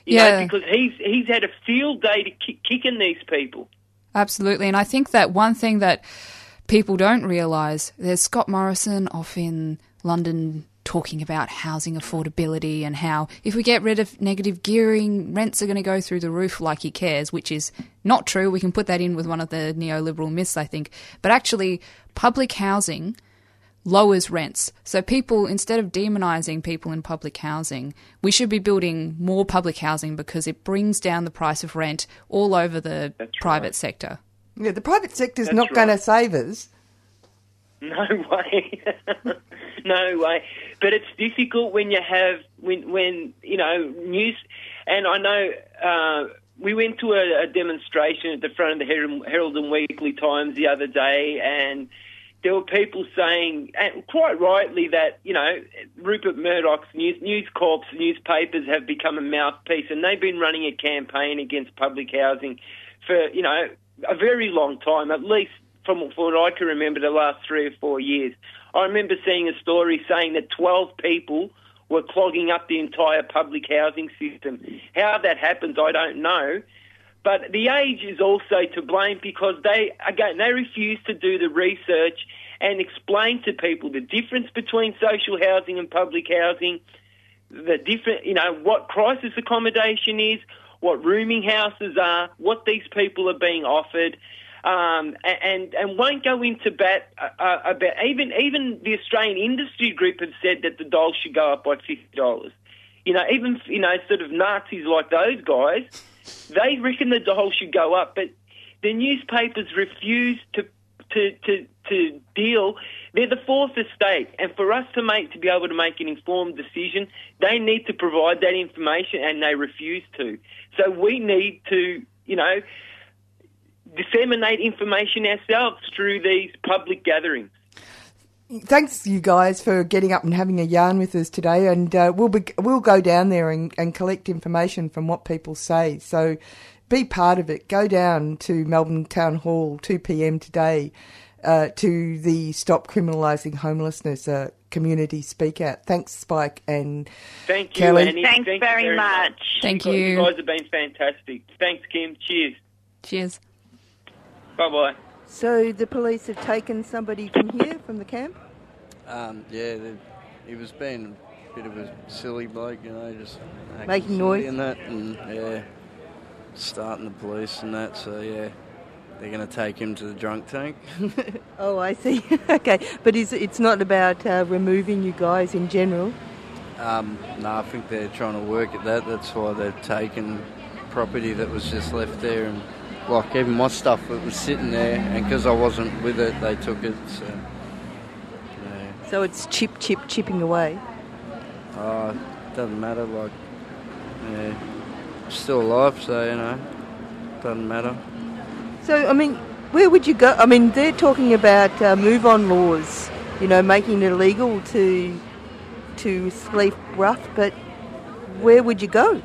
You 0.04 0.16
Yeah. 0.16 0.40
know, 0.40 0.46
because 0.46 0.68
he's 0.68 0.92
he's 0.98 1.28
had 1.28 1.44
a 1.44 1.50
field 1.64 2.02
day 2.02 2.24
to 2.24 2.30
kick, 2.30 2.64
kicking 2.64 2.98
these 2.98 3.22
people. 3.28 3.68
Absolutely. 4.14 4.66
And 4.66 4.76
I 4.76 4.82
think 4.84 5.12
that 5.12 5.30
one 5.30 5.54
thing 5.54 5.78
that 5.78 6.04
people 6.66 6.96
don't 6.96 7.24
realise, 7.24 7.92
there's 7.98 8.22
Scott 8.22 8.48
Morrison 8.48 9.08
off 9.08 9.36
in 9.36 9.78
London 10.02 10.66
talking 10.84 11.22
about 11.22 11.48
housing 11.48 11.94
affordability 11.94 12.82
and 12.82 12.96
how 12.96 13.28
if 13.44 13.54
we 13.54 13.62
get 13.62 13.82
rid 13.82 13.98
of 13.98 14.20
negative 14.20 14.62
gearing, 14.62 15.32
rents 15.32 15.62
are 15.62 15.66
going 15.66 15.76
to 15.76 15.82
go 15.82 16.00
through 16.00 16.20
the 16.20 16.30
roof 16.30 16.60
like 16.60 16.82
he 16.82 16.90
cares, 16.90 17.32
which 17.32 17.52
is 17.52 17.70
not 18.02 18.26
true. 18.26 18.50
We 18.50 18.60
can 18.60 18.72
put 18.72 18.86
that 18.86 19.00
in 19.00 19.14
with 19.14 19.26
one 19.26 19.40
of 19.40 19.50
the 19.50 19.74
neoliberal 19.76 20.32
myths, 20.32 20.56
I 20.56 20.64
think. 20.64 20.90
But 21.20 21.30
actually, 21.30 21.80
public 22.14 22.52
housing 22.52 23.16
lowers 23.84 24.30
rents. 24.30 24.72
So 24.84 25.02
people, 25.02 25.46
instead 25.46 25.80
of 25.80 25.92
demonising 25.92 26.62
people 26.62 26.92
in 26.92 27.02
public 27.02 27.36
housing, 27.36 27.94
we 28.22 28.30
should 28.30 28.48
be 28.48 28.58
building 28.58 29.16
more 29.18 29.44
public 29.44 29.78
housing 29.78 30.16
because 30.16 30.46
it 30.46 30.64
brings 30.64 31.00
down 31.00 31.24
the 31.24 31.30
price 31.30 31.64
of 31.64 31.76
rent 31.76 32.06
all 32.28 32.54
over 32.54 32.80
the 32.80 33.12
private 33.40 33.74
sector. 33.74 34.18
Yeah, 34.56 34.72
the 34.72 34.80
private 34.80 35.16
sector's 35.16 35.46
That's 35.46 35.56
not 35.56 35.72
going 35.72 35.88
to 35.88 35.98
save 35.98 36.34
us. 36.34 36.68
No 37.80 38.06
way. 38.30 38.80
no 39.84 40.18
way. 40.18 40.44
But 40.80 40.92
it's 40.92 41.06
difficult 41.18 41.72
when 41.72 41.90
you 41.90 42.00
have 42.00 42.40
when 42.60 42.90
when 42.90 43.34
you 43.42 43.56
know 43.56 43.92
news. 44.06 44.36
And 44.86 45.06
I 45.06 45.18
know 45.18 45.50
uh, 45.82 46.32
we 46.58 46.74
went 46.74 46.98
to 47.00 47.12
a, 47.12 47.42
a 47.42 47.46
demonstration 47.46 48.30
at 48.30 48.40
the 48.40 48.50
front 48.50 48.74
of 48.74 48.78
the 48.78 48.84
Herald, 48.84 49.26
Herald 49.26 49.56
and 49.56 49.70
Weekly 49.70 50.12
Times 50.12 50.54
the 50.54 50.68
other 50.68 50.86
day, 50.86 51.40
and 51.42 51.88
there 52.42 52.54
were 52.54 52.62
people 52.62 53.04
saying, 53.16 53.70
and 53.78 54.06
quite 54.06 54.40
rightly, 54.40 54.88
that 54.88 55.18
you 55.24 55.32
know 55.32 55.62
Rupert 55.96 56.36
Murdoch's 56.36 56.88
news, 56.94 57.20
News 57.22 57.48
Corp's 57.54 57.86
newspapers 57.94 58.66
have 58.66 58.86
become 58.86 59.18
a 59.18 59.22
mouthpiece, 59.22 59.86
and 59.90 60.04
they've 60.04 60.20
been 60.20 60.38
running 60.38 60.64
a 60.64 60.72
campaign 60.72 61.38
against 61.38 61.74
public 61.76 62.10
housing 62.12 62.60
for 63.06 63.28
you 63.30 63.42
know 63.42 63.68
a 64.08 64.14
very 64.14 64.50
long 64.50 64.78
time, 64.80 65.10
at 65.10 65.22
least 65.22 65.52
from 65.84 66.00
what 66.00 66.36
I 66.36 66.56
can 66.56 66.66
remember, 66.66 67.00
the 67.00 67.10
last 67.10 67.46
three 67.46 67.66
or 67.66 67.72
four 67.80 68.00
years. 68.00 68.34
I 68.74 68.84
remember 68.84 69.14
seeing 69.24 69.48
a 69.48 69.58
story 69.60 70.04
saying 70.08 70.34
that 70.34 70.48
12 70.56 70.96
people 70.98 71.50
were 71.88 72.02
clogging 72.02 72.50
up 72.50 72.68
the 72.68 72.78
entire 72.78 73.22
public 73.22 73.64
housing 73.68 74.08
system. 74.18 74.64
How 74.94 75.18
that 75.22 75.38
happens, 75.38 75.76
I 75.78 75.92
don't 75.92 76.22
know. 76.22 76.62
But 77.24 77.52
the 77.52 77.68
age 77.68 78.02
is 78.02 78.20
also 78.20 78.66
to 78.74 78.82
blame 78.82 79.20
because 79.22 79.54
they, 79.62 79.92
again, 80.06 80.38
they 80.38 80.52
refuse 80.52 80.98
to 81.06 81.14
do 81.14 81.38
the 81.38 81.48
research 81.48 82.18
and 82.60 82.80
explain 82.80 83.42
to 83.42 83.52
people 83.52 83.90
the 83.90 84.00
difference 84.00 84.48
between 84.54 84.94
social 85.00 85.38
housing 85.38 85.78
and 85.78 85.90
public 85.90 86.26
housing, 86.28 86.80
the 87.50 87.78
different, 87.78 88.24
you 88.24 88.34
know, 88.34 88.54
what 88.62 88.88
crisis 88.88 89.32
accommodation 89.36 90.18
is, 90.18 90.40
what 90.82 91.04
rooming 91.04 91.44
houses 91.44 91.96
are, 91.96 92.28
what 92.38 92.64
these 92.66 92.82
people 92.92 93.30
are 93.30 93.38
being 93.38 93.64
offered, 93.64 94.16
um, 94.64 95.16
and 95.24 95.74
and 95.74 95.96
won't 95.96 96.24
go 96.24 96.42
into 96.42 96.70
bat 96.70 97.08
uh, 97.18 97.58
about 97.64 98.04
even 98.04 98.32
even 98.38 98.80
the 98.82 98.98
Australian 98.98 99.38
Industry 99.38 99.92
Group 99.92 100.20
have 100.20 100.32
said 100.42 100.62
that 100.62 100.78
the 100.78 100.84
dole 100.84 101.14
should 101.22 101.34
go 101.34 101.52
up 101.52 101.64
by 101.64 101.76
fifty 101.76 102.08
dollars. 102.14 102.52
You 103.04 103.14
know, 103.14 103.24
even 103.32 103.60
you 103.66 103.78
know, 103.78 103.94
sort 104.08 104.22
of 104.22 104.30
Nazis 104.30 104.84
like 104.84 105.10
those 105.10 105.40
guys, 105.42 105.84
they 106.50 106.78
reckon 106.80 107.10
the 107.10 107.20
dole 107.20 107.52
should 107.52 107.72
go 107.72 107.94
up, 107.94 108.14
but 108.16 108.30
the 108.82 108.92
newspapers 108.92 109.68
refuse 109.76 110.40
to 110.54 110.66
to 111.12 111.32
to 111.46 111.66
to 111.92 112.20
deal. 112.34 112.74
They're 113.14 113.28
the 113.28 113.40
fourth 113.46 113.72
estate, 113.76 114.28
and 114.38 114.54
for 114.56 114.72
us 114.72 114.86
to 114.94 115.02
make 115.02 115.32
to 115.32 115.38
be 115.38 115.48
able 115.48 115.68
to 115.68 115.74
make 115.74 116.00
an 116.00 116.08
informed 116.08 116.56
decision, 116.56 117.08
they 117.40 117.58
need 117.58 117.86
to 117.86 117.92
provide 117.92 118.40
that 118.40 118.54
information, 118.54 119.22
and 119.22 119.42
they 119.42 119.54
refuse 119.54 120.04
to. 120.16 120.38
So 120.76 120.90
we 120.90 121.18
need 121.18 121.60
to, 121.68 122.02
you 122.24 122.36
know, 122.36 122.60
disseminate 123.96 124.60
information 124.60 125.26
ourselves 125.26 125.78
through 125.94 126.22
these 126.22 126.50
public 126.66 127.04
gatherings. 127.04 127.50
Thanks, 128.64 129.06
you 129.06 129.20
guys, 129.20 129.62
for 129.62 129.82
getting 129.82 130.12
up 130.12 130.24
and 130.24 130.34
having 130.34 130.60
a 130.60 130.64
yarn 130.64 130.98
with 130.98 131.14
us 131.14 131.30
today. 131.30 131.68
And 131.68 131.94
uh, 131.94 132.12
we'll 132.14 132.28
be, 132.28 132.44
we'll 132.58 132.80
go 132.80 133.00
down 133.00 133.30
there 133.30 133.50
and, 133.50 133.72
and 133.78 133.94
collect 133.94 134.28
information 134.28 134.90
from 134.90 135.08
what 135.08 135.24
people 135.24 135.54
say. 135.54 135.98
So 135.98 136.36
be 136.90 137.04
part 137.04 137.38
of 137.38 137.48
it. 137.48 137.68
Go 137.68 137.88
down 137.88 138.36
to 138.38 138.66
Melbourne 138.66 139.06
Town 139.06 139.36
Hall, 139.36 139.78
2 139.78 139.98
p.m. 139.98 140.38
today, 140.38 140.92
uh, 141.44 141.68
to 141.76 142.18
the 142.18 142.52
Stop 142.52 142.86
Criminalising 142.86 143.56
Homelessness 143.56 144.28
uh, 144.28 144.50
community 144.70 145.22
speak 145.22 145.60
out. 145.60 145.84
Thanks, 145.86 146.12
Spike 146.12 146.62
and 146.66 147.08
Thank 147.46 147.76
you, 147.76 147.80
Kelly. 147.82 148.08
Annie. 148.08 148.22
Thanks 148.24 148.46
Thank 148.46 148.62
you 148.62 148.66
very 148.66 148.96
much. 148.96 149.40
Thank 149.60 149.84
You 149.84 149.92
you. 149.92 150.16
guys 150.16 150.36
have 150.36 150.46
been 150.46 150.64
fantastic. 150.70 151.42
Thanks, 151.58 151.86
Kim. 151.92 152.16
Cheers. 152.26 152.54
Cheers. 153.02 153.40
Bye 154.56 154.68
bye. 154.68 154.94
So 155.26 155.72
the 155.72 155.86
police 155.86 156.26
have 156.26 156.40
taken 156.44 156.84
somebody 156.84 157.28
from 157.28 157.48
here, 157.50 157.78
from 157.86 157.96
the 157.96 158.04
camp? 158.04 158.36
Um, 159.06 159.44
yeah, 159.50 159.74
the, 159.74 159.96
he 160.46 160.54
was 160.54 160.72
being 160.72 161.16
a 161.50 161.54
bit 161.54 161.66
of 161.66 161.76
a 161.78 161.92
silly 162.06 162.46
bloke, 162.46 162.78
you 162.84 162.92
know, 162.92 163.12
just 163.14 163.38
Making 163.86 164.18
noise? 164.18 164.46
and 164.46 164.60
that, 164.60 164.78
and 164.78 165.14
yeah, 165.34 165.62
starting 166.54 167.06
the 167.06 167.10
police 167.12 167.62
and 167.62 167.74
that. 167.74 167.96
So 167.96 168.20
yeah, 168.20 168.50
they're 169.22 169.30
going 169.30 169.46
to 169.46 169.54
take 169.54 169.80
him 169.80 169.94
to 169.94 170.04
the 170.04 170.14
drunk 170.14 170.48
tank. 170.48 170.76
Oh, 171.58 171.78
I 171.78 171.92
see. 171.92 172.24
okay, 172.50 172.80
but 173.04 173.14
is 173.14 173.32
it's 173.32 173.60
not 173.60 173.80
about 173.80 174.26
uh, 174.26 174.44
removing 174.48 175.04
you 175.04 175.12
guys 175.12 175.54
in 175.54 175.68
general. 175.68 176.12
Um, 176.80 177.16
no, 177.38 177.52
I 177.52 177.62
think 177.62 177.88
they're 177.88 178.08
trying 178.08 178.32
to 178.32 178.50
work 178.50 178.74
at 178.74 178.82
that. 178.84 179.06
That's 179.06 179.32
why 179.32 179.52
they've 179.52 179.82
taken 179.82 180.44
property 180.90 181.32
that 181.34 181.48
was 181.48 181.70
just 181.70 181.92
left 181.92 182.20
there, 182.20 182.46
and 182.46 182.60
like 183.08 183.32
even 183.36 183.52
my 183.52 183.68
stuff 183.68 184.00
that 184.08 184.24
was 184.24 184.34
sitting 184.34 184.72
there, 184.72 184.98
and 184.98 185.24
because 185.24 185.46
I 185.46 185.52
wasn't 185.52 186.02
with 186.02 186.18
it, 186.18 186.40
they 186.40 186.56
took 186.56 186.82
it. 186.82 186.96
So, 187.06 187.24
yeah. 188.64 189.06
So 189.08 189.22
it's 189.22 189.46
chip, 189.46 189.78
chip, 189.78 190.00
chipping 190.08 190.42
away. 190.42 190.80
Uh, 191.76 192.12
doesn't 192.56 192.80
matter. 192.80 193.04
Like, 193.04 193.30
yeah, 194.32 194.58
still 195.28 195.62
alive, 195.62 196.02
so 196.02 196.24
you 196.24 196.36
know, 196.36 196.58
doesn't 197.40 197.68
matter. 197.68 197.96
So 198.84 199.08
I 199.08 199.12
mean, 199.12 199.34
where 199.72 199.88
would 199.88 200.06
you 200.06 200.14
go? 200.14 200.34
I 200.38 200.46
mean, 200.46 200.70
they're 200.72 200.92
talking 200.92 201.32
about 201.34 201.70
uh, 201.80 201.96
move-on 201.96 202.48
laws. 202.48 203.10
You 203.40 203.48
know, 203.48 203.62
making 203.62 204.02
it 204.02 204.12
illegal 204.12 204.60
to 204.60 205.20
to 205.98 206.30
sleep 206.30 206.74
rough, 206.96 207.20
but 207.34 207.52
where 208.40 208.62
would 208.62 208.80
you 208.82 208.88
go? 208.88 209.20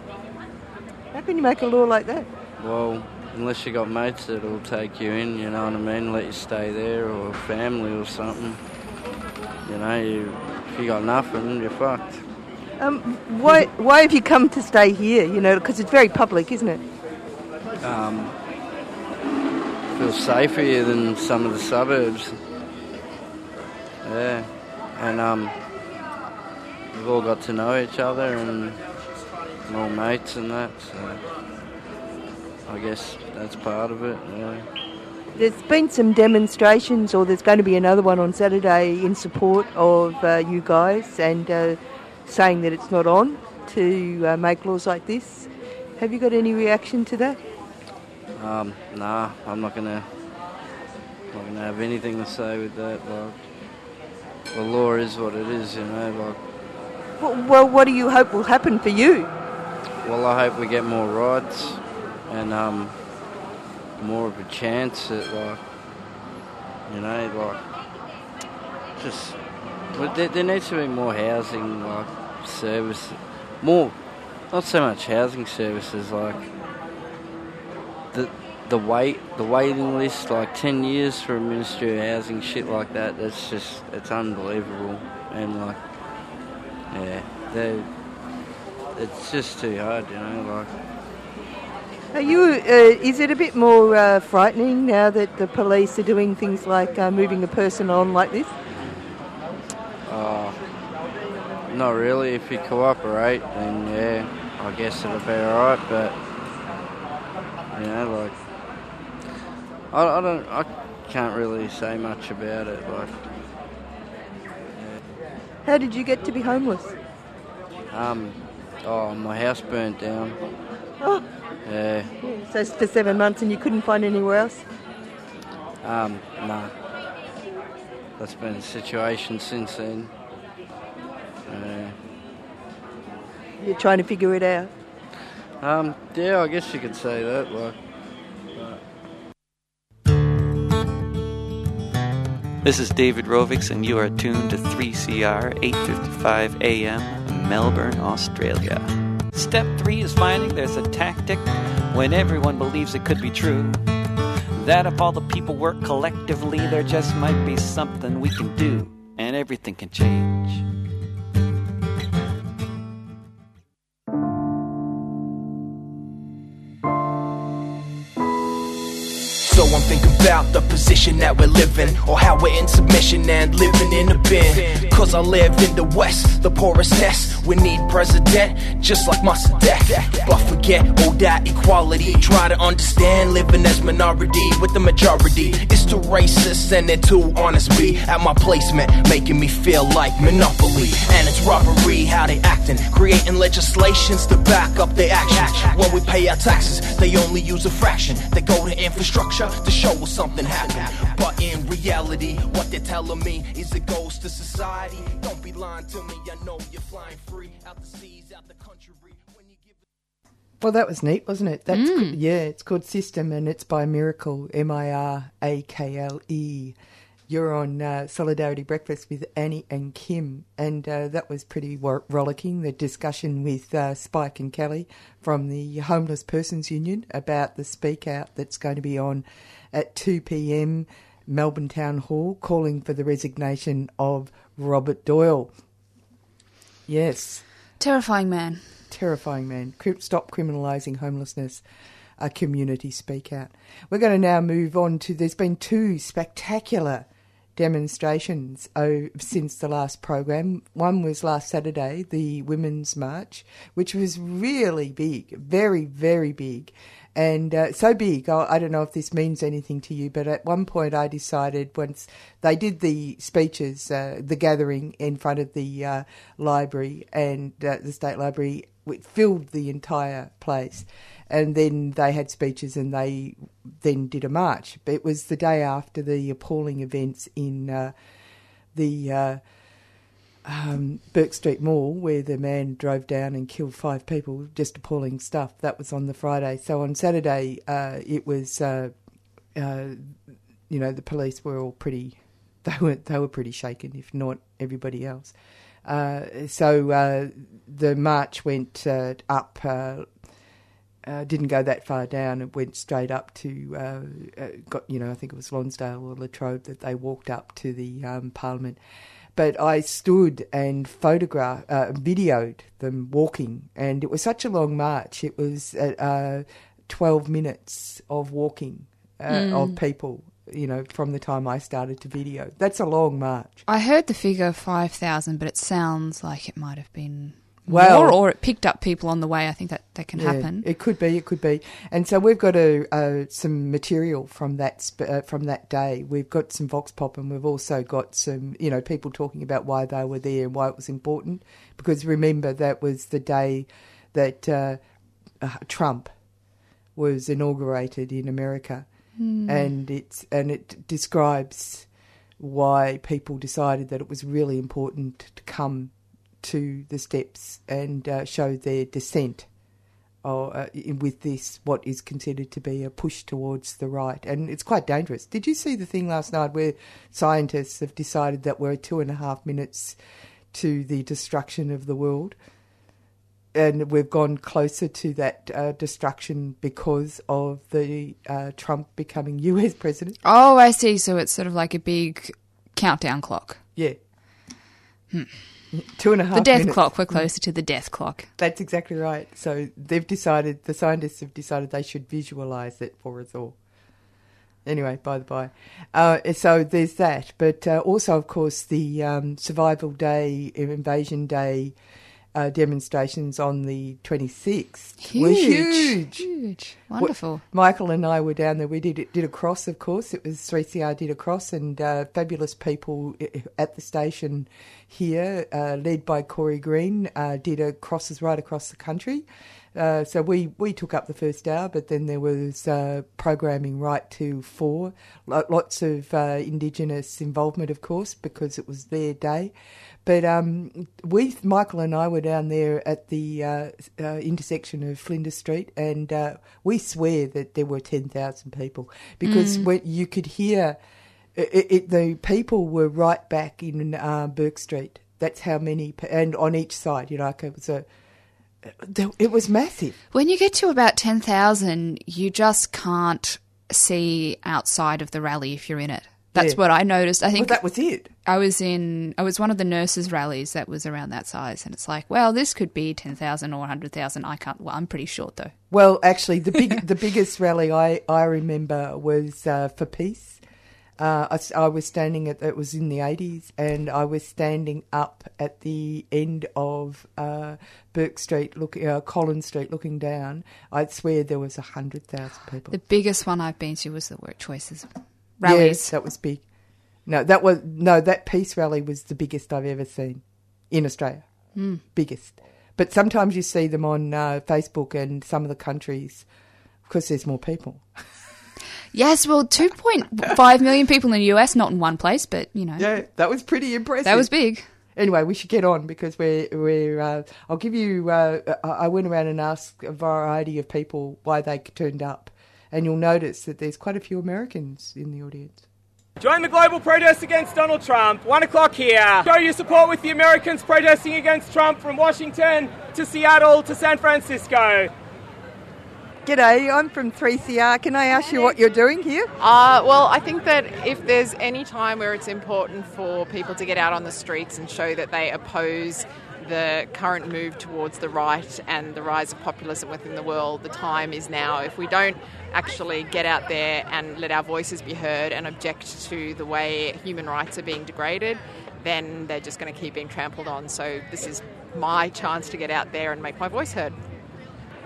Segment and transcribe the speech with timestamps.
[1.13, 2.25] How can you make a law like that?
[2.63, 3.03] Well,
[3.35, 6.31] unless you got mates that'll take you in, you know what I mean, let you
[6.31, 8.55] stay there, or family or something.
[9.69, 10.37] You know, you,
[10.73, 12.15] if you got nothing, you're fucked.
[12.79, 13.01] Um,
[13.41, 15.25] why why have you come to stay here?
[15.25, 16.79] You know, because it's very public, isn't it?
[17.83, 18.31] Um,
[19.97, 22.31] feels safer here than some of the suburbs.
[24.09, 24.43] Yeah,
[24.99, 25.49] and um,
[26.93, 28.71] we've all got to know each other and
[29.75, 30.69] all mates and that.
[30.79, 31.19] So
[32.69, 34.17] I guess that's part of it.
[34.37, 34.61] Yeah.
[35.35, 39.65] There's been some demonstrations, or there's going to be another one on Saturday in support
[39.75, 41.75] of uh, you guys, and uh,
[42.25, 43.37] saying that it's not on
[43.69, 45.47] to uh, make laws like this.
[45.99, 47.37] Have you got any reaction to that?
[48.43, 50.03] Um, nah, I'm not gonna,
[51.33, 52.99] not gonna have anything to say with that.
[53.09, 53.33] Like,
[54.55, 56.11] the law is what it is, you know.
[56.11, 59.23] Like, Well, well, what do you hope will happen for you?
[60.07, 61.73] well, I hope we get more rights
[62.31, 62.89] and um,
[64.03, 65.59] more of a chance at like,
[66.93, 69.33] you know, like, just
[69.99, 72.07] well, there, there needs to be more housing, like
[72.45, 73.09] service,
[73.61, 73.91] more,
[74.53, 76.35] not so much housing services, like
[78.17, 78.29] the
[78.69, 82.91] the wait the waiting list, like ten years for a Ministry of Housing, shit like
[82.93, 83.17] that.
[83.17, 84.99] That's just it's unbelievable,
[85.31, 85.77] and like,
[86.93, 87.21] yeah,
[87.53, 87.81] they,
[88.97, 90.67] it's just too hard, you know, like.
[92.15, 92.41] Are you?
[92.41, 96.65] Uh, is it a bit more uh, frightening now that the police are doing things
[96.65, 98.47] like uh, moving a person on like this?
[100.09, 100.51] Uh,
[101.75, 102.33] not really.
[102.33, 104.27] If you cooperate, then yeah,
[104.61, 105.79] I guess it'll be alright.
[105.89, 106.11] But
[107.79, 108.33] you know, like
[109.93, 110.63] I, I don't, I
[111.09, 112.89] can't really say much about it.
[112.89, 113.09] Like,
[115.65, 116.83] How did you get to be homeless?
[117.93, 118.31] um,
[118.85, 120.33] oh, my house burnt down.
[121.01, 121.23] Oh,
[121.69, 122.03] Yeah,
[122.51, 124.63] so it's for seven months and you couldn't find anywhere else.
[125.83, 126.69] um, nah.
[128.19, 130.09] That's been the situation since then.
[131.51, 131.91] Yeah.
[133.65, 134.67] You're trying to figure it out.
[135.61, 137.51] Um, yeah, I guess you could say that.
[137.51, 137.73] Like,
[142.63, 147.47] This is David Rovics, and you are tuned to 3CR 8:55 a.m.
[147.47, 148.81] Melbourne, Australia.
[149.31, 151.39] Step three is finding there's a tactic
[151.95, 153.71] when everyone believes it could be true.
[154.65, 158.85] That if all the people work collectively, there just might be something we can do,
[159.17, 160.76] and everything can change.
[169.57, 173.55] So I'm thinking about the position that we're living, or how we're in submission and
[173.55, 174.87] living in a bin.
[174.91, 177.43] Cause I live in the West, the poorest nest.
[177.47, 180.27] We need president, just like Mossadegh.
[180.27, 182.13] But forget all that equality.
[182.21, 185.49] Try to understand living as minority with the majority.
[185.71, 187.75] It's too racist and they're too honest.
[187.79, 190.89] Be at my placement, making me feel like monopoly.
[191.17, 195.79] And it's robbery how they acting, creating legislations to back up their action.
[195.79, 198.17] When we pay our taxes, they only use a fraction.
[198.33, 201.17] They go to infrastructure to show us something happened.
[201.17, 204.97] But in reality, what they're telling me is it goes to society.
[205.21, 208.53] Don't be lying to me, I know you're flying free out the seas, out the
[208.55, 208.93] country.
[210.63, 211.65] Well, that was neat, wasn't it?
[211.65, 211.97] That's Mm.
[211.99, 216.19] co- yeah, it's called System, and it's by Mirakle, M I R A K L
[216.27, 216.73] E.
[217.29, 222.05] You're on uh, Solidarity Breakfast with Annie and Kim, and uh, that was pretty wor-
[222.09, 222.61] rollicking.
[222.61, 224.87] The discussion with uh, Spike and Kelly
[225.21, 229.25] from the Homeless Persons Union about the speak out that's going to be on
[229.73, 230.87] at 2 p.m.
[231.27, 235.51] Melbourne Town Hall, calling for the resignation of Robert Doyle.
[236.87, 237.43] Yes
[237.79, 238.61] Terrifying man.
[238.89, 239.73] terrifying man.
[239.99, 241.61] Stop criminalising homelessness.
[242.17, 243.51] A community speak out.
[243.91, 245.13] We're going to now move on to.
[245.13, 247.05] There's been two spectacular
[247.57, 250.61] demonstrations oh, since the last program.
[250.73, 256.71] One was last Saturday, the Women's March, which was really big, very, very big.
[257.17, 258.29] and uh, so big.
[258.29, 261.07] I, I don't know if this means anything to you, but at one point I
[261.07, 262.07] decided once
[262.41, 266.03] they did the speeches, uh, the gathering in front of the uh,
[266.37, 270.85] library and uh, the state library, it filled the entire place.
[271.29, 273.35] And then they had speeches, and they
[273.81, 274.77] then did a march.
[274.85, 277.91] It was the day after the appalling events in uh,
[278.75, 279.37] the uh,
[280.47, 284.47] um, Bourke Street Mall, where the man drove down and killed five people.
[284.55, 285.57] Just appalling stuff.
[285.59, 286.57] That was on the Friday.
[286.57, 288.89] So on Saturday, uh, it was, uh,
[289.55, 289.87] uh,
[290.69, 292.17] you know, the police were all pretty.
[292.67, 295.31] They were they were pretty shaken, if not everybody else.
[295.85, 297.31] Uh, so
[297.65, 298.85] the march went
[299.29, 299.57] up.
[301.07, 302.41] Uh, didn't go that far down.
[302.41, 304.01] It went straight up to uh,
[304.41, 307.55] uh, got you know I think it was Lonsdale or Latrobe that they walked up
[307.55, 308.77] to the um, Parliament.
[309.37, 314.75] But I stood and photographed, uh, videoed them walking, and it was such a long
[314.75, 315.23] march.
[315.23, 316.43] It was uh,
[316.89, 318.85] twelve minutes of walking
[319.19, 319.53] uh, Mm.
[319.53, 320.23] of people.
[320.51, 323.63] You know, from the time I started to video, that's a long march.
[323.67, 327.33] I heard the figure 5,000, but it sounds like it might have been
[327.67, 329.47] Well- or it picked up people on the way.
[329.47, 330.63] I think that, that can Yeah, happen.
[330.65, 331.59] It could be, it could be.
[331.91, 336.03] And so we've got a, uh, some material from that uh, from that day.
[336.07, 339.65] We've got some vox pop, and we've also got some, you know, people talking about
[339.65, 341.43] why they were there and why it was important.
[341.75, 343.67] Because remember, that was the day
[344.13, 344.77] that uh,
[345.41, 346.09] uh, Trump
[346.95, 348.85] was inaugurated in America,
[349.17, 349.49] Hmm.
[349.49, 351.85] and it's and it describes
[352.37, 355.89] why people decided that it was really important to come
[356.47, 359.45] to the steps and uh, show their dissent
[360.23, 364.25] or, uh, in- with this, what is considered to be a push towards the right.
[364.25, 365.25] And it's quite dangerous.
[365.25, 366.73] Did you see the thing last night where
[367.11, 369.95] scientists have decided that we're two and a half minutes
[370.53, 372.35] to the destruction of the world?
[373.55, 379.73] And we've gone closer to that uh, destruction because of the uh, Trump becoming US
[379.73, 380.17] president.
[380.25, 380.97] Oh, I see.
[380.97, 382.31] So it's sort of like a big
[382.75, 383.57] countdown clock.
[383.75, 383.93] Yeah.
[385.97, 386.73] Two and a half The death minutes.
[386.73, 386.97] clock.
[386.97, 388.27] We're closer to the death clock.
[388.37, 389.27] That's exactly right.
[389.37, 393.55] So they've decided, the scientists have decided they should visualize it for us all.
[394.65, 395.49] Anyway, by the by.
[395.93, 397.31] Uh, so there's that.
[397.37, 401.73] But uh, also, of course, the um, Survival Day, Invasion Day
[402.37, 406.17] uh, demonstrations on the 26th were huge.
[406.17, 406.77] Huge.
[406.87, 407.41] Wonderful.
[407.51, 408.67] Michael and I were down there.
[408.67, 410.13] We did did a cross, of course.
[410.13, 413.15] It was 3CR did a cross, and uh, fabulous people
[413.57, 414.47] at the station
[414.87, 419.25] here, uh, led by Corey Green, uh, did a crosses right across the country.
[419.75, 423.79] Uh, so we, we took up the first hour, but then there was uh, programming
[423.79, 424.93] right to four.
[425.27, 429.53] Lo- Lots of uh, Indigenous involvement, of course, because it was their day.
[430.05, 434.99] But um, we, Michael and I, were down there at the uh, uh, intersection of
[434.99, 438.89] Flinders Street, and uh, we swear that there were ten thousand people
[439.19, 439.63] because Mm.
[439.65, 440.77] when you could hear
[441.35, 444.99] it, it, the people were right back in uh, Bourke Street.
[445.19, 447.85] That's how many, and on each side, you know, like it was a,
[449.19, 449.95] it was massive.
[450.11, 453.37] When you get to about 10,000, you just can't
[453.71, 456.03] see outside of the rally if you're in it.
[456.33, 456.57] That's Yeah.
[456.59, 457.23] what I noticed.
[457.23, 458.09] I think Well, that was it.
[458.27, 461.65] I was in, I was one of the nurses' rallies that was around that size.
[461.65, 464.23] And it's like, well, this could be 10,000 or 100,000.
[464.23, 465.49] I can't, well, I'm pretty short though.
[465.71, 470.36] Well, actually, the big, the biggest rally I, I remember was uh, for peace.
[470.99, 474.83] Uh, I, I was standing at it was in the eighties, and I was standing
[474.91, 477.57] up at the end of uh,
[477.93, 480.43] Bourke Street, looking uh, Collins Street, looking down.
[480.71, 482.71] I'd swear there was a hundred thousand people.
[482.71, 485.03] The biggest one I've been to was the work choices Yes,
[485.39, 485.89] rallies.
[485.91, 486.39] that was big.
[487.05, 490.23] No, that was no that peace rally was the biggest I've ever seen
[490.71, 491.23] in Australia.
[491.55, 491.79] Mm.
[491.95, 492.41] Biggest.
[492.75, 496.25] But sometimes you see them on uh, Facebook and some of the countries
[496.83, 497.81] because there's more people.
[498.93, 502.77] Yes, well, 2.5 million people in the US, not in one place, but, you know.
[502.77, 504.05] Yeah, that was pretty impressive.
[504.05, 504.63] That was big.
[504.97, 506.99] Anyway, we should get on because we're we're.
[506.99, 508.09] Uh, I'll give you.
[508.09, 512.31] Uh, I I went around and asked a variety of people why they turned up,
[512.71, 515.67] and you'll notice that there's quite a few Americans in the audience.
[516.19, 518.25] Join the global protest against Donald Trump.
[518.25, 519.21] One o'clock here.
[519.23, 523.99] Show your support with the Americans protesting against Trump from Washington to Seattle to San
[523.99, 524.89] Francisco.
[526.27, 527.81] G'day, I'm from 3CR.
[527.81, 529.25] Can I ask you what you're doing here?
[529.39, 533.65] Uh, well, I think that if there's any time where it's important for people to
[533.65, 536.05] get out on the streets and show that they oppose
[536.49, 540.69] the current move towards the right and the rise of populism within the world, the
[540.69, 541.59] time is now.
[541.59, 542.17] If we don't
[542.51, 546.99] actually get out there and let our voices be heard and object to the way
[547.05, 548.37] human rights are being degraded,
[548.83, 550.67] then they're just going to keep being trampled on.
[550.67, 551.41] So this is
[551.77, 553.93] my chance to get out there and make my voice heard.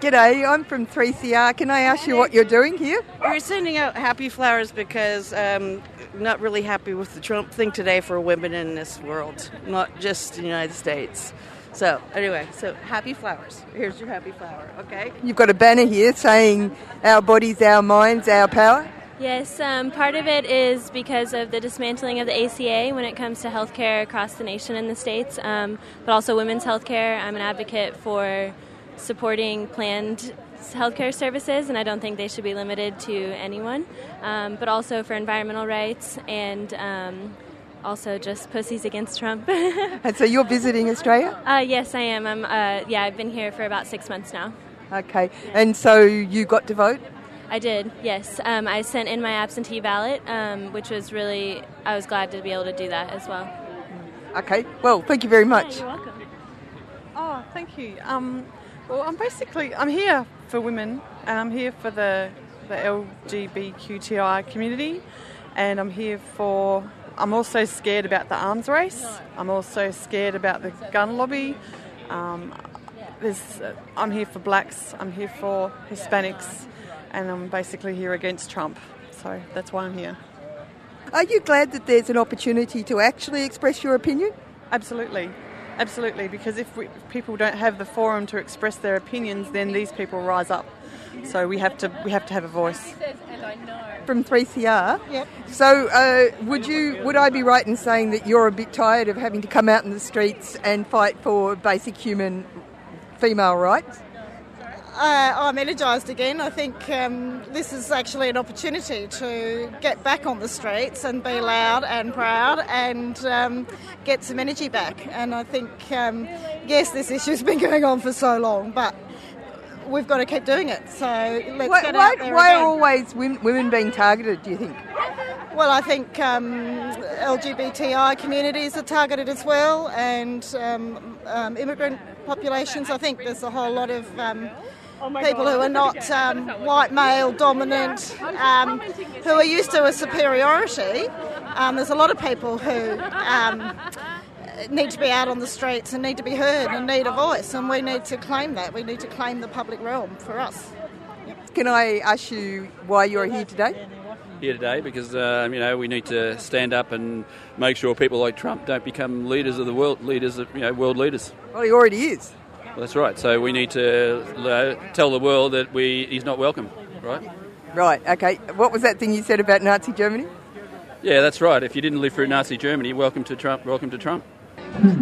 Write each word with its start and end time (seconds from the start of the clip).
G'day, 0.02 0.49
I'm 0.49 0.64
from 0.64 0.88
3CR. 0.88 1.56
Can 1.56 1.70
I 1.70 1.82
ask 1.82 2.08
you 2.08 2.18
what 2.18 2.34
you're 2.34 2.43
doing 2.43 2.76
here? 2.76 3.04
We're 3.22 3.39
sending 3.39 3.78
out 3.78 3.95
happy 3.95 4.30
flowers 4.30 4.72
because 4.72 5.32
um, 5.32 5.80
not 6.16 6.39
really 6.39 6.64
happy 6.64 6.95
with 6.95 7.14
the 7.14 7.22
Trump 7.22 7.52
thing 7.52 7.72
today 7.72 8.02
for 8.02 8.20
women 8.20 8.52
in 8.56 8.74
this 8.74 8.99
world, 9.02 9.52
not 9.68 9.99
just 9.99 10.34
the 10.34 10.41
United 10.41 10.74
States. 10.74 11.34
So 11.74 12.02
anyway, 12.16 12.47
so 12.52 12.74
happy 12.74 13.14
flowers. 13.14 13.62
Here's 13.76 13.99
your 13.99 14.10
happy 14.10 14.32
flower. 14.32 14.72
Okay. 14.80 15.14
You've 15.22 15.36
got 15.36 15.52
a 15.52 15.54
banner 15.54 15.86
here 15.86 16.16
saying 16.16 16.76
our 17.04 17.22
bodies, 17.22 17.62
our 17.62 17.84
minds, 17.84 18.28
our 18.28 18.47
power. 18.47 18.89
Yes, 19.20 19.60
um, 19.60 19.91
part 19.91 20.16
of 20.16 20.26
it 20.26 20.45
is 20.45 20.89
because 20.89 21.32
of 21.32 21.52
the 21.52 21.60
dismantling 21.60 22.20
of 22.20 22.26
the 22.26 22.43
ACA 22.45 22.95
when 22.95 23.06
it 23.06 23.16
comes 23.16 23.41
to 23.41 23.49
healthcare 23.49 24.02
across 24.02 24.34
the 24.34 24.43
nation 24.43 24.76
in 24.76 24.88
the 24.88 24.95
states, 24.95 25.38
um, 25.43 25.78
but 26.08 26.14
also 26.14 26.36
women's 26.36 26.66
healthcare. 26.66 27.22
I'm 27.22 27.36
an 27.36 27.43
advocate 27.43 27.95
for 27.97 28.52
supporting 28.98 29.68
planned 29.68 30.34
healthcare 30.74 31.14
services, 31.14 31.70
and 31.70 31.78
I 31.78 31.84
don't 31.84 32.00
think 32.00 32.18
they 32.18 32.28
should 32.28 32.44
be 32.44 32.54
limited 32.54 33.00
to 33.02 33.16
anyone. 33.36 33.86
Um, 34.22 34.56
but 34.56 34.68
also 34.68 35.04
for 35.04 35.14
environmental 35.14 35.66
rights 35.66 36.20
and 36.28 36.74
um, 36.76 37.36
also 37.84 38.18
just 38.18 38.52
pussies 38.52 38.86
against 38.86 39.20
Trump. 39.20 39.50
And 40.04 40.16
so 40.16 40.24
you're 40.24 40.44
visiting 40.44 40.89
Australia? 40.89 41.39
uh, 41.46 41.64
yes, 41.66 41.96
I 41.96 42.02
am. 42.02 42.28
I'm. 42.28 42.46
Uh, 42.46 42.88
yeah, 42.88 43.04
I've 43.04 43.18
been 43.18 43.32
here 43.32 43.52
for 43.52 43.64
about 43.66 43.88
six 43.88 44.10
months 44.10 44.34
now. 44.34 44.54
Okay. 44.92 45.30
And 45.54 45.76
so 45.76 46.02
you 46.02 46.46
got 46.46 46.68
to 46.68 46.74
vote? 46.74 47.00
I 47.50 47.60
did, 47.60 47.92
yes. 48.02 48.39
Um, 48.46 48.68
I 48.68 48.82
sent 48.82 49.10
in 49.10 49.22
my 49.22 49.32
absentee 49.32 49.82
ballot, 49.82 50.22
um, 50.26 50.72
which 50.72 50.89
was 50.89 51.12
really, 51.12 51.64
I 51.86 51.96
was 51.96 52.06
glad 52.06 52.32
to 52.32 52.42
be 52.42 52.52
able 52.52 52.64
to 52.64 52.74
do 52.74 52.88
that 52.88 53.12
as 53.12 53.28
well. 53.28 53.50
Okay. 54.36 54.66
Well, 54.82 55.02
thank 55.02 55.24
you 55.24 55.30
very 55.30 55.46
much. 55.46 55.80
you're 55.80 55.88
welcome. 55.88 56.14
Oh, 57.16 57.44
thank 57.54 57.78
you. 57.78 57.98
Well, 58.92 59.04
I'm 59.04 59.16
basically 59.16 59.74
I'm 59.74 59.88
here 59.88 60.26
for 60.50 60.60
women, 60.60 61.02
and 61.26 61.39
I'm 61.39 61.50
here 61.50 61.72
for 61.72 61.92
the 61.92 62.30
the 62.68 62.76
LGBTQI 62.76 64.46
community, 64.52 65.02
and 65.56 65.80
I'm 65.80 65.89
here 65.89 66.18
for. 66.18 66.84
I'm 67.18 67.34
also 67.34 67.64
scared 67.64 68.06
about 68.06 68.28
the 68.28 68.36
arms 68.36 68.68
race. 68.68 69.06
I'm 69.38 69.50
also 69.50 69.92
scared 69.92 70.36
about 70.36 70.62
the 70.62 70.72
gun 70.92 71.16
lobby. 71.16 71.56
Um, 72.10 72.54
there's, 73.22 73.62
uh, 73.62 73.76
I'm 73.96 74.12
here 74.12 74.26
for 74.26 74.39
blacks. 74.39 74.94
I'm 75.00 75.14
here 75.14 75.30
for 75.39 75.72
Hispanics, 75.89 76.66
and 77.12 77.32
I'm 77.32 77.48
basically 77.48 77.96
here 77.96 78.12
against 78.12 78.52
Trump. 78.52 78.78
So 79.12 79.42
that's 79.54 79.72
why 79.72 79.86
I'm 79.86 79.98
here. 79.98 80.18
Are 81.14 81.24
you 81.24 81.39
glad 81.39 81.72
that 81.72 81.86
there's 81.86 82.10
an 82.10 82.18
opportunity 82.18 82.84
to 82.84 83.00
actually 83.00 83.46
express 83.46 83.86
your 83.86 83.96
opinion? 83.96 84.34
Absolutely. 84.70 85.30
Absolutely, 85.78 86.28
because 86.28 86.57
if, 86.57 86.76
we, 86.78 86.86
if 86.86 87.09
people 87.09 87.38
don't 87.38 87.55
have 87.55 87.78
the 87.78 87.86
forum 87.86 88.26
to 88.28 88.38
express 88.38 88.76
their 88.78 88.95
opinions, 88.95 89.51
then 89.51 89.72
these 89.72 89.91
people 89.91 90.22
rise 90.22 90.51
up. 90.51 90.65
So 91.24 91.47
we 91.47 91.57
have 91.59 91.78
to 91.80 91.91
we 92.05 92.11
have 92.11 92.26
to 92.28 92.34
have 92.34 92.43
a 92.43 92.47
voice. 92.47 92.93
From 94.05 94.24
3CR. 94.24 94.99
Yep. 95.11 95.28
So, 95.47 95.88
uh, 95.88 96.32
would 96.45 96.65
you 96.65 97.01
would 97.03 97.15
I 97.15 97.30
be 97.30 97.43
right 97.43 97.65
in 97.65 97.78
saying 97.78 98.11
that 98.11 98.26
you're 98.26 98.47
a 98.47 98.51
bit 98.51 98.74
tired 98.74 99.07
of 99.07 99.17
having 99.17 99.41
to 99.41 99.47
come 99.47 99.69
out 99.69 99.84
in 99.84 99.91
the 99.91 99.99
streets 99.99 100.55
and 100.63 100.88
fight 100.88 101.17
for 101.22 101.55
basic 101.55 101.97
human 101.97 102.45
female 103.17 103.55
rights? 103.55 103.99
Uh, 104.94 105.34
I'm 105.38 105.58
energised 105.58 106.10
again. 106.10 106.42
I 106.42 106.50
think 106.50 106.89
um, 106.89 107.42
this 107.54 107.72
is 107.72 107.92
actually 107.92 108.30
an 108.30 108.36
opportunity 108.36 109.08
to 109.08 109.74
get 109.80 110.04
back 110.04 110.26
on 110.26 110.39
the 110.39 110.50
streets 110.50 111.06
and 111.06 111.24
be 111.24 111.39
loud 111.39 111.86
and 111.86 112.14
proud 112.14 112.60
and 112.68 113.18
um, 113.26 113.68
get 114.04 114.24
some 114.24 114.38
energy 114.38 114.68
back. 114.68 115.08
And 115.08 115.34
I 115.34 115.44
think, 115.44 115.70
um, 115.92 116.26
yes, 116.68 116.92
this 116.92 117.10
issue's 117.10 117.42
been 117.42 117.58
going 117.70 117.86
on 117.86 118.02
for 118.02 118.12
so 118.12 118.38
long, 118.38 118.72
but 118.72 118.94
we've 119.88 120.08
got 120.08 120.18
to 120.18 120.26
keep 120.26 120.44
doing 120.44 120.68
it. 120.68 120.89
So 120.89 121.06
let's 121.06 121.70
Why, 121.70 121.82
get 121.82 121.96
why, 121.96 122.12
out 122.12 122.20
there 122.20 122.34
why 122.36 122.50
again. 122.50 122.62
are 122.62 122.68
always 122.68 123.16
women, 123.16 123.42
women 123.44 123.70
being 123.70 123.92
targeted? 123.92 124.44
Do 124.44 124.52
you 124.52 124.58
think? 124.58 124.76
Well, 125.56 125.72
I 125.72 125.82
think 125.82 126.20
um, 126.20 126.52
LGBTI 126.52 128.18
communities 128.18 128.76
are 128.76 128.84
targeted 128.84 129.30
as 129.30 129.46
well, 129.46 129.89
and 129.89 130.46
um, 130.60 131.18
um, 131.26 131.56
immigrant 131.58 132.00
populations. 132.26 132.89
I 132.89 132.98
think 132.98 133.20
there's 133.20 133.44
a 133.44 133.52
whole 133.52 133.72
lot 133.72 133.89
of 133.89 134.18
um, 134.20 134.50
people 135.10 135.49
who 135.49 135.60
are 135.60 135.70
not 135.70 136.10
um, 136.12 136.47
white 136.64 136.91
male 136.91 137.32
dominant, 137.32 138.16
um, 138.39 138.80
who 139.24 139.32
are 139.32 139.43
used 139.43 139.72
to 139.72 139.84
a 139.86 139.93
superiority. 139.93 141.08
Um, 141.56 141.76
there's 141.76 141.89
a 141.89 141.95
lot 141.95 142.12
of 142.12 142.20
people 142.20 142.58
who 142.58 142.99
um, 142.99 143.76
need 144.70 144.91
to 144.91 144.99
be 144.99 145.10
out 145.10 145.28
on 145.28 145.39
the 145.39 145.47
streets 145.47 145.93
and 145.93 146.04
need 146.04 146.18
to 146.18 146.24
be 146.24 146.36
heard 146.36 146.70
and 146.72 146.86
need 146.86 147.08
a 147.08 147.12
voice, 147.12 147.54
and 147.54 147.68
we 147.68 147.82
need 147.82 148.06
to 148.06 148.18
claim 148.18 148.54
that. 148.56 148.74
We 148.74 148.84
need 148.84 148.99
to 148.99 149.08
claim 149.08 149.41
the 149.41 149.47
public 149.47 149.82
realm 149.82 150.16
for 150.18 150.39
us. 150.39 150.72
Can 151.54 151.68
I 151.68 151.99
ask 151.99 152.32
you 152.32 152.70
why 152.88 153.06
you're 153.06 153.26
here 153.26 153.45
today? 153.45 153.88
here 154.39 154.54
today 154.54 154.82
because 154.82 155.14
uh, 155.14 155.47
you 155.52 155.60
know 155.60 155.78
we 155.78 155.88
need 155.88 156.06
to 156.06 156.38
stand 156.39 156.74
up 156.74 156.91
and 156.91 157.24
make 157.58 157.78
sure 157.78 157.93
people 157.93 158.20
like 158.20 158.36
Trump 158.36 158.66
don't 158.66 158.84
become 158.84 159.28
leaders 159.28 159.60
of 159.60 159.68
the 159.68 159.74
world, 159.74 160.04
leaders 160.04 160.39
of 160.39 160.54
you 160.56 160.62
know 160.62 160.74
world 160.74 160.97
leaders. 160.97 161.32
Well, 161.54 161.62
he 161.64 161.72
already 161.72 162.06
is. 162.08 162.34
Well, 162.72 162.80
that's 162.80 162.95
right. 162.95 163.19
So 163.19 163.41
we 163.41 163.51
need 163.51 163.72
to 163.72 164.22
uh, 164.47 164.93
tell 164.93 165.11
the 165.11 165.19
world 165.19 165.51
that 165.51 165.74
we 165.74 166.05
he's 166.05 166.24
not 166.24 166.38
welcome, 166.38 166.69
right? 167.01 167.22
Right. 167.76 168.01
Okay. 168.07 168.36
What 168.55 168.72
was 168.72 168.82
that 168.84 168.97
thing 168.97 169.13
you 169.13 169.24
said 169.24 169.41
about 169.41 169.61
Nazi 169.61 169.91
Germany? 169.91 170.26
Yeah, 171.01 171.19
that's 171.19 171.41
right. 171.41 171.61
If 171.63 171.76
you 171.76 171.82
didn't 171.82 171.99
live 171.99 172.13
through 172.13 172.28
Nazi 172.28 172.55
Germany, 172.55 172.93
welcome 172.93 173.26
to 173.26 173.36
Trump. 173.36 173.65
Welcome 173.65 173.89
to 173.89 173.97
Trump. 173.97 174.24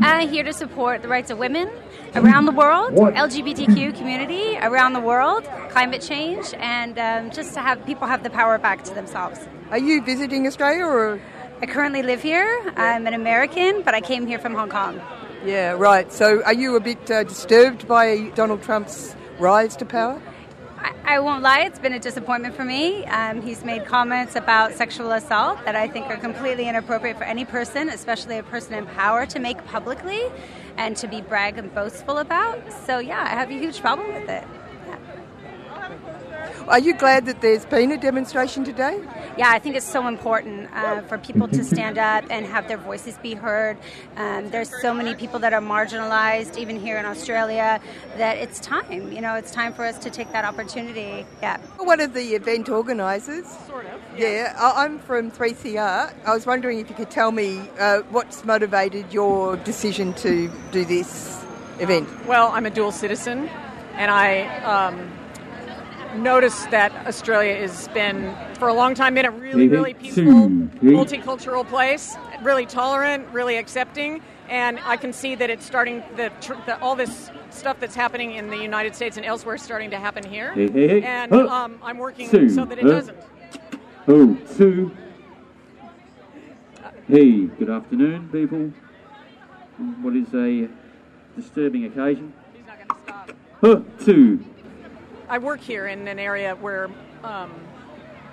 I'm 0.01 0.27
here 0.27 0.43
to 0.43 0.51
support 0.51 1.03
the 1.03 1.07
rights 1.07 1.29
of 1.29 1.37
women 1.37 1.69
around 2.15 2.45
the 2.45 2.51
world, 2.51 2.93
LGBTQ 2.93 3.95
community 3.95 4.57
around 4.57 4.93
the 4.93 4.99
world, 4.99 5.43
climate 5.69 6.01
change, 6.01 6.55
and 6.55 6.97
um, 6.97 7.29
just 7.29 7.53
to 7.53 7.59
have 7.59 7.85
people 7.85 8.07
have 8.07 8.23
the 8.23 8.31
power 8.31 8.57
back 8.57 8.83
to 8.85 8.95
themselves. 8.95 9.47
Are 9.69 9.77
you 9.77 10.01
visiting 10.01 10.47
Australia 10.47 10.85
or? 10.85 11.21
I 11.61 11.65
currently 11.65 12.01
live 12.01 12.23
here. 12.23 12.73
I'm 12.77 13.05
an 13.05 13.13
American, 13.13 13.83
but 13.83 13.93
I 13.93 14.01
came 14.01 14.25
here 14.25 14.39
from 14.39 14.55
Hong 14.55 14.69
Kong. 14.69 14.99
Yeah. 15.45 15.71
Right. 15.71 16.11
So, 16.11 16.43
are 16.43 16.53
you 16.53 16.75
a 16.75 16.79
bit 16.79 17.09
uh, 17.09 17.23
disturbed 17.23 17.87
by 17.87 18.29
Donald 18.35 18.61
Trump's 18.61 19.15
rise 19.39 19.75
to 19.77 19.85
power? 19.85 20.21
I, 21.05 21.19
won't 21.19 21.41
lie, 21.41 21.61
it's 21.61 21.79
been 21.79 21.93
a 21.93 21.99
disappointment 21.99 22.55
for 22.55 22.63
me. 22.63 23.03
Um, 23.05 23.41
he's 23.41 23.63
made 23.63 23.85
comments 23.85 24.35
about 24.35 24.73
sexual 24.73 25.11
assault 25.11 25.57
that 25.65 25.75
I 25.75 25.87
think 25.87 26.05
are 26.07 26.17
completely 26.17 26.69
inappropriate 26.69 27.17
for 27.17 27.23
any 27.23 27.45
person, 27.45 27.89
especially 27.89 28.37
a 28.37 28.43
person 28.43 28.75
in 28.75 28.85
power, 28.85 29.25
to 29.25 29.39
make 29.39 29.65
publicly 29.65 30.21
and 30.77 30.95
to 30.97 31.07
be 31.07 31.21
brag 31.21 31.57
and 31.57 31.73
boastful 31.73 32.19
about. 32.19 32.61
So, 32.85 32.99
yeah, 32.99 33.23
I 33.23 33.29
have 33.29 33.49
a 33.49 33.57
huge 33.57 33.81
problem 33.81 34.13
with 34.13 34.29
it. 34.29 34.45
Are 36.69 36.77
you 36.77 36.93
glad 36.93 37.25
that 37.25 37.41
there's 37.41 37.65
been 37.65 37.91
a 37.91 37.97
demonstration 37.97 38.63
today? 38.63 39.01
Yeah, 39.39 39.49
I 39.49 39.57
think 39.57 39.75
it's 39.75 39.87
so 39.87 40.05
important 40.07 40.69
uh, 40.71 41.01
for 41.01 41.17
people 41.17 41.47
to 41.47 41.63
stand 41.63 41.97
up 41.97 42.25
and 42.29 42.45
have 42.45 42.67
their 42.67 42.77
voices 42.77 43.17
be 43.17 43.33
heard. 43.33 43.75
Um, 44.17 44.51
there's 44.51 44.69
so 44.79 44.93
many 44.93 45.15
people 45.15 45.39
that 45.39 45.51
are 45.51 45.61
marginalized, 45.61 46.57
even 46.57 46.79
here 46.79 46.97
in 46.99 47.07
Australia, 47.07 47.81
that 48.17 48.37
it's 48.37 48.59
time. 48.59 49.11
You 49.11 49.19
know, 49.19 49.33
it's 49.33 49.49
time 49.51 49.73
for 49.73 49.83
us 49.83 49.97
to 49.97 50.11
take 50.11 50.31
that 50.31 50.45
opportunity. 50.45 51.25
Yeah. 51.41 51.57
One 51.77 51.99
of 51.99 52.13
the 52.13 52.35
event 52.35 52.69
organisers. 52.69 53.47
Sort 53.65 53.87
of. 53.87 53.99
Yeah, 54.15 54.53
I- 54.55 54.85
I'm 54.85 54.99
from 54.99 55.31
3CR. 55.31 56.13
I 56.23 56.33
was 56.35 56.45
wondering 56.45 56.77
if 56.77 56.87
you 56.87 56.95
could 56.95 57.09
tell 57.09 57.31
me 57.31 57.67
uh, 57.79 58.01
what's 58.11 58.45
motivated 58.45 59.11
your 59.11 59.57
decision 59.57 60.13
to 60.25 60.51
do 60.71 60.85
this 60.85 61.43
event. 61.79 62.07
Well, 62.27 62.49
I'm 62.51 62.67
a 62.67 62.69
dual 62.69 62.91
citizen, 62.91 63.49
and 63.93 64.11
I 64.11 64.43
um, 64.63 65.09
noticed 66.15 66.71
that 66.71 66.91
Australia 67.07 67.55
has 67.55 67.87
been, 67.89 68.35
for 68.55 68.67
a 68.67 68.73
long 68.73 68.95
time, 68.95 69.15
been 69.15 69.25
a 69.25 69.31
really, 69.31 69.67
really 69.67 69.93
peaceful, 69.93 70.23
multicultural 70.23 71.67
place, 71.67 72.15
really 72.41 72.65
tolerant, 72.65 73.27
really 73.29 73.57
accepting. 73.57 74.21
And 74.49 74.79
I 74.83 74.97
can 74.97 75.13
see 75.13 75.35
that 75.35 75.49
it's 75.49 75.65
starting, 75.65 76.03
the, 76.15 76.31
tr- 76.41 76.53
the, 76.65 76.79
all 76.81 76.95
this 76.95 77.29
stuff 77.51 77.79
that's 77.79 77.95
happening 77.95 78.33
in 78.33 78.49
the 78.49 78.57
United 78.57 78.95
States 78.95 79.17
and 79.17 79.25
elsewhere 79.25 79.55
is 79.55 79.61
starting 79.61 79.91
to 79.91 79.99
happen 79.99 80.23
here. 80.25 80.53
And 80.53 81.31
um, 81.33 81.79
I'm 81.83 81.97
working 81.97 82.27
so 82.49 82.65
that 82.65 82.79
it 82.79 82.83
doesn't. 82.85 83.17
Oh, 84.07 84.35
two. 84.55 84.95
Hey, 87.07 87.45
good 87.45 87.69
afternoon, 87.69 88.29
people. 88.31 88.71
What 90.01 90.15
is 90.15 90.33
a 90.33 90.67
disturbing 91.39 91.85
occasion? 91.85 92.33
Huh, 93.61 93.81
two. 94.03 94.43
I 95.29 95.37
work 95.37 95.61
here 95.61 95.85
in 95.85 96.07
an 96.07 96.17
area 96.17 96.55
where 96.55 96.89
um, 97.23 97.53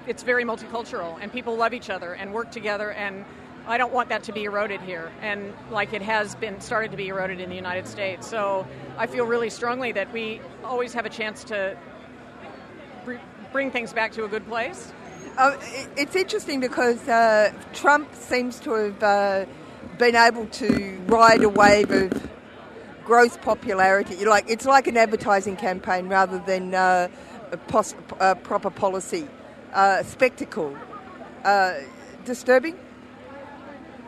it's 0.06 0.22
very 0.22 0.44
multicultural 0.44 1.18
and 1.20 1.30
people 1.30 1.54
love 1.54 1.74
each 1.74 1.90
other 1.90 2.14
and 2.14 2.32
work 2.32 2.50
together 2.50 2.90
and 2.90 3.26
I 3.66 3.76
don't 3.76 3.92
want 3.92 4.08
that 4.08 4.22
to 4.24 4.32
be 4.32 4.44
eroded 4.44 4.80
here 4.80 5.12
and 5.20 5.52
like 5.70 5.92
it 5.92 6.00
has 6.00 6.34
been 6.36 6.58
started 6.58 6.92
to 6.92 6.96
be 6.96 7.08
eroded 7.08 7.38
in 7.38 7.50
the 7.50 7.54
United 7.54 7.86
States. 7.86 8.26
So 8.26 8.66
I 8.96 9.06
feel 9.08 9.26
really 9.26 9.50
strongly 9.50 9.92
that 9.92 10.10
we 10.10 10.40
always 10.64 10.94
have 10.94 11.04
a 11.04 11.10
chance 11.10 11.44
to 11.44 11.76
br- 13.04 13.16
bring 13.52 13.70
things 13.70 13.92
back 13.92 14.12
to 14.12 14.24
a 14.24 14.28
good 14.28 14.46
place. 14.48 14.90
Uh, 15.36 15.54
it's 15.98 16.16
interesting 16.16 16.60
because 16.60 17.06
uh, 17.08 17.52
Trump 17.74 18.14
seems 18.14 18.58
to 18.60 18.70
have 18.72 19.02
uh, 19.02 19.44
been 19.98 20.16
able 20.16 20.46
to 20.46 20.98
ride 21.08 21.42
a 21.42 21.48
wave 21.48 21.90
of 21.90 22.30
gross 23.06 23.36
popularity. 23.38 24.24
Like 24.24 24.50
it's 24.50 24.66
like 24.66 24.86
an 24.88 24.96
advertising 24.96 25.56
campaign 25.56 26.08
rather 26.08 26.38
than 26.40 26.74
uh, 26.74 27.08
a 27.52 27.56
pos- 27.56 27.94
uh, 28.20 28.34
proper 28.34 28.70
policy. 28.70 29.26
Uh, 29.72 30.02
spectacle. 30.02 30.76
Uh, 31.44 31.74
disturbing. 32.24 32.76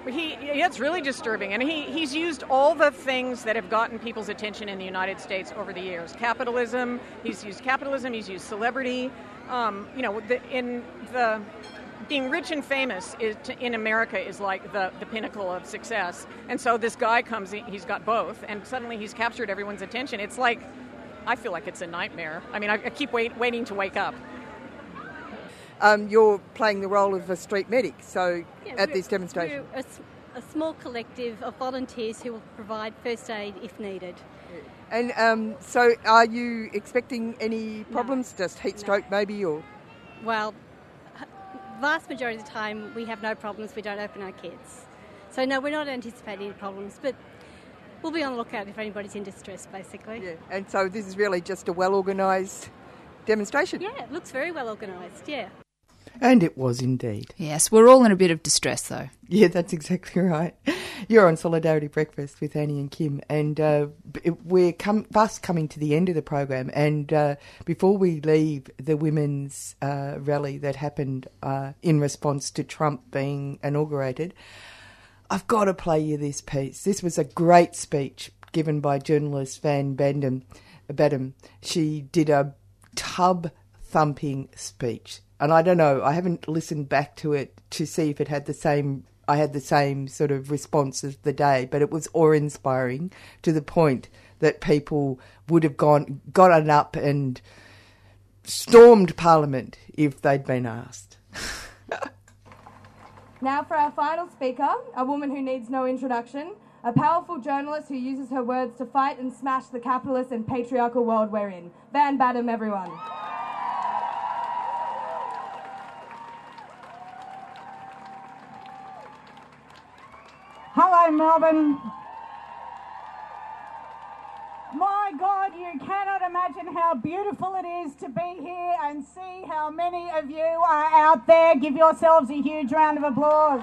He, 0.06 0.30
yeah, 0.30 0.66
it's 0.66 0.80
really 0.80 1.02
disturbing, 1.02 1.52
and 1.52 1.62
he, 1.62 1.82
he's 1.82 2.14
used 2.14 2.42
all 2.44 2.74
the 2.74 2.90
things 2.90 3.44
that 3.44 3.56
have 3.56 3.68
gotten 3.68 3.98
people's 3.98 4.30
attention 4.30 4.68
in 4.68 4.78
the 4.78 4.84
United 4.84 5.20
States 5.20 5.52
over 5.54 5.72
the 5.72 5.80
years. 5.80 6.14
Capitalism. 6.14 6.98
He's 7.22 7.44
used 7.44 7.62
capitalism. 7.62 8.14
He's 8.14 8.28
used 8.28 8.46
celebrity. 8.46 9.10
Um, 9.50 9.86
you 9.94 10.02
know, 10.02 10.20
the, 10.20 10.42
in 10.50 10.82
the 11.12 11.42
being 12.08 12.30
rich 12.30 12.50
and 12.50 12.64
famous 12.64 13.16
is 13.18 13.36
to, 13.44 13.58
in 13.58 13.74
America 13.74 14.18
is 14.18 14.40
like 14.40 14.72
the, 14.72 14.92
the 15.00 15.06
pinnacle 15.06 15.50
of 15.50 15.66
success. 15.66 16.26
And 16.48 16.60
so 16.60 16.76
this 16.78 16.96
guy 16.96 17.22
comes, 17.22 17.52
in, 17.52 17.64
he's 17.64 17.84
got 17.84 18.04
both, 18.04 18.44
and 18.48 18.66
suddenly 18.66 18.96
he's 18.96 19.12
captured 19.12 19.50
everyone's 19.50 19.82
attention. 19.82 20.20
It's 20.20 20.38
like, 20.38 20.60
I 21.26 21.36
feel 21.36 21.52
like 21.52 21.66
it's 21.66 21.82
a 21.82 21.86
nightmare. 21.86 22.42
I 22.52 22.58
mean, 22.58 22.70
I, 22.70 22.74
I 22.74 22.90
keep 22.90 23.12
wait, 23.12 23.36
waiting 23.36 23.64
to 23.66 23.74
wake 23.74 23.96
up. 23.96 24.14
Um, 25.80 26.08
you're 26.08 26.38
playing 26.54 26.80
the 26.80 26.88
role 26.88 27.14
of 27.14 27.28
a 27.30 27.36
street 27.36 27.68
medic, 27.70 27.94
so 28.00 28.44
Yeah, 28.66 28.72
at 28.72 28.88
we're- 28.88 28.92
this 28.94 29.06
demonstration. 29.06 29.64
We're 29.72 29.76
a, 29.76 29.78
s- 29.78 30.00
a 30.34 30.42
small 30.42 30.74
collective 30.74 31.40
of 31.42 31.54
volunteers 31.56 32.20
who 32.22 32.32
will 32.32 32.42
provide 32.56 32.94
first 33.02 33.30
aid 33.30 33.54
if 33.62 33.78
needed. 33.78 34.14
And 34.90 35.12
um, 35.16 35.54
so, 35.60 35.94
are 36.06 36.24
you 36.24 36.70
expecting 36.72 37.36
any 37.40 37.84
problems? 37.92 38.34
Just 38.36 38.58
heat 38.58 38.80
stroke, 38.80 39.04
maybe, 39.10 39.44
or 39.44 39.62
Well, 40.24 40.48
h- 40.48 40.54
vast 41.78 42.08
majority 42.08 42.38
of 42.38 42.44
the 42.44 42.50
time 42.50 42.92
we 42.94 43.04
have 43.06 43.22
no 43.22 43.34
problems. 43.34 43.74
We 43.74 43.82
don't 43.82 43.98
open 43.98 44.22
our 44.22 44.32
kids. 44.32 44.86
So 45.30 45.44
no, 45.44 45.60
we're 45.60 45.70
not 45.70 45.88
anticipating 45.88 46.46
any 46.46 46.54
problems, 46.54 46.98
but 47.00 47.14
we'll 48.02 48.12
be 48.12 48.22
on 48.22 48.32
the 48.32 48.38
lookout 48.38 48.68
if 48.68 48.78
anybody's 48.78 49.14
in 49.14 49.22
distress, 49.22 49.66
basically. 49.66 50.22
Yeah. 50.24 50.32
and 50.50 50.70
so 50.70 50.88
this 50.88 51.06
is 51.06 51.16
really 51.16 51.40
just 51.40 51.68
a 51.68 51.72
well 51.72 51.94
organised 51.94 52.70
demonstration. 53.26 53.80
Yeah, 53.80 54.02
it 54.02 54.12
looks 54.12 54.30
very 54.30 54.52
well 54.52 54.68
organised. 54.68 55.28
Yeah. 55.28 55.48
And 56.20 56.42
it 56.42 56.58
was 56.58 56.80
indeed. 56.80 57.34
Yes, 57.36 57.70
we're 57.70 57.88
all 57.88 58.04
in 58.04 58.12
a 58.12 58.16
bit 58.16 58.30
of 58.30 58.42
distress 58.42 58.88
though. 58.88 59.08
Yeah, 59.28 59.48
that's 59.48 59.72
exactly 59.72 60.22
right. 60.22 60.54
You're 61.06 61.28
on 61.28 61.36
Solidarity 61.36 61.86
Breakfast 61.86 62.40
with 62.40 62.56
Annie 62.56 62.80
and 62.80 62.90
Kim, 62.90 63.20
and 63.28 63.60
uh, 63.60 63.86
we're 64.44 64.72
come, 64.72 65.04
fast 65.04 65.42
coming 65.42 65.68
to 65.68 65.78
the 65.78 65.94
end 65.94 66.08
of 66.08 66.14
the 66.14 66.22
program. 66.22 66.70
And 66.74 67.12
uh, 67.12 67.36
before 67.64 67.96
we 67.96 68.20
leave 68.20 68.68
the 68.78 68.96
women's 68.96 69.76
uh, 69.80 70.16
rally 70.18 70.58
that 70.58 70.76
happened 70.76 71.28
uh, 71.42 71.72
in 71.82 72.00
response 72.00 72.50
to 72.52 72.64
Trump 72.64 73.10
being 73.12 73.60
inaugurated, 73.62 74.34
I've 75.30 75.46
got 75.46 75.64
to 75.64 75.74
play 75.74 76.00
you 76.00 76.16
this 76.16 76.40
piece. 76.40 76.82
This 76.82 77.02
was 77.02 77.18
a 77.18 77.24
great 77.24 77.76
speech 77.76 78.32
given 78.52 78.80
by 78.80 78.98
journalist 78.98 79.62
Van 79.62 79.94
Bandam. 79.96 80.42
Badham. 80.92 81.34
She 81.62 82.02
did 82.12 82.30
a 82.30 82.54
tub 82.96 83.50
thumping 83.82 84.48
speech. 84.56 85.20
And 85.40 85.52
I 85.52 85.62
don't 85.62 85.76
know, 85.76 86.02
I 86.02 86.12
haven't 86.12 86.48
listened 86.48 86.88
back 86.88 87.16
to 87.16 87.32
it 87.32 87.60
to 87.70 87.86
see 87.86 88.10
if 88.10 88.20
it 88.20 88.28
had 88.28 88.46
the 88.46 88.54
same 88.54 89.04
I 89.28 89.36
had 89.36 89.52
the 89.52 89.60
same 89.60 90.08
sort 90.08 90.30
of 90.30 90.50
response 90.50 91.04
as 91.04 91.18
the 91.18 91.34
day, 91.34 91.68
but 91.70 91.82
it 91.82 91.90
was 91.90 92.08
awe 92.14 92.32
inspiring 92.32 93.12
to 93.42 93.52
the 93.52 93.60
point 93.60 94.08
that 94.38 94.62
people 94.62 95.20
would 95.50 95.64
have 95.64 95.76
gone 95.76 96.22
gotten 96.32 96.70
up 96.70 96.96
and 96.96 97.40
stormed 98.42 99.16
Parliament 99.16 99.78
if 99.92 100.22
they'd 100.22 100.46
been 100.46 100.64
asked. 100.64 101.18
Now, 103.40 103.62
for 103.62 103.76
our 103.76 103.92
final 103.92 104.28
speaker, 104.28 104.68
a 104.96 105.04
woman 105.04 105.30
who 105.30 105.40
needs 105.40 105.70
no 105.70 105.86
introduction, 105.86 106.56
a 106.82 106.92
powerful 106.92 107.38
journalist 107.38 107.88
who 107.88 107.94
uses 107.94 108.30
her 108.30 108.42
words 108.42 108.76
to 108.78 108.86
fight 108.86 109.20
and 109.20 109.32
smash 109.32 109.66
the 109.66 109.78
capitalist 109.78 110.32
and 110.32 110.44
patriarchal 110.44 111.04
world 111.04 111.30
we're 111.30 111.48
in. 111.48 111.70
Van 111.92 112.18
Badham, 112.18 112.48
everyone. 112.48 112.90
Hello, 120.80 121.10
Melbourne. 121.10 121.76
My 124.72 125.10
God, 125.18 125.50
you 125.58 125.76
cannot 125.84 126.22
imagine 126.22 126.72
how 126.72 126.94
beautiful 126.94 127.56
it 127.56 127.66
is 127.66 127.96
to 127.96 128.08
be 128.08 128.38
here 128.40 128.76
and 128.84 129.04
see 129.04 129.42
how 129.48 129.70
many 129.70 130.08
of 130.12 130.30
you 130.30 130.38
are 130.38 130.84
out 130.94 131.26
there. 131.26 131.56
Give 131.56 131.74
yourselves 131.74 132.30
a 132.30 132.40
huge 132.40 132.70
round 132.70 132.96
of 132.96 133.02
applause. 133.02 133.62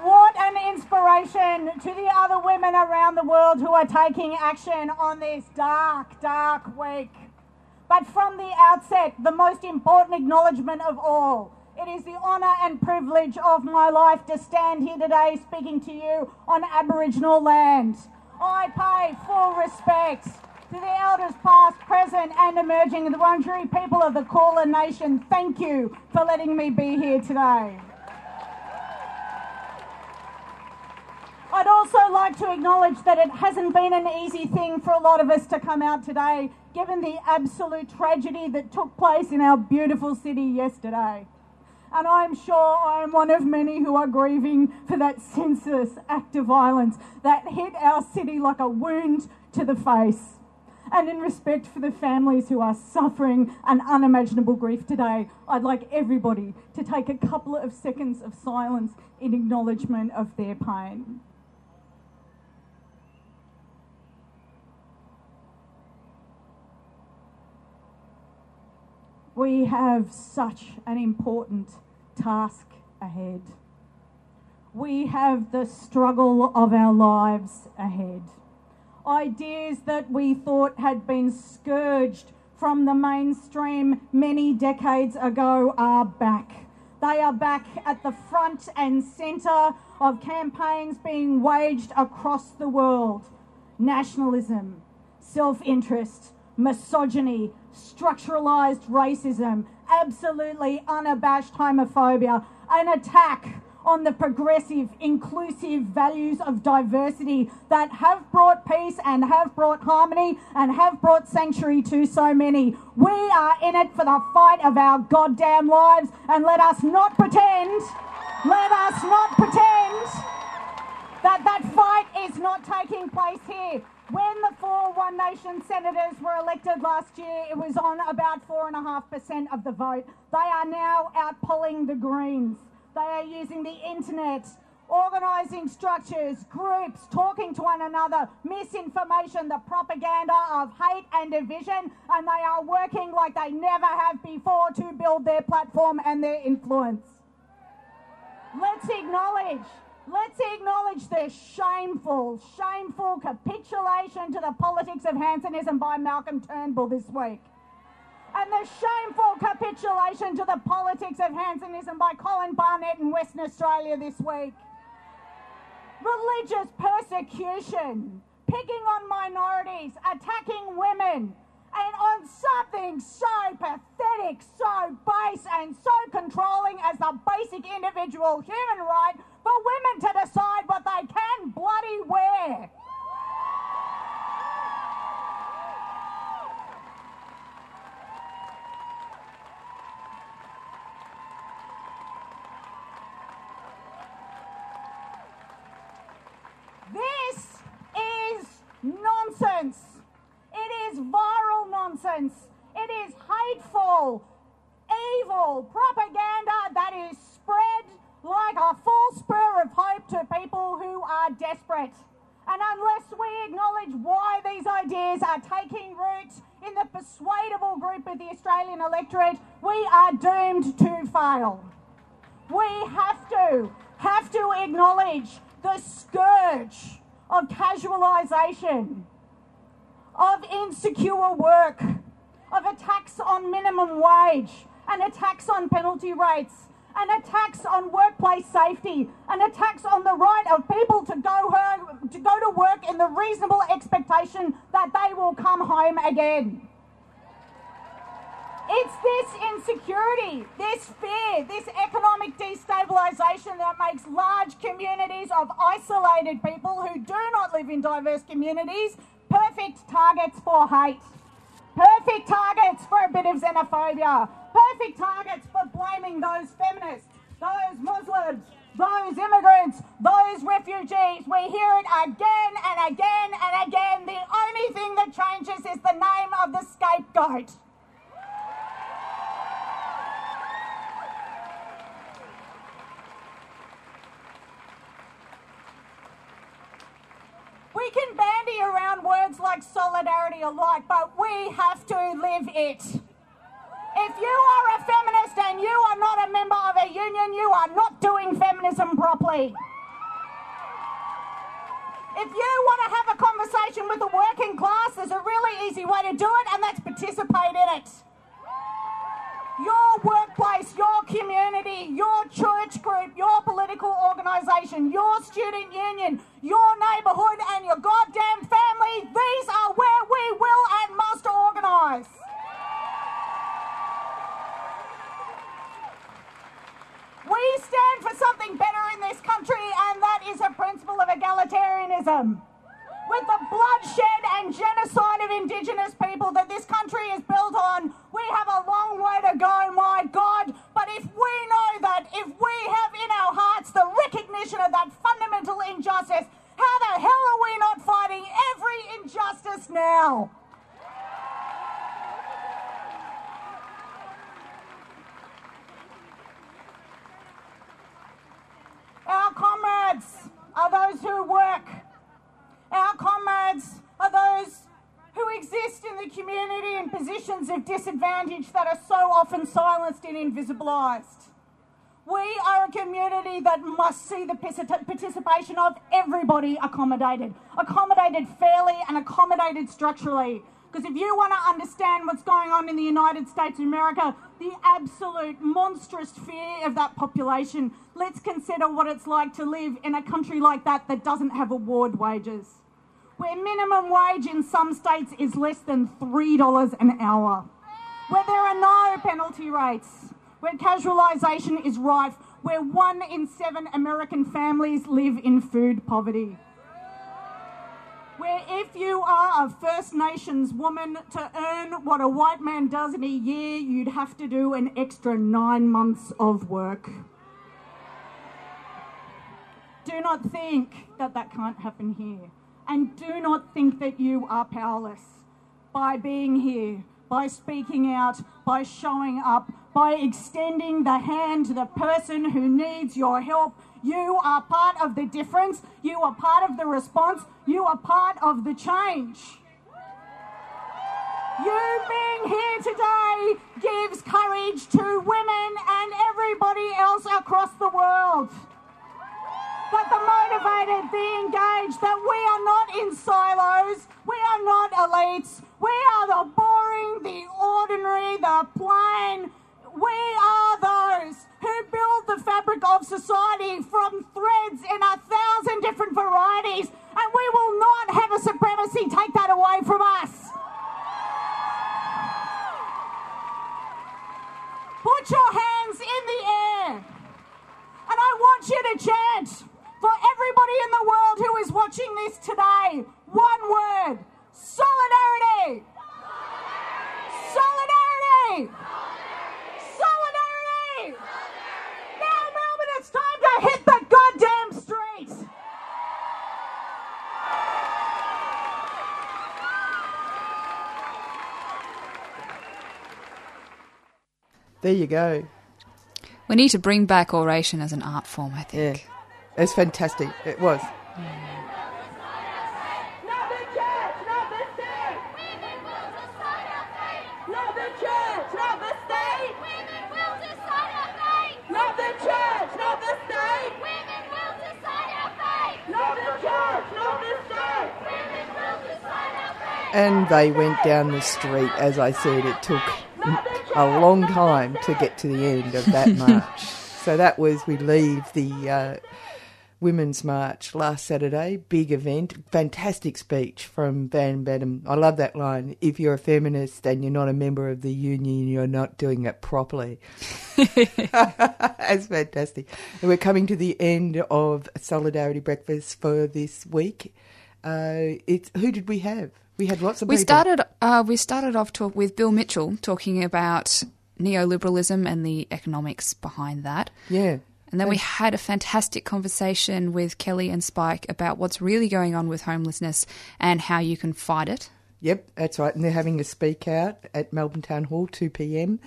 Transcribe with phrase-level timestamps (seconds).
[0.00, 5.20] What an inspiration to the other women around the world who are taking action on
[5.20, 7.12] this dark, dark week.
[7.86, 11.55] But from the outset, the most important acknowledgement of all.
[11.78, 15.92] It is the honour and privilege of my life to stand here today speaking to
[15.92, 17.96] you on Aboriginal land.
[18.40, 24.14] I pay full respect to the elders past, present and emerging, the Wurundjeri people of
[24.14, 25.18] the Kulin Nation.
[25.28, 27.78] Thank you for letting me be here today.
[31.52, 35.20] I'd also like to acknowledge that it hasn't been an easy thing for a lot
[35.20, 39.58] of us to come out today, given the absolute tragedy that took place in our
[39.58, 41.26] beautiful city yesterday.
[41.92, 46.36] And I'm sure I am one of many who are grieving for that senseless act
[46.36, 50.36] of violence that hit our city like a wound to the face.
[50.92, 55.88] And in respect for the families who are suffering an unimaginable grief today, I'd like
[55.92, 61.20] everybody to take a couple of seconds of silence in acknowledgement of their pain.
[69.36, 71.68] We have such an important
[72.18, 72.66] task
[73.02, 73.42] ahead.
[74.72, 78.22] We have the struggle of our lives ahead.
[79.06, 86.64] Ideas that we thought had been scourged from the mainstream many decades ago are back.
[87.02, 93.28] They are back at the front and centre of campaigns being waged across the world.
[93.78, 94.80] Nationalism,
[95.20, 106.40] self interest, misogyny, structuralised racism, absolutely unabashed homophobia, an attack on the progressive, inclusive values
[106.40, 112.04] of diversity that have brought peace and have brought harmony and have brought sanctuary to
[112.04, 112.76] so many.
[112.96, 117.16] We are in it for the fight of our goddamn lives, and let us not
[117.16, 117.80] pretend,
[118.44, 120.06] let us not pretend
[121.22, 123.82] that that fight is not taking place here.
[124.10, 129.46] When the four One Nation senators were elected last year, it was on about 4.5%
[129.52, 130.06] of the vote.
[130.30, 132.58] They are now out polling the Greens.
[132.94, 134.46] They are using the internet,
[134.88, 142.26] organising structures, groups, talking to one another, misinformation, the propaganda of hate and division, and
[142.28, 147.04] they are working like they never have before to build their platform and their influence.
[148.58, 149.66] Let's acknowledge
[150.08, 157.08] Let's acknowledge the shameful, shameful capitulation to the politics of Hansonism by Malcolm Turnbull this
[157.08, 157.40] week.
[158.34, 163.96] And the shameful capitulation to the politics of Hansonism by Colin Barnett in Western Australia
[163.96, 164.54] this week.
[166.00, 171.34] Religious persecution, picking on minorities, attacking women,
[171.76, 173.26] and on something so
[173.58, 180.10] pathetic, so base, and so controlling as the basic individual human right for women to
[180.24, 182.70] decide what they can bloody wear.
[202.18, 204.24] It is hateful,
[205.20, 207.84] evil propaganda that is spread
[208.22, 211.92] like a full spur of hope to people who are desperate.
[212.48, 216.32] And unless we acknowledge why these ideas are taking root
[216.66, 221.62] in the persuadable group of the Australian electorate, we are doomed to fail.
[222.48, 225.28] We have to, have to acknowledge
[225.62, 229.02] the scourge of casualisation,
[230.14, 231.82] of insecure work,
[232.66, 236.52] of attacks on minimum wage, and attacks on penalty rates,
[236.96, 242.08] and attacks on workplace safety, and attacks on the right of people to go home,
[242.08, 246.68] to go to work in the reasonable expectation that they will come home again.
[248.68, 256.82] It's this insecurity, this fear, this economic destabilisation that makes large communities of isolated people
[256.82, 258.96] who do not live in diverse communities
[259.28, 261.00] perfect targets for hate.
[262.06, 264.28] Perfect targets for a bit of xenophobia.
[264.52, 267.08] Perfect targets for blaming those feminists,
[267.40, 268.44] those Muslims,
[268.78, 271.26] those immigrants, those refugees.
[271.26, 274.06] We hear it again and again and again.
[274.06, 277.50] The only thing that changes is the name of the scapegoat.
[287.74, 292.82] We can bandy around words like solidarity a lot, but we have to live it.
[293.98, 297.50] If you are a feminist and you are not a member of a union, you
[297.54, 299.54] are not doing feminism properly.
[302.18, 305.84] If you want to have a conversation with the working class, there's a really easy
[305.84, 307.88] way to do it, and that's participate in it.
[309.64, 317.38] Your workplace, your community, your church group, your political organisation, your student union, your neighbourhood,
[317.54, 322.08] and your goddamn family, these are where we will and must organise.
[327.30, 332.42] We stand for something better in this country, and that is a principle of egalitarianism.
[333.08, 338.22] With the bloodshed and genocide of Indigenous people that this country is built on, we
[338.34, 340.52] have a long way to go, my God.
[340.74, 344.90] But if we know that, if we have in our hearts the recognition of that
[345.02, 346.26] fundamental injustice,
[346.56, 348.24] how the hell are we not fighting
[348.54, 350.30] every injustice now?
[359.06, 361.68] Our comrades are those who work.
[362.72, 364.58] Our comrades are those
[365.14, 366.90] who exist in the community in
[367.66, 371.30] positions of disadvantage that are so often silenced and invisibilised.
[372.06, 378.96] We are a community that must see the participation of everybody accommodated, accommodated fairly and
[378.96, 380.42] accommodated structurally.
[380.70, 384.14] Because if you want to understand what's going on in the United States of America,
[384.38, 389.94] the absolute monstrous fear of that population, let's consider what it's like to live in
[389.94, 392.46] a country like that that doesn't have award wages.
[393.16, 397.46] Where minimum wage in some states is less than $3 an hour.
[398.08, 399.88] Where there are no penalty rates.
[400.40, 402.14] Where casualisation is rife.
[402.42, 406.38] Where one in seven American families live in food poverty
[408.18, 412.94] where if you are a First Nations woman to earn what a white man does
[412.94, 416.90] in a year, you'd have to do an extra nine months of work.
[419.84, 422.30] Do not think that that can't happen here.
[422.68, 425.02] And do not think that you are powerless
[425.72, 431.66] by being here, by speaking out, by showing up, by extending the hand to the
[431.66, 433.54] person who needs your help.
[433.82, 435.62] You are part of the difference.
[435.82, 437.22] You are part of the response.
[437.46, 439.18] You are part of the change.
[441.44, 448.30] You being here today gives courage to women and everybody else across the world.
[449.72, 455.42] that the motivated, the engaged, that we are not in silos, we are not elites,
[455.60, 459.30] we are the boring, the ordinary, the plain.
[459.72, 465.94] We are those who build the fabric of society from threads in a thousand different
[465.94, 470.10] varieties, and we will not have a supremacy take that away from us.
[474.82, 476.84] Put your hands in the air.
[477.88, 479.28] And I want you to chant
[479.80, 483.98] for everybody in the world who is watching this today one word
[484.36, 485.64] solidarity.
[487.32, 488.50] Solidarity.
[489.80, 490.98] Solidarity.
[492.00, 495.24] Now, Melbourne, it's time to hit the goddamn streets.
[504.62, 505.24] There you go.
[506.28, 508.84] We need to bring back oration as an art form, I think.
[509.36, 509.42] Yeah.
[509.42, 510.08] It's fantastic.
[510.24, 510.60] It was.
[517.30, 519.34] Not the church, not the state.
[519.46, 521.38] Women will decide our fate.
[521.50, 523.52] Not the church, not the state.
[523.62, 525.60] Women will decide our fate.
[525.70, 527.70] Not the church, not the state.
[527.86, 529.65] Women will decide our fate.
[529.76, 531.50] And they went down the street.
[531.58, 532.62] As I said, it took
[533.54, 536.40] a long time to get to the end of that march.
[536.40, 538.76] so that was, we leave the uh,
[539.60, 541.36] Women's March last Saturday.
[541.36, 542.14] Big event.
[542.30, 544.62] Fantastic speech from Van Badham.
[544.66, 545.56] I love that line.
[545.60, 549.04] If you're a feminist and you're not a member of the union, you're not doing
[549.04, 549.78] it properly.
[550.36, 552.48] That's fantastic.
[552.80, 556.94] And we're coming to the end of Solidarity Breakfast for this week.
[557.44, 559.10] Uh, it's who did we have?
[559.38, 560.02] We had lots of We people.
[560.02, 560.40] started.
[560.62, 563.62] Uh, we started off talk with Bill Mitchell talking about
[564.00, 566.70] neoliberalism and the economics behind that.
[566.88, 567.18] Yeah.
[567.52, 571.94] And then we had a fantastic conversation with Kelly and Spike about what's really going
[571.94, 572.86] on with homelessness
[573.20, 574.50] and how you can fight it.
[574.80, 575.54] Yep, that's right.
[575.54, 578.58] And they're having a speak out at Melbourne Town Hall, 2 p.m.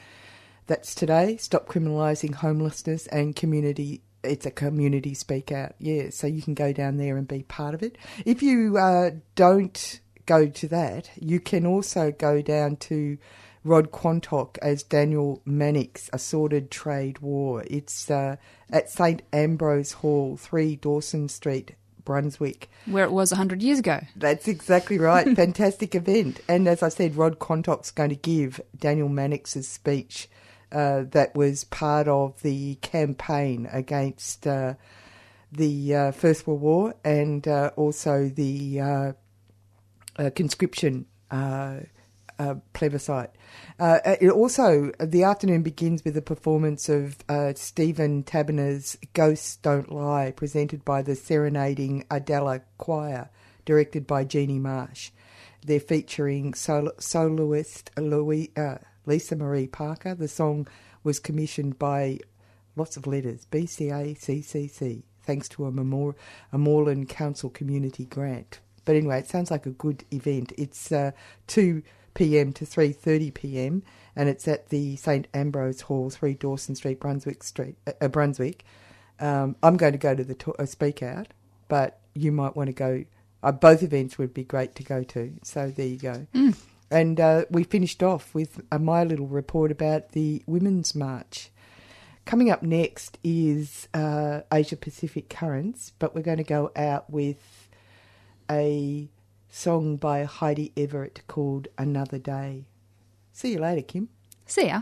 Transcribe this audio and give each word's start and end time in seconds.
That's 0.67 0.95
today. 0.95 1.37
Stop 1.37 1.67
criminalising 1.67 2.35
homelessness 2.35 3.05
and 3.07 3.35
community. 3.35 4.01
It's 4.23 4.45
a 4.45 4.51
community 4.51 5.13
speak 5.13 5.51
out. 5.51 5.75
Yeah, 5.77 6.09
so 6.09 6.25
you 6.27 6.41
can 6.41 6.53
go 6.53 6.71
down 6.73 6.97
there 6.97 7.17
and 7.17 7.27
be 7.27 7.43
part 7.43 7.73
of 7.73 7.83
it. 7.83 7.97
If 8.25 8.41
you 8.41 8.77
uh, 8.77 9.11
don't 9.35 9.99
go 10.29 10.47
to 10.47 10.67
that, 10.67 11.09
you 11.19 11.39
can 11.39 11.65
also 11.65 12.11
go 12.11 12.39
down 12.39 12.75
to 12.75 13.17
Rod 13.63 13.91
Quantock 13.91 14.59
as 14.61 14.83
Daniel 14.83 15.41
Mannix, 15.43 16.07
A 16.13 16.19
Sordid 16.19 16.69
Trade 16.69 17.17
War. 17.17 17.63
It's 17.65 18.11
uh, 18.11 18.35
at 18.69 18.91
St 18.91 19.23
Ambrose 19.33 19.93
Hall, 19.93 20.37
3 20.37 20.75
Dawson 20.75 21.29
Street, 21.29 21.75
Brunswick. 22.05 22.69
Where 22.85 23.05
it 23.05 23.11
was 23.11 23.31
100 23.31 23.63
years 23.63 23.79
ago. 23.79 24.01
That's 24.15 24.47
exactly 24.47 24.99
right. 24.99 25.35
Fantastic 25.35 25.95
event. 25.95 26.41
And 26.47 26.67
as 26.67 26.83
I 26.83 26.89
said, 26.89 27.15
Rod 27.15 27.39
Quantock's 27.39 27.89
going 27.89 28.11
to 28.11 28.15
give 28.15 28.61
Daniel 28.77 29.09
Mannix's 29.09 29.67
speech 29.67 30.29
uh, 30.71 31.05
that 31.09 31.35
was 31.35 31.63
part 31.63 32.07
of 32.07 32.39
the 32.43 32.75
campaign 32.75 33.67
against 33.71 34.45
uh, 34.45 34.75
the 35.51 35.95
uh, 35.95 36.11
First 36.11 36.45
World 36.45 36.61
War 36.61 36.93
and 37.03 37.47
uh, 37.47 37.71
also 37.75 38.29
the 38.29 39.15
uh, 40.19 40.29
conscription 40.35 41.05
uh, 41.31 41.77
uh, 42.37 42.55
plebiscite. 42.73 43.31
Uh, 43.79 43.99
it 44.21 44.29
also, 44.29 44.91
the 44.99 45.23
afternoon 45.23 45.63
begins 45.63 46.03
with 46.03 46.15
a 46.15 46.21
performance 46.21 46.89
of 46.89 47.17
uh, 47.27 47.53
Stephen 47.55 48.23
Taberner's 48.23 48.97
Ghosts 49.13 49.55
Don't 49.57 49.91
Lie, 49.91 50.31
presented 50.31 50.85
by 50.85 51.01
the 51.01 51.15
Serenading 51.15 52.05
Adela 52.11 52.61
Choir, 52.77 53.29
directed 53.65 54.05
by 54.05 54.23
Jeannie 54.23 54.59
Marsh. 54.59 55.11
They're 55.65 55.79
featuring 55.79 56.53
sol- 56.53 56.91
soloist 56.99 57.91
Louis, 57.97 58.51
Lisa 59.05 59.35
Marie 59.35 59.67
Parker. 59.67 60.15
The 60.15 60.27
song 60.27 60.67
was 61.03 61.19
commissioned 61.19 61.79
by 61.79 62.19
lots 62.75 62.95
of 62.95 63.07
letters, 63.07 63.45
BCACCC, 63.51 65.03
thanks 65.23 65.49
to 65.49 65.65
a, 65.65 65.71
Memor- 65.71 66.15
a 66.53 66.57
Moreland 66.57 67.09
Council 67.09 67.49
community 67.49 68.05
grant. 68.05 68.59
But 68.89 68.95
anyway, 68.95 69.19
it 69.19 69.27
sounds 69.27 69.51
like 69.51 69.67
a 69.67 69.69
good 69.69 70.03
event. 70.11 70.51
It's 70.57 70.91
uh, 70.91 71.11
2 71.45 71.83
p.m. 72.15 72.51
to 72.53 72.65
3:30 72.65 73.31
p.m. 73.35 73.83
and 74.15 74.27
it's 74.27 74.47
at 74.47 74.69
the 74.69 74.95
St 74.95 75.27
Ambrose 75.31 75.81
Hall, 75.81 76.09
3 76.09 76.33
Dawson 76.33 76.73
Street, 76.73 76.99
Brunswick 76.99 77.43
Street, 77.43 77.75
uh, 78.01 78.07
Brunswick. 78.07 78.63
Um, 79.19 79.57
I'm 79.61 79.77
going 79.77 79.91
to 79.91 79.99
go 79.99 80.15
to 80.15 80.23
the 80.23 80.33
to- 80.33 80.55
uh, 80.55 80.65
speak 80.65 81.03
out, 81.03 81.27
but 81.67 81.99
you 82.15 82.31
might 82.31 82.55
want 82.55 82.69
to 82.69 82.73
go. 82.73 83.05
Uh, 83.43 83.51
both 83.51 83.83
events 83.83 84.17
would 84.17 84.33
be 84.33 84.43
great 84.43 84.73
to 84.73 84.83
go 84.83 85.03
to. 85.03 85.35
So 85.43 85.69
there 85.69 85.85
you 85.85 85.99
go. 85.99 86.25
Mm. 86.33 86.57
And 86.89 87.19
uh, 87.19 87.45
we 87.51 87.65
finished 87.65 88.01
off 88.01 88.33
with 88.33 88.59
uh, 88.71 88.79
my 88.79 89.03
little 89.03 89.27
report 89.27 89.71
about 89.71 90.13
the 90.13 90.41
Women's 90.47 90.95
March. 90.95 91.51
Coming 92.25 92.49
up 92.49 92.63
next 92.63 93.19
is 93.23 93.87
uh, 93.93 94.41
Asia 94.51 94.77
Pacific 94.77 95.29
Currents, 95.29 95.91
but 95.99 96.15
we're 96.15 96.23
going 96.23 96.37
to 96.37 96.43
go 96.43 96.71
out 96.75 97.07
with 97.07 97.58
a 98.49 99.09
song 99.49 99.97
by 99.97 100.23
Heidi 100.23 100.71
Everett 100.75 101.21
called 101.27 101.67
Another 101.77 102.17
Day. 102.17 102.65
See 103.31 103.53
you 103.53 103.59
later, 103.59 103.81
Kim. 103.81 104.09
See 104.45 104.67
ya. 104.67 104.81